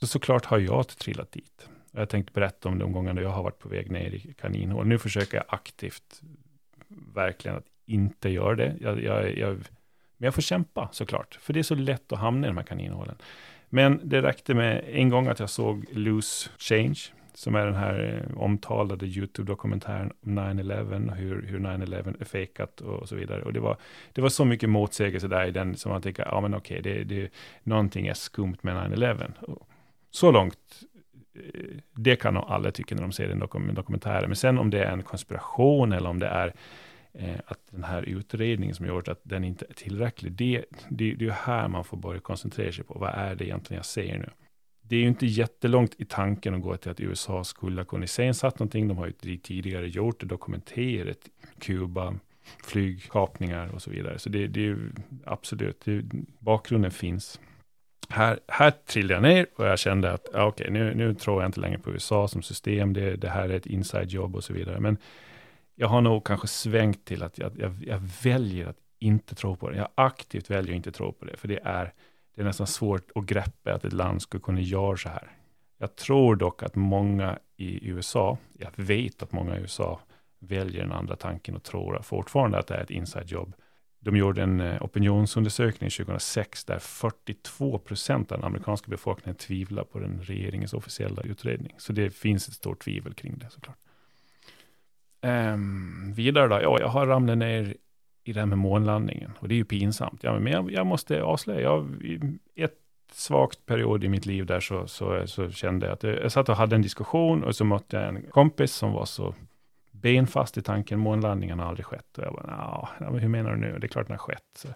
Så 0.00 0.06
såklart 0.06 0.44
har 0.44 0.58
jag 0.58 0.88
trillat 0.88 1.32
dit. 1.32 1.68
Jag 1.92 2.08
tänkte 2.08 2.32
berätta 2.32 2.68
om 2.68 2.78
de 2.78 2.92
gångerna 2.92 3.20
jag 3.22 3.30
har 3.30 3.42
varit 3.42 3.58
på 3.58 3.68
väg 3.68 3.90
ner 3.90 4.10
i 4.14 4.34
kaninhål. 4.38 4.86
Nu 4.86 4.98
försöker 4.98 5.36
jag 5.36 5.44
aktivt 5.48 6.22
verkligen 7.14 7.56
att 7.56 7.66
inte 7.86 8.28
gör 8.28 8.54
det. 8.54 8.76
Jag, 8.80 9.02
jag, 9.02 9.38
jag, 9.38 9.56
men 10.16 10.26
jag 10.26 10.34
får 10.34 10.42
kämpa 10.42 10.88
såklart, 10.92 11.38
för 11.40 11.52
det 11.52 11.58
är 11.58 11.62
så 11.62 11.74
lätt 11.74 12.12
att 12.12 12.18
hamna 12.18 12.46
i 12.46 12.50
de 12.50 12.56
här 12.56 12.64
kaninhålen. 12.64 13.16
Men 13.68 14.00
det 14.04 14.22
räckte 14.22 14.54
med 14.54 14.84
en 14.88 15.08
gång 15.08 15.26
att 15.26 15.40
jag 15.40 15.50
såg 15.50 15.84
Loose 15.92 16.50
Change, 16.58 16.98
som 17.34 17.54
är 17.54 17.66
den 17.66 17.74
här 17.74 18.24
eh, 18.30 18.42
omtalade 18.42 19.06
YouTube-dokumentären 19.06 20.12
om 20.26 20.38
9-11, 20.38 21.14
hur, 21.14 21.46
hur 21.46 21.58
9-11 21.58 22.20
är 22.20 22.24
fejkat 22.24 22.80
och 22.80 23.08
så 23.08 23.16
vidare. 23.16 23.42
Och 23.42 23.52
det 23.52 23.60
var, 23.60 23.76
det 24.12 24.20
var 24.20 24.28
så 24.28 24.44
mycket 24.44 24.68
motsägelse 24.68 25.28
där 25.28 25.46
i 25.46 25.50
den 25.50 25.76
som 25.76 25.92
man 25.92 26.02
tänker, 26.02 26.24
ja 26.26 26.40
men 26.40 26.54
okej, 26.54 26.80
det, 26.82 27.04
det, 27.04 27.32
någonting 27.62 28.06
är 28.06 28.14
skumt 28.14 28.56
med 28.60 28.76
9-11. 28.76 29.30
Så 30.10 30.30
långt, 30.32 30.82
eh, 31.34 31.76
det 31.92 32.16
kan 32.16 32.34
nog 32.34 32.44
alla 32.48 32.70
tycka 32.70 32.94
när 32.94 33.02
de 33.02 33.12
ser 33.12 33.28
den 33.28 33.74
dokumentären. 33.74 34.28
Men 34.28 34.36
sen 34.36 34.58
om 34.58 34.70
det 34.70 34.84
är 34.84 34.92
en 34.92 35.02
konspiration 35.02 35.92
eller 35.92 36.10
om 36.10 36.18
det 36.18 36.28
är 36.28 36.54
eh, 37.14 37.40
att 37.46 37.60
den 37.70 37.84
här 37.84 38.02
utredningen 38.02 38.74
som 38.74 38.86
gjort 38.86 39.08
att 39.08 39.20
den 39.22 39.44
inte 39.44 39.66
är 39.68 39.74
tillräcklig, 39.74 40.32
det, 40.32 40.64
det, 40.88 41.14
det 41.14 41.26
är 41.26 41.30
här 41.30 41.68
man 41.68 41.84
får 41.84 41.96
börja 41.96 42.20
koncentrera 42.20 42.72
sig 42.72 42.84
på, 42.84 42.98
vad 42.98 43.14
är 43.14 43.34
det 43.34 43.44
egentligen 43.44 43.78
jag 43.78 43.86
ser 43.86 44.18
nu? 44.18 44.30
Det 44.88 44.96
är 44.96 45.00
ju 45.00 45.08
inte 45.08 45.26
jättelångt 45.26 45.94
i 45.98 46.04
tanken 46.04 46.54
att 46.54 46.62
gå 46.62 46.76
till 46.76 46.90
att 46.90 47.00
USA 47.00 47.44
skulle 47.44 47.80
ha 47.80 47.84
kunnat 47.84 48.04
iscensatt 48.04 48.58
någonting. 48.58 48.88
De 48.88 48.98
har 48.98 49.06
ju 49.06 49.36
tidigare 49.36 49.88
gjort 49.88 50.20
det, 50.20 50.26
dokumenterat 50.26 51.18
Kuba, 51.58 52.14
flygkapningar 52.64 53.74
och 53.74 53.82
så 53.82 53.90
vidare. 53.90 54.18
Så 54.18 54.28
det, 54.28 54.46
det 54.46 54.60
är 54.60 54.64
ju 54.64 54.92
absolut, 55.24 55.80
det, 55.84 56.02
bakgrunden 56.38 56.90
finns. 56.90 57.40
Här, 58.08 58.40
här 58.48 58.70
trillade 58.70 59.14
jag 59.14 59.22
ner 59.22 59.46
och 59.56 59.66
jag 59.66 59.78
kände 59.78 60.12
att 60.12 60.28
ja, 60.32 60.46
okej, 60.46 60.70
nu, 60.70 60.94
nu 60.94 61.14
tror 61.14 61.42
jag 61.42 61.48
inte 61.48 61.60
längre 61.60 61.78
på 61.78 61.90
USA 61.90 62.28
som 62.28 62.42
system. 62.42 62.92
Det, 62.92 63.16
det 63.16 63.28
här 63.28 63.48
är 63.48 63.56
ett 63.56 63.66
inside 63.66 64.10
jobb 64.10 64.36
och 64.36 64.44
så 64.44 64.52
vidare. 64.52 64.80
Men 64.80 64.96
jag 65.74 65.88
har 65.88 66.00
nog 66.00 66.24
kanske 66.24 66.46
svängt 66.46 67.04
till 67.04 67.22
att 67.22 67.38
jag, 67.38 67.52
jag, 67.58 67.84
jag, 67.86 68.00
väljer 68.22 68.66
att 68.66 68.78
inte 68.98 69.34
tro 69.34 69.56
på 69.56 69.70
det. 69.70 69.76
Jag 69.76 69.88
aktivt 69.94 70.50
väljer 70.50 70.72
att 70.72 70.76
inte 70.76 70.92
tro 70.92 71.12
på 71.12 71.24
det, 71.24 71.36
för 71.36 71.48
det 71.48 71.60
är, 71.64 71.92
det 72.34 72.40
är 72.40 72.44
nästan 72.44 72.66
svårt 72.66 73.10
att 73.14 73.24
greppa 73.24 73.74
att 73.74 73.84
ett 73.84 73.92
land 73.92 74.22
skulle 74.22 74.40
kunna 74.40 74.60
göra 74.60 74.96
så 74.96 75.08
här. 75.08 75.30
Jag 75.78 75.96
tror 75.96 76.36
dock 76.36 76.62
att 76.62 76.74
många 76.74 77.38
i 77.56 77.88
USA, 77.88 78.38
jag 78.58 78.70
vet 78.76 79.22
att 79.22 79.32
många 79.32 79.56
i 79.56 79.60
USA 79.60 80.00
väljer 80.38 80.82
den 80.82 80.92
andra 80.92 81.16
tanken 81.16 81.56
och 81.56 81.62
tror 81.62 82.02
fortfarande 82.02 82.58
att 82.58 82.66
det 82.66 82.74
är 82.74 82.82
ett 82.82 82.90
inside 82.90 83.30
job. 83.30 83.54
De 84.00 84.16
gjorde 84.16 84.42
en 84.42 84.60
eh, 84.60 84.82
opinionsundersökning 84.82 85.90
2006 85.90 86.64
där 86.64 86.78
42 86.78 87.78
procent 87.78 88.32
av 88.32 88.38
den 88.38 88.46
amerikanska 88.46 88.90
befolkningen 88.90 89.36
tvivlar 89.36 89.84
på 89.84 89.98
den 89.98 90.20
regeringens 90.22 90.74
officiella 90.74 91.22
utredning. 91.22 91.74
Så 91.78 91.92
det 91.92 92.10
finns 92.10 92.48
ett 92.48 92.54
stort 92.54 92.84
tvivel 92.84 93.14
kring 93.14 93.38
det 93.38 93.50
såklart. 93.50 93.83
Um, 95.24 96.12
vidare 96.16 96.48
då, 96.48 96.54
ja, 96.62 96.78
jag 96.80 96.88
har 96.88 97.06
ramlat 97.06 97.38
ner 97.38 97.74
i 98.24 98.32
det 98.32 98.40
här 98.40 98.46
med 98.46 98.58
månlandningen 98.58 99.30
och 99.38 99.48
det 99.48 99.54
är 99.54 99.56
ju 99.56 99.64
pinsamt. 99.64 100.22
Ja, 100.22 100.38
men 100.38 100.52
jag, 100.52 100.72
jag 100.72 100.86
måste 100.86 101.22
avslöja, 101.22 101.60
jag, 101.60 102.02
i 102.02 102.20
ett 102.62 102.78
svagt 103.12 103.66
period 103.66 104.04
i 104.04 104.08
mitt 104.08 104.26
liv 104.26 104.46
där 104.46 104.60
så, 104.60 104.86
så, 104.86 105.26
så 105.26 105.50
kände 105.50 105.86
jag 105.86 105.92
att 105.92 106.02
jag, 106.02 106.22
jag 106.22 106.32
satt 106.32 106.48
och 106.48 106.56
hade 106.56 106.76
en 106.76 106.82
diskussion 106.82 107.44
och 107.44 107.56
så 107.56 107.64
mötte 107.64 107.96
jag 107.96 108.08
en 108.08 108.22
kompis 108.22 108.72
som 108.72 108.92
var 108.92 109.04
så 109.04 109.34
benfast 109.90 110.58
i 110.58 110.62
tanken, 110.62 110.98
månlandningen 110.98 111.58
har 111.58 111.66
aldrig 111.66 111.86
skett. 111.86 112.18
Och 112.18 112.24
jag 112.24 112.32
bara, 112.32 112.46
ja, 113.00 113.16
hur 113.18 113.28
menar 113.28 113.50
du 113.50 113.56
nu? 113.56 113.78
Det 113.78 113.86
är 113.86 113.88
klart 113.88 114.06
den 114.06 114.14
har 114.14 114.18
skett. 114.18 114.50
Så, 114.56 114.68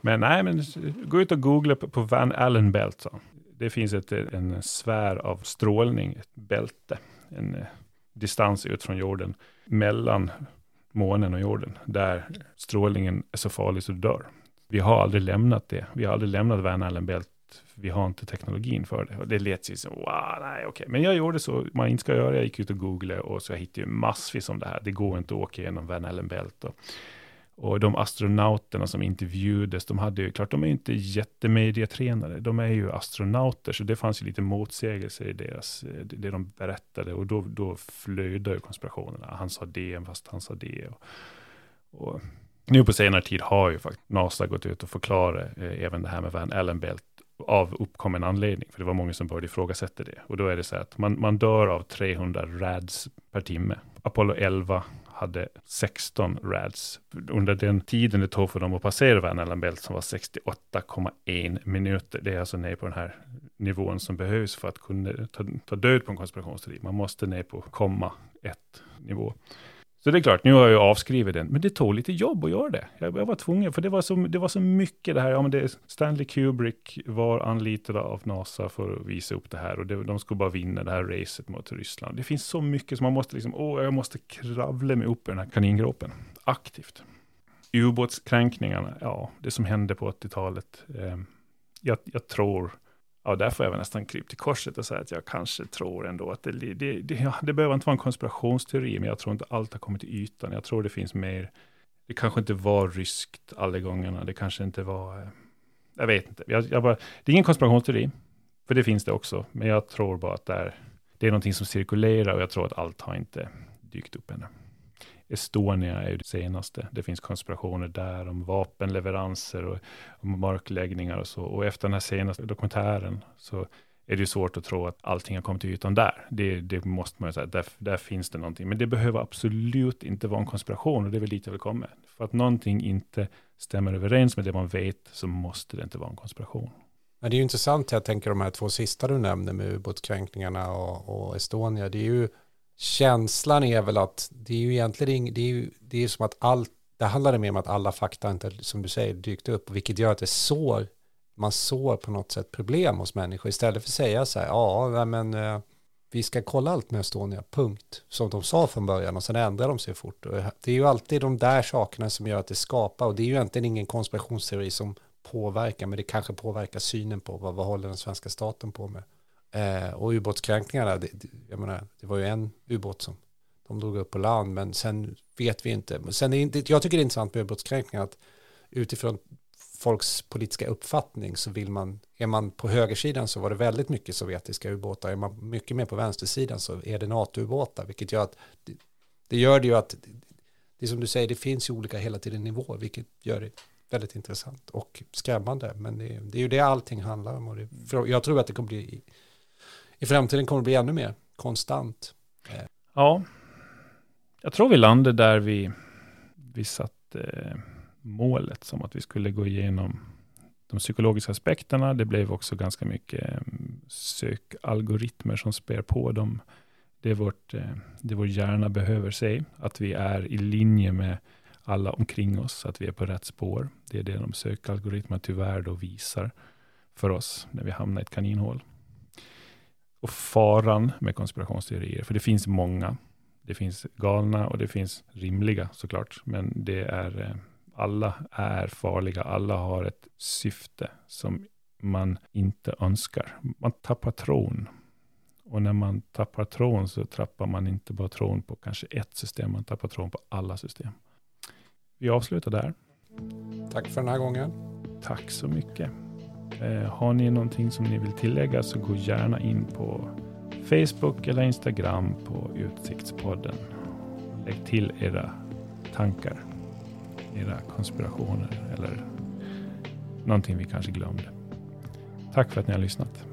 men 0.00 0.20
nej, 0.20 0.42
men 0.42 0.62
gå 1.04 1.20
ut 1.20 1.32
och 1.32 1.40
googla 1.40 1.76
på, 1.76 1.88
på 1.88 2.02
Van 2.02 2.32
Allen 2.32 2.72
Belt. 2.72 3.00
Så. 3.00 3.20
Det 3.58 3.70
finns 3.70 3.92
ett, 3.92 4.12
en 4.12 4.62
sfär 4.62 5.16
av 5.16 5.36
strålning, 5.36 6.16
ett 6.20 6.34
bälte, 6.34 6.98
en 7.28 7.54
eh, 7.54 7.66
distans 8.12 8.66
ut 8.66 8.82
från 8.82 8.96
jorden 8.96 9.34
mellan 9.70 10.30
månen 10.92 11.34
och 11.34 11.40
jorden, 11.40 11.78
där 11.84 12.24
strålningen 12.56 13.22
är 13.32 13.36
så 13.36 13.48
farlig 13.48 13.82
så 13.82 13.92
du 13.92 13.98
dör. 13.98 14.26
Vi 14.68 14.78
har 14.78 15.02
aldrig 15.02 15.22
lämnat 15.22 15.68
det. 15.68 15.86
Vi 15.92 16.04
har 16.04 16.12
aldrig 16.12 16.30
lämnat 16.30 16.60
Van 16.60 16.82
Allen 16.82 17.06
Belt 17.06 17.28
vi 17.74 17.88
har 17.88 18.06
inte 18.06 18.26
teknologin 18.26 18.86
för 18.86 19.04
det. 19.04 19.16
Och 19.16 19.28
det 19.28 19.38
lät 19.38 19.70
ju 19.70 19.76
som, 19.76 19.94
wow, 19.94 20.38
nej, 20.40 20.66
okej. 20.66 20.86
Men 20.88 21.02
jag 21.02 21.14
gjorde 21.14 21.38
så 21.38 21.66
man 21.72 21.88
inte 21.88 22.00
ska 22.00 22.16
göra. 22.16 22.34
Jag 22.34 22.44
gick 22.44 22.60
ut 22.60 22.70
och 22.70 22.78
googlade 22.78 23.20
och 23.20 23.42
så 23.42 23.52
jag 23.52 23.58
hittade 23.58 23.80
ju 23.80 23.86
massvis 23.86 24.48
om 24.48 24.58
det 24.58 24.66
här. 24.66 24.80
Det 24.84 24.90
går 24.90 25.18
inte 25.18 25.34
att 25.34 25.40
åka 25.40 25.62
genom 25.62 25.86
Van 25.86 26.04
Allen 26.04 26.28
Belt. 26.28 26.64
Och, 27.62 27.80
de 27.80 27.96
astronauterna 27.96 28.86
som 28.86 29.02
intervjuades, 29.02 29.84
de 29.84 29.98
hade 29.98 30.22
ju, 30.22 30.30
klart 30.30 30.50
de 30.50 30.62
är 30.62 30.66
ju 30.66 30.72
inte 30.72 30.92
jättemediatränade, 30.92 32.40
de 32.40 32.58
är 32.58 32.66
ju 32.66 32.92
astronauter, 32.92 33.72
så 33.72 33.84
det 33.84 33.96
fanns 33.96 34.22
ju 34.22 34.26
lite 34.26 34.42
motsägelser 34.42 35.24
i 35.24 35.32
deras, 35.32 35.82
eh, 35.82 36.04
det 36.04 36.30
de 36.30 36.52
berättade, 36.56 37.12
och 37.12 37.26
då, 37.26 37.44
då 37.48 37.76
flödade 37.76 38.56
ju 38.56 38.60
konspirationerna. 38.60 39.26
Han 39.38 39.50
sa 39.50 39.66
det, 39.66 40.06
fast 40.06 40.28
han 40.28 40.40
sa 40.40 40.54
det. 40.54 40.88
Och, 40.88 41.02
och 41.90 42.20
nu 42.66 42.84
på 42.84 42.92
senare 42.92 43.22
tid 43.22 43.40
har 43.40 43.70
ju 43.70 43.78
faktiskt 43.78 44.08
NASA 44.10 44.46
gått 44.46 44.66
ut 44.66 44.82
och 44.82 44.90
förklarat 44.90 45.58
eh, 45.58 45.84
även 45.84 46.02
det 46.02 46.08
här 46.08 46.20
med 46.20 46.32
Van 46.32 46.52
Allen 46.52 46.80
Belt 46.80 47.04
av 47.46 47.74
uppkommen 47.74 48.24
anledning, 48.24 48.68
för 48.72 48.78
det 48.78 48.84
var 48.84 48.94
många 48.94 49.12
som 49.12 49.26
började 49.26 49.44
ifrågasätta 49.44 50.04
det. 50.04 50.18
Och 50.26 50.36
då 50.36 50.48
är 50.48 50.56
det 50.56 50.64
så 50.64 50.76
att 50.76 50.98
man, 50.98 51.20
man 51.20 51.38
dör 51.38 51.66
av 51.66 51.82
300 51.82 52.46
rads 52.46 53.08
per 53.32 53.40
timme. 53.40 53.78
Apollo 54.02 54.34
11 54.34 54.84
hade 55.20 55.48
16 55.64 56.38
rads. 56.42 57.00
Under 57.30 57.54
den 57.54 57.80
tiden 57.80 58.20
det 58.20 58.28
tog 58.28 58.50
för 58.50 58.60
dem 58.60 58.74
att 58.74 58.82
passera 58.82 59.20
Van 59.20 59.38
Allen 59.38 59.60
Belt 59.60 59.80
som 59.80 59.94
var 59.94 60.00
68,1 60.00 61.58
minuter. 61.64 62.20
Det 62.22 62.34
är 62.34 62.40
alltså 62.40 62.56
ner 62.56 62.76
på 62.76 62.86
den 62.86 62.94
här 62.94 63.16
nivån 63.56 64.00
som 64.00 64.16
behövs 64.16 64.56
för 64.56 64.68
att 64.68 64.78
kunna 64.78 65.26
ta, 65.26 65.44
ta 65.66 65.76
död 65.76 66.04
på 66.04 66.10
en 66.10 66.16
konspirationsteori. 66.16 66.78
Man 66.82 66.94
måste 66.94 67.26
ner 67.26 67.42
på 67.42 67.60
komma 67.60 68.12
ett 68.42 68.82
nivå. 68.98 69.34
Så 70.04 70.10
det 70.10 70.18
är 70.18 70.22
klart, 70.22 70.44
nu 70.44 70.52
har 70.52 70.68
jag 70.68 70.82
avskrivit 70.82 71.34
den, 71.34 71.46
men 71.46 71.60
det 71.60 71.70
tog 71.70 71.94
lite 71.94 72.12
jobb 72.12 72.44
att 72.44 72.50
göra 72.50 72.70
det. 72.70 72.86
Jag, 72.98 73.16
jag 73.16 73.26
var 73.26 73.34
tvungen, 73.34 73.72
för 73.72 73.82
det 73.82 73.88
var, 73.88 74.00
så, 74.00 74.14
det 74.14 74.38
var 74.38 74.48
så 74.48 74.60
mycket 74.60 75.14
det 75.14 75.20
här, 75.20 75.30
ja 75.30 75.42
men 75.42 75.50
det, 75.50 75.78
Stanley 75.86 76.24
Kubrick 76.24 76.98
var 77.06 77.40
anlitad 77.40 77.96
av 77.96 78.20
NASA 78.24 78.68
för 78.68 78.96
att 78.96 79.06
visa 79.06 79.34
upp 79.34 79.50
det 79.50 79.58
här 79.58 79.78
och 79.78 79.86
det, 79.86 80.04
de 80.04 80.18
skulle 80.18 80.38
bara 80.38 80.50
vinna 80.50 80.84
det 80.84 80.90
här 80.90 81.04
racet 81.04 81.48
mot 81.48 81.72
Ryssland. 81.72 82.16
Det 82.16 82.22
finns 82.22 82.44
så 82.44 82.60
mycket 82.60 82.98
som 82.98 83.04
man 83.04 83.12
måste 83.12 83.34
liksom, 83.34 83.54
åh, 83.54 83.82
jag 83.82 83.94
måste 83.94 84.18
kravla 84.18 84.96
mig 84.96 85.06
upp 85.06 85.28
i 85.28 85.30
den 85.30 85.38
här 85.38 85.50
kaningropen, 85.50 86.10
aktivt. 86.44 87.02
Ubåtskränkningarna, 87.72 88.94
ja, 89.00 89.30
det 89.38 89.50
som 89.50 89.64
hände 89.64 89.94
på 89.94 90.10
80-talet, 90.10 90.84
eh, 90.98 91.18
jag, 91.80 91.98
jag 92.04 92.28
tror 92.28 92.70
Ja, 93.22 93.36
där 93.36 93.50
får 93.50 93.66
jag 93.66 93.70
väl 93.70 93.78
nästan 93.78 94.04
kryp 94.04 94.28
till 94.28 94.38
korset 94.38 94.78
och 94.78 94.86
säga 94.86 95.00
att 95.00 95.10
jag 95.10 95.24
kanske 95.24 95.66
tror 95.66 96.08
ändå 96.08 96.30
att 96.30 96.42
det, 96.42 96.52
det, 96.52 97.00
det, 97.00 97.14
ja, 97.14 97.34
det 97.42 97.52
behöver 97.52 97.74
inte 97.74 97.86
vara 97.86 97.94
en 97.94 97.98
konspirationsteori, 97.98 98.98
men 98.98 99.08
jag 99.08 99.18
tror 99.18 99.32
inte 99.32 99.44
allt 99.48 99.72
har 99.72 99.80
kommit 99.80 100.00
till 100.00 100.14
ytan. 100.14 100.52
Jag 100.52 100.64
tror 100.64 100.82
det 100.82 100.88
finns 100.88 101.14
mer, 101.14 101.50
det 102.06 102.14
kanske 102.14 102.40
inte 102.40 102.54
var 102.54 102.88
ryskt 102.88 103.52
alla 103.56 103.78
gångerna, 103.78 104.24
det 104.24 104.32
kanske 104.32 104.64
inte 104.64 104.82
var, 104.82 105.18
eh, 105.18 105.28
jag 105.94 106.06
vet 106.06 106.28
inte. 106.28 106.44
Jag, 106.46 106.64
jag 106.64 106.82
bara, 106.82 106.94
det 106.94 107.32
är 107.32 107.34
ingen 107.34 107.44
konspirationsteori, 107.44 108.10
för 108.68 108.74
det 108.74 108.84
finns 108.84 109.04
det 109.04 109.12
också, 109.12 109.46
men 109.52 109.68
jag 109.68 109.88
tror 109.88 110.16
bara 110.16 110.34
att 110.34 110.46
det 110.46 110.54
är, 110.54 110.74
det 111.18 111.26
är 111.26 111.30
någonting 111.30 111.54
som 111.54 111.66
cirkulerar 111.66 112.34
och 112.34 112.42
jag 112.42 112.50
tror 112.50 112.66
att 112.66 112.78
allt 112.78 113.00
har 113.00 113.14
inte 113.14 113.48
dykt 113.80 114.16
upp 114.16 114.30
ännu. 114.30 114.46
Estonia 115.30 116.02
är 116.02 116.10
ju 116.10 116.16
det 116.16 116.26
senaste. 116.26 116.88
Det 116.92 117.02
finns 117.02 117.20
konspirationer 117.20 117.88
där 117.88 118.28
om 118.28 118.44
vapenleveranser 118.44 119.64
och 119.64 119.78
om 120.20 120.40
markläggningar 120.40 121.16
och 121.16 121.26
så. 121.26 121.42
Och 121.42 121.66
efter 121.66 121.88
den 121.88 121.92
här 121.92 122.00
senaste 122.00 122.42
dokumentären 122.42 123.24
så 123.36 123.66
är 124.06 124.16
det 124.16 124.20
ju 124.20 124.26
svårt 124.26 124.56
att 124.56 124.64
tro 124.64 124.86
att 124.86 124.98
allting 125.00 125.36
har 125.36 125.42
kommit 125.42 125.62
till 125.62 125.70
ytan 125.70 125.94
där. 125.94 126.26
Det, 126.30 126.60
det 126.60 126.84
måste 126.84 127.22
man 127.22 127.28
ju 127.28 127.32
säga, 127.32 127.46
där, 127.46 127.66
där 127.78 127.96
finns 127.96 128.30
det 128.30 128.38
någonting. 128.38 128.68
Men 128.68 128.78
det 128.78 128.86
behöver 128.86 129.20
absolut 129.20 130.02
inte 130.02 130.28
vara 130.28 130.40
en 130.40 130.46
konspiration 130.46 131.04
och 131.04 131.10
det 131.10 131.18
är 131.18 131.20
väl 131.20 131.28
dit 131.28 131.46
jag 131.46 131.52
vill 131.52 131.60
komma. 131.60 131.86
För 132.16 132.24
att 132.24 132.32
någonting 132.32 132.80
inte 132.84 133.28
stämmer 133.58 133.94
överens 133.94 134.36
med 134.36 134.44
det 134.44 134.52
man 134.52 134.68
vet 134.68 135.08
så 135.12 135.26
måste 135.26 135.76
det 135.76 135.82
inte 135.82 135.98
vara 135.98 136.10
en 136.10 136.16
konspiration. 136.16 136.70
Men 137.20 137.30
det 137.30 137.34
är 137.34 137.38
ju 137.38 137.42
intressant, 137.42 137.92
jag 137.92 138.04
tänker 138.04 138.30
de 138.30 138.40
här 138.40 138.50
två 138.50 138.68
sista 138.68 139.08
du 139.08 139.18
nämner 139.18 139.52
med 139.52 139.72
ubåtskränkningarna 139.72 140.72
och, 140.72 141.28
och 141.28 141.36
Estonia. 141.36 141.88
Det 141.88 141.98
är 141.98 142.04
ju 142.04 142.28
känslan 142.80 143.64
är 143.64 143.82
väl 143.82 143.98
att 143.98 144.28
det 144.32 144.54
är 144.54 144.58
ju 144.58 144.72
egentligen 144.72 145.34
det 145.34 145.40
är, 145.40 145.46
ju, 145.46 145.70
det 145.80 146.04
är 146.04 146.08
som 146.08 146.24
att 146.24 146.36
allt, 146.38 146.70
det 146.96 147.04
handlar 147.04 147.38
mer 147.38 147.50
om 147.50 147.56
att 147.56 147.66
alla 147.66 147.92
fakta 147.92 148.30
inte, 148.30 148.50
som 148.60 148.82
du 148.82 148.88
säger, 148.88 149.14
dykt 149.14 149.48
upp, 149.48 149.70
vilket 149.70 149.98
gör 149.98 150.12
att 150.12 150.18
det 150.18 150.26
sår, 150.26 150.86
man 151.34 151.52
sår 151.52 151.96
på 151.96 152.10
något 152.10 152.32
sätt 152.32 152.50
problem 152.50 152.98
hos 152.98 153.14
människor 153.14 153.48
istället 153.48 153.82
för 153.82 153.88
att 153.88 153.94
säga 153.94 154.26
så 154.26 154.38
här, 154.38 154.46
ja, 154.46 155.04
men 155.04 155.34
eh, 155.34 155.60
vi 156.10 156.22
ska 156.22 156.42
kolla 156.42 156.70
allt 156.70 156.90
med 156.90 157.00
Estonia, 157.00 157.42
punkt, 157.50 158.02
som 158.08 158.30
de 158.30 158.42
sa 158.42 158.66
från 158.66 158.86
början 158.86 159.16
och 159.16 159.24
sen 159.24 159.36
ändrar 159.36 159.68
de 159.68 159.78
sig 159.78 159.94
fort. 159.94 160.26
Och 160.26 160.36
det 160.60 160.70
är 160.70 160.74
ju 160.74 160.86
alltid 160.86 161.20
de 161.20 161.38
där 161.38 161.62
sakerna 161.62 162.10
som 162.10 162.26
gör 162.26 162.38
att 162.38 162.46
det 162.46 162.54
skapar, 162.54 163.06
och 163.06 163.14
det 163.14 163.22
är 163.22 163.26
ju 163.26 163.32
egentligen 163.32 163.64
ingen 163.64 163.86
konspirationsteori 163.86 164.70
som 164.70 164.94
påverkar, 165.22 165.86
men 165.86 165.96
det 165.96 166.02
kanske 166.02 166.32
påverkar 166.32 166.80
synen 166.80 167.20
på 167.20 167.36
vad, 167.36 167.54
vad 167.54 167.66
håller 167.66 167.88
den 167.88 167.96
svenska 167.96 168.28
staten 168.28 168.72
på 168.72 168.88
med. 168.88 169.02
Eh, 169.50 169.90
och 169.90 170.10
ubåtskränkningarna, 170.10 170.96
det, 170.96 171.08
jag 171.48 171.58
menar, 171.58 171.86
det 172.00 172.06
var 172.06 172.16
ju 172.16 172.26
en 172.26 172.50
ubåt 172.66 173.02
som 173.02 173.16
de 173.68 173.80
drog 173.80 173.96
upp 173.96 174.10
på 174.10 174.18
land, 174.18 174.54
men 174.54 174.74
sen 174.74 175.16
vet 175.38 175.66
vi 175.66 175.70
inte. 175.70 175.98
Men 175.98 176.12
sen 176.12 176.32
är 176.32 176.70
jag 176.72 176.82
tycker 176.82 176.96
det 176.96 177.00
är 177.00 177.02
intressant 177.02 177.34
med 177.34 177.40
ubåtskränkningar 177.40 178.04
att 178.04 178.18
utifrån 178.70 179.18
folks 179.78 180.22
politiska 180.22 180.66
uppfattning 180.66 181.36
så 181.36 181.50
vill 181.50 181.70
man, 181.70 182.00
är 182.16 182.26
man 182.26 182.50
på 182.50 182.68
högersidan 182.68 183.28
så 183.28 183.40
var 183.40 183.50
det 183.50 183.56
väldigt 183.56 183.88
mycket 183.88 184.16
sovjetiska 184.16 184.70
ubåtar, 184.70 185.10
är 185.10 185.16
man 185.16 185.50
mycket 185.50 185.76
mer 185.76 185.84
på 185.84 185.96
vänstersidan 185.96 186.60
så 186.60 186.80
är 186.84 186.98
det 186.98 187.06
NATO-ubåtar, 187.06 187.86
vilket 187.86 188.12
gör 188.12 188.22
att 188.22 188.36
det, 188.64 188.76
det 189.28 189.36
gör 189.36 189.60
det 189.60 189.66
ju 189.66 189.74
att 189.74 189.96
det 190.78 190.86
är 190.86 190.88
som 190.88 191.00
du 191.00 191.06
säger, 191.06 191.28
det 191.28 191.34
finns 191.34 191.70
ju 191.70 191.74
olika 191.74 191.98
hela 191.98 192.18
tiden 192.18 192.44
nivåer, 192.44 192.78
vilket 192.78 193.06
gör 193.22 193.40
det 193.40 193.50
väldigt 193.90 194.16
intressant 194.16 194.70
och 194.70 195.02
skrämmande. 195.12 195.74
Men 195.76 195.98
det, 195.98 196.18
det 196.22 196.38
är 196.38 196.42
ju 196.42 196.48
det 196.48 196.60
allting 196.60 197.02
handlar 197.02 197.36
om. 197.36 197.48
Och 197.48 197.56
det, 197.56 197.68
jag 198.06 198.22
tror 198.22 198.40
att 198.40 198.46
det 198.46 198.52
kommer 198.52 198.66
bli 198.66 199.02
i 200.00 200.06
framtiden 200.06 200.46
kommer 200.46 200.60
det 200.60 200.64
bli 200.64 200.74
ännu 200.74 200.92
mer 200.92 201.14
konstant. 201.36 202.14
Ja, 202.94 203.22
jag 204.42 204.52
tror 204.52 204.68
vi 204.68 204.76
landade 204.76 205.22
där 205.22 205.38
vi, 205.40 205.70
vi 206.54 206.64
satte 206.64 207.20
eh, 207.20 207.56
målet 208.00 208.64
som 208.64 208.82
att 208.82 208.96
vi 208.96 209.00
skulle 209.00 209.30
gå 209.30 209.46
igenom 209.46 210.00
de 210.70 210.78
psykologiska 210.78 211.32
aspekterna. 211.32 211.94
Det 211.94 212.04
blev 212.04 212.32
också 212.32 212.56
ganska 212.56 212.84
mycket 212.84 213.32
eh, 213.32 213.40
sökalgoritmer 213.88 215.36
som 215.36 215.52
spär 215.52 215.82
på 215.82 216.12
dem. 216.12 216.40
Det, 217.00 217.10
är 217.10 217.14
vårt, 217.14 217.54
eh, 217.54 217.76
det 218.00 218.14
vår 218.14 218.26
hjärna 218.28 218.68
behöver 218.68 219.10
se, 219.10 219.44
att 219.56 219.80
vi 219.80 219.92
är 219.92 220.26
i 220.26 220.38
linje 220.38 220.92
med 220.92 221.18
alla 221.62 221.92
omkring 221.92 222.38
oss, 222.38 222.66
att 222.66 222.80
vi 222.80 222.86
är 222.86 222.92
på 222.92 223.06
rätt 223.06 223.24
spår. 223.24 223.68
Det 223.90 223.98
är 223.98 224.02
det 224.02 224.18
de 224.18 224.32
sökalgoritmerna 224.32 225.20
tyvärr 225.20 225.62
då 225.62 225.74
visar 225.74 226.30
för 226.94 227.10
oss 227.10 227.48
när 227.50 227.64
vi 227.64 227.70
hamnar 227.70 228.00
i 228.00 228.02
ett 228.02 228.10
kaninhål 228.10 228.62
och 230.00 230.10
faran 230.10 230.92
med 231.00 231.14
konspirationsteorier. 231.14 232.04
För 232.04 232.14
det 232.14 232.20
finns 232.20 232.46
många. 232.46 232.96
Det 233.42 233.54
finns 233.54 233.86
galna 233.96 234.46
och 234.46 234.58
det 234.58 234.68
finns 234.68 235.04
rimliga 235.08 235.68
såklart. 235.72 236.20
Men 236.24 236.52
det 236.56 236.80
är, 236.80 237.20
eh, 237.20 237.36
alla 237.74 238.14
är 238.30 238.66
farliga. 238.66 239.22
Alla 239.22 239.56
har 239.56 239.84
ett 239.84 240.06
syfte 240.16 240.90
som 241.06 241.46
man 241.82 242.18
inte 242.32 242.74
önskar. 242.80 243.38
Man 243.58 243.72
tappar 243.72 244.10
tron. 244.10 244.68
Och 245.44 245.62
när 245.62 245.72
man 245.72 246.00
tappar 246.00 246.44
tron 246.44 246.88
så 246.88 247.04
tappar 247.04 247.46
man 247.46 247.66
inte 247.66 247.92
bara 247.92 248.08
tron 248.08 248.42
på 248.42 248.56
kanske 248.56 248.86
ett 248.90 249.16
system, 249.16 249.52
man 249.52 249.64
tappar 249.64 249.88
tron 249.88 250.10
på 250.10 250.18
alla 250.28 250.56
system. 250.56 250.92
Vi 251.98 252.08
avslutar 252.08 252.50
där. 252.50 252.74
Tack 253.72 253.88
för 253.88 254.00
den 254.00 254.08
här 254.08 254.18
gången. 254.18 254.52
Tack 255.02 255.30
så 255.30 255.48
mycket. 255.48 255.90
Eh, 256.60 256.90
har 256.90 257.12
ni 257.12 257.30
någonting 257.30 257.70
som 257.70 257.84
ni 257.84 257.98
vill 257.98 258.12
tillägga 258.12 258.62
så 258.62 258.78
gå 258.78 258.96
gärna 258.96 259.40
in 259.40 259.64
på 259.64 260.08
Facebook 260.64 261.26
eller 261.26 261.42
Instagram 261.42 262.14
på 262.24 262.50
Utsiktspodden. 262.56 263.54
Lägg 264.46 264.64
till 264.64 264.92
era 265.00 265.30
tankar, 265.94 266.36
era 267.36 267.58
konspirationer 267.76 268.48
eller 268.76 269.04
någonting 270.24 270.56
vi 270.56 270.64
kanske 270.64 270.92
glömde. 270.92 271.24
Tack 272.34 272.50
för 272.50 272.60
att 272.60 272.66
ni 272.66 272.72
har 272.72 272.80
lyssnat. 272.80 273.24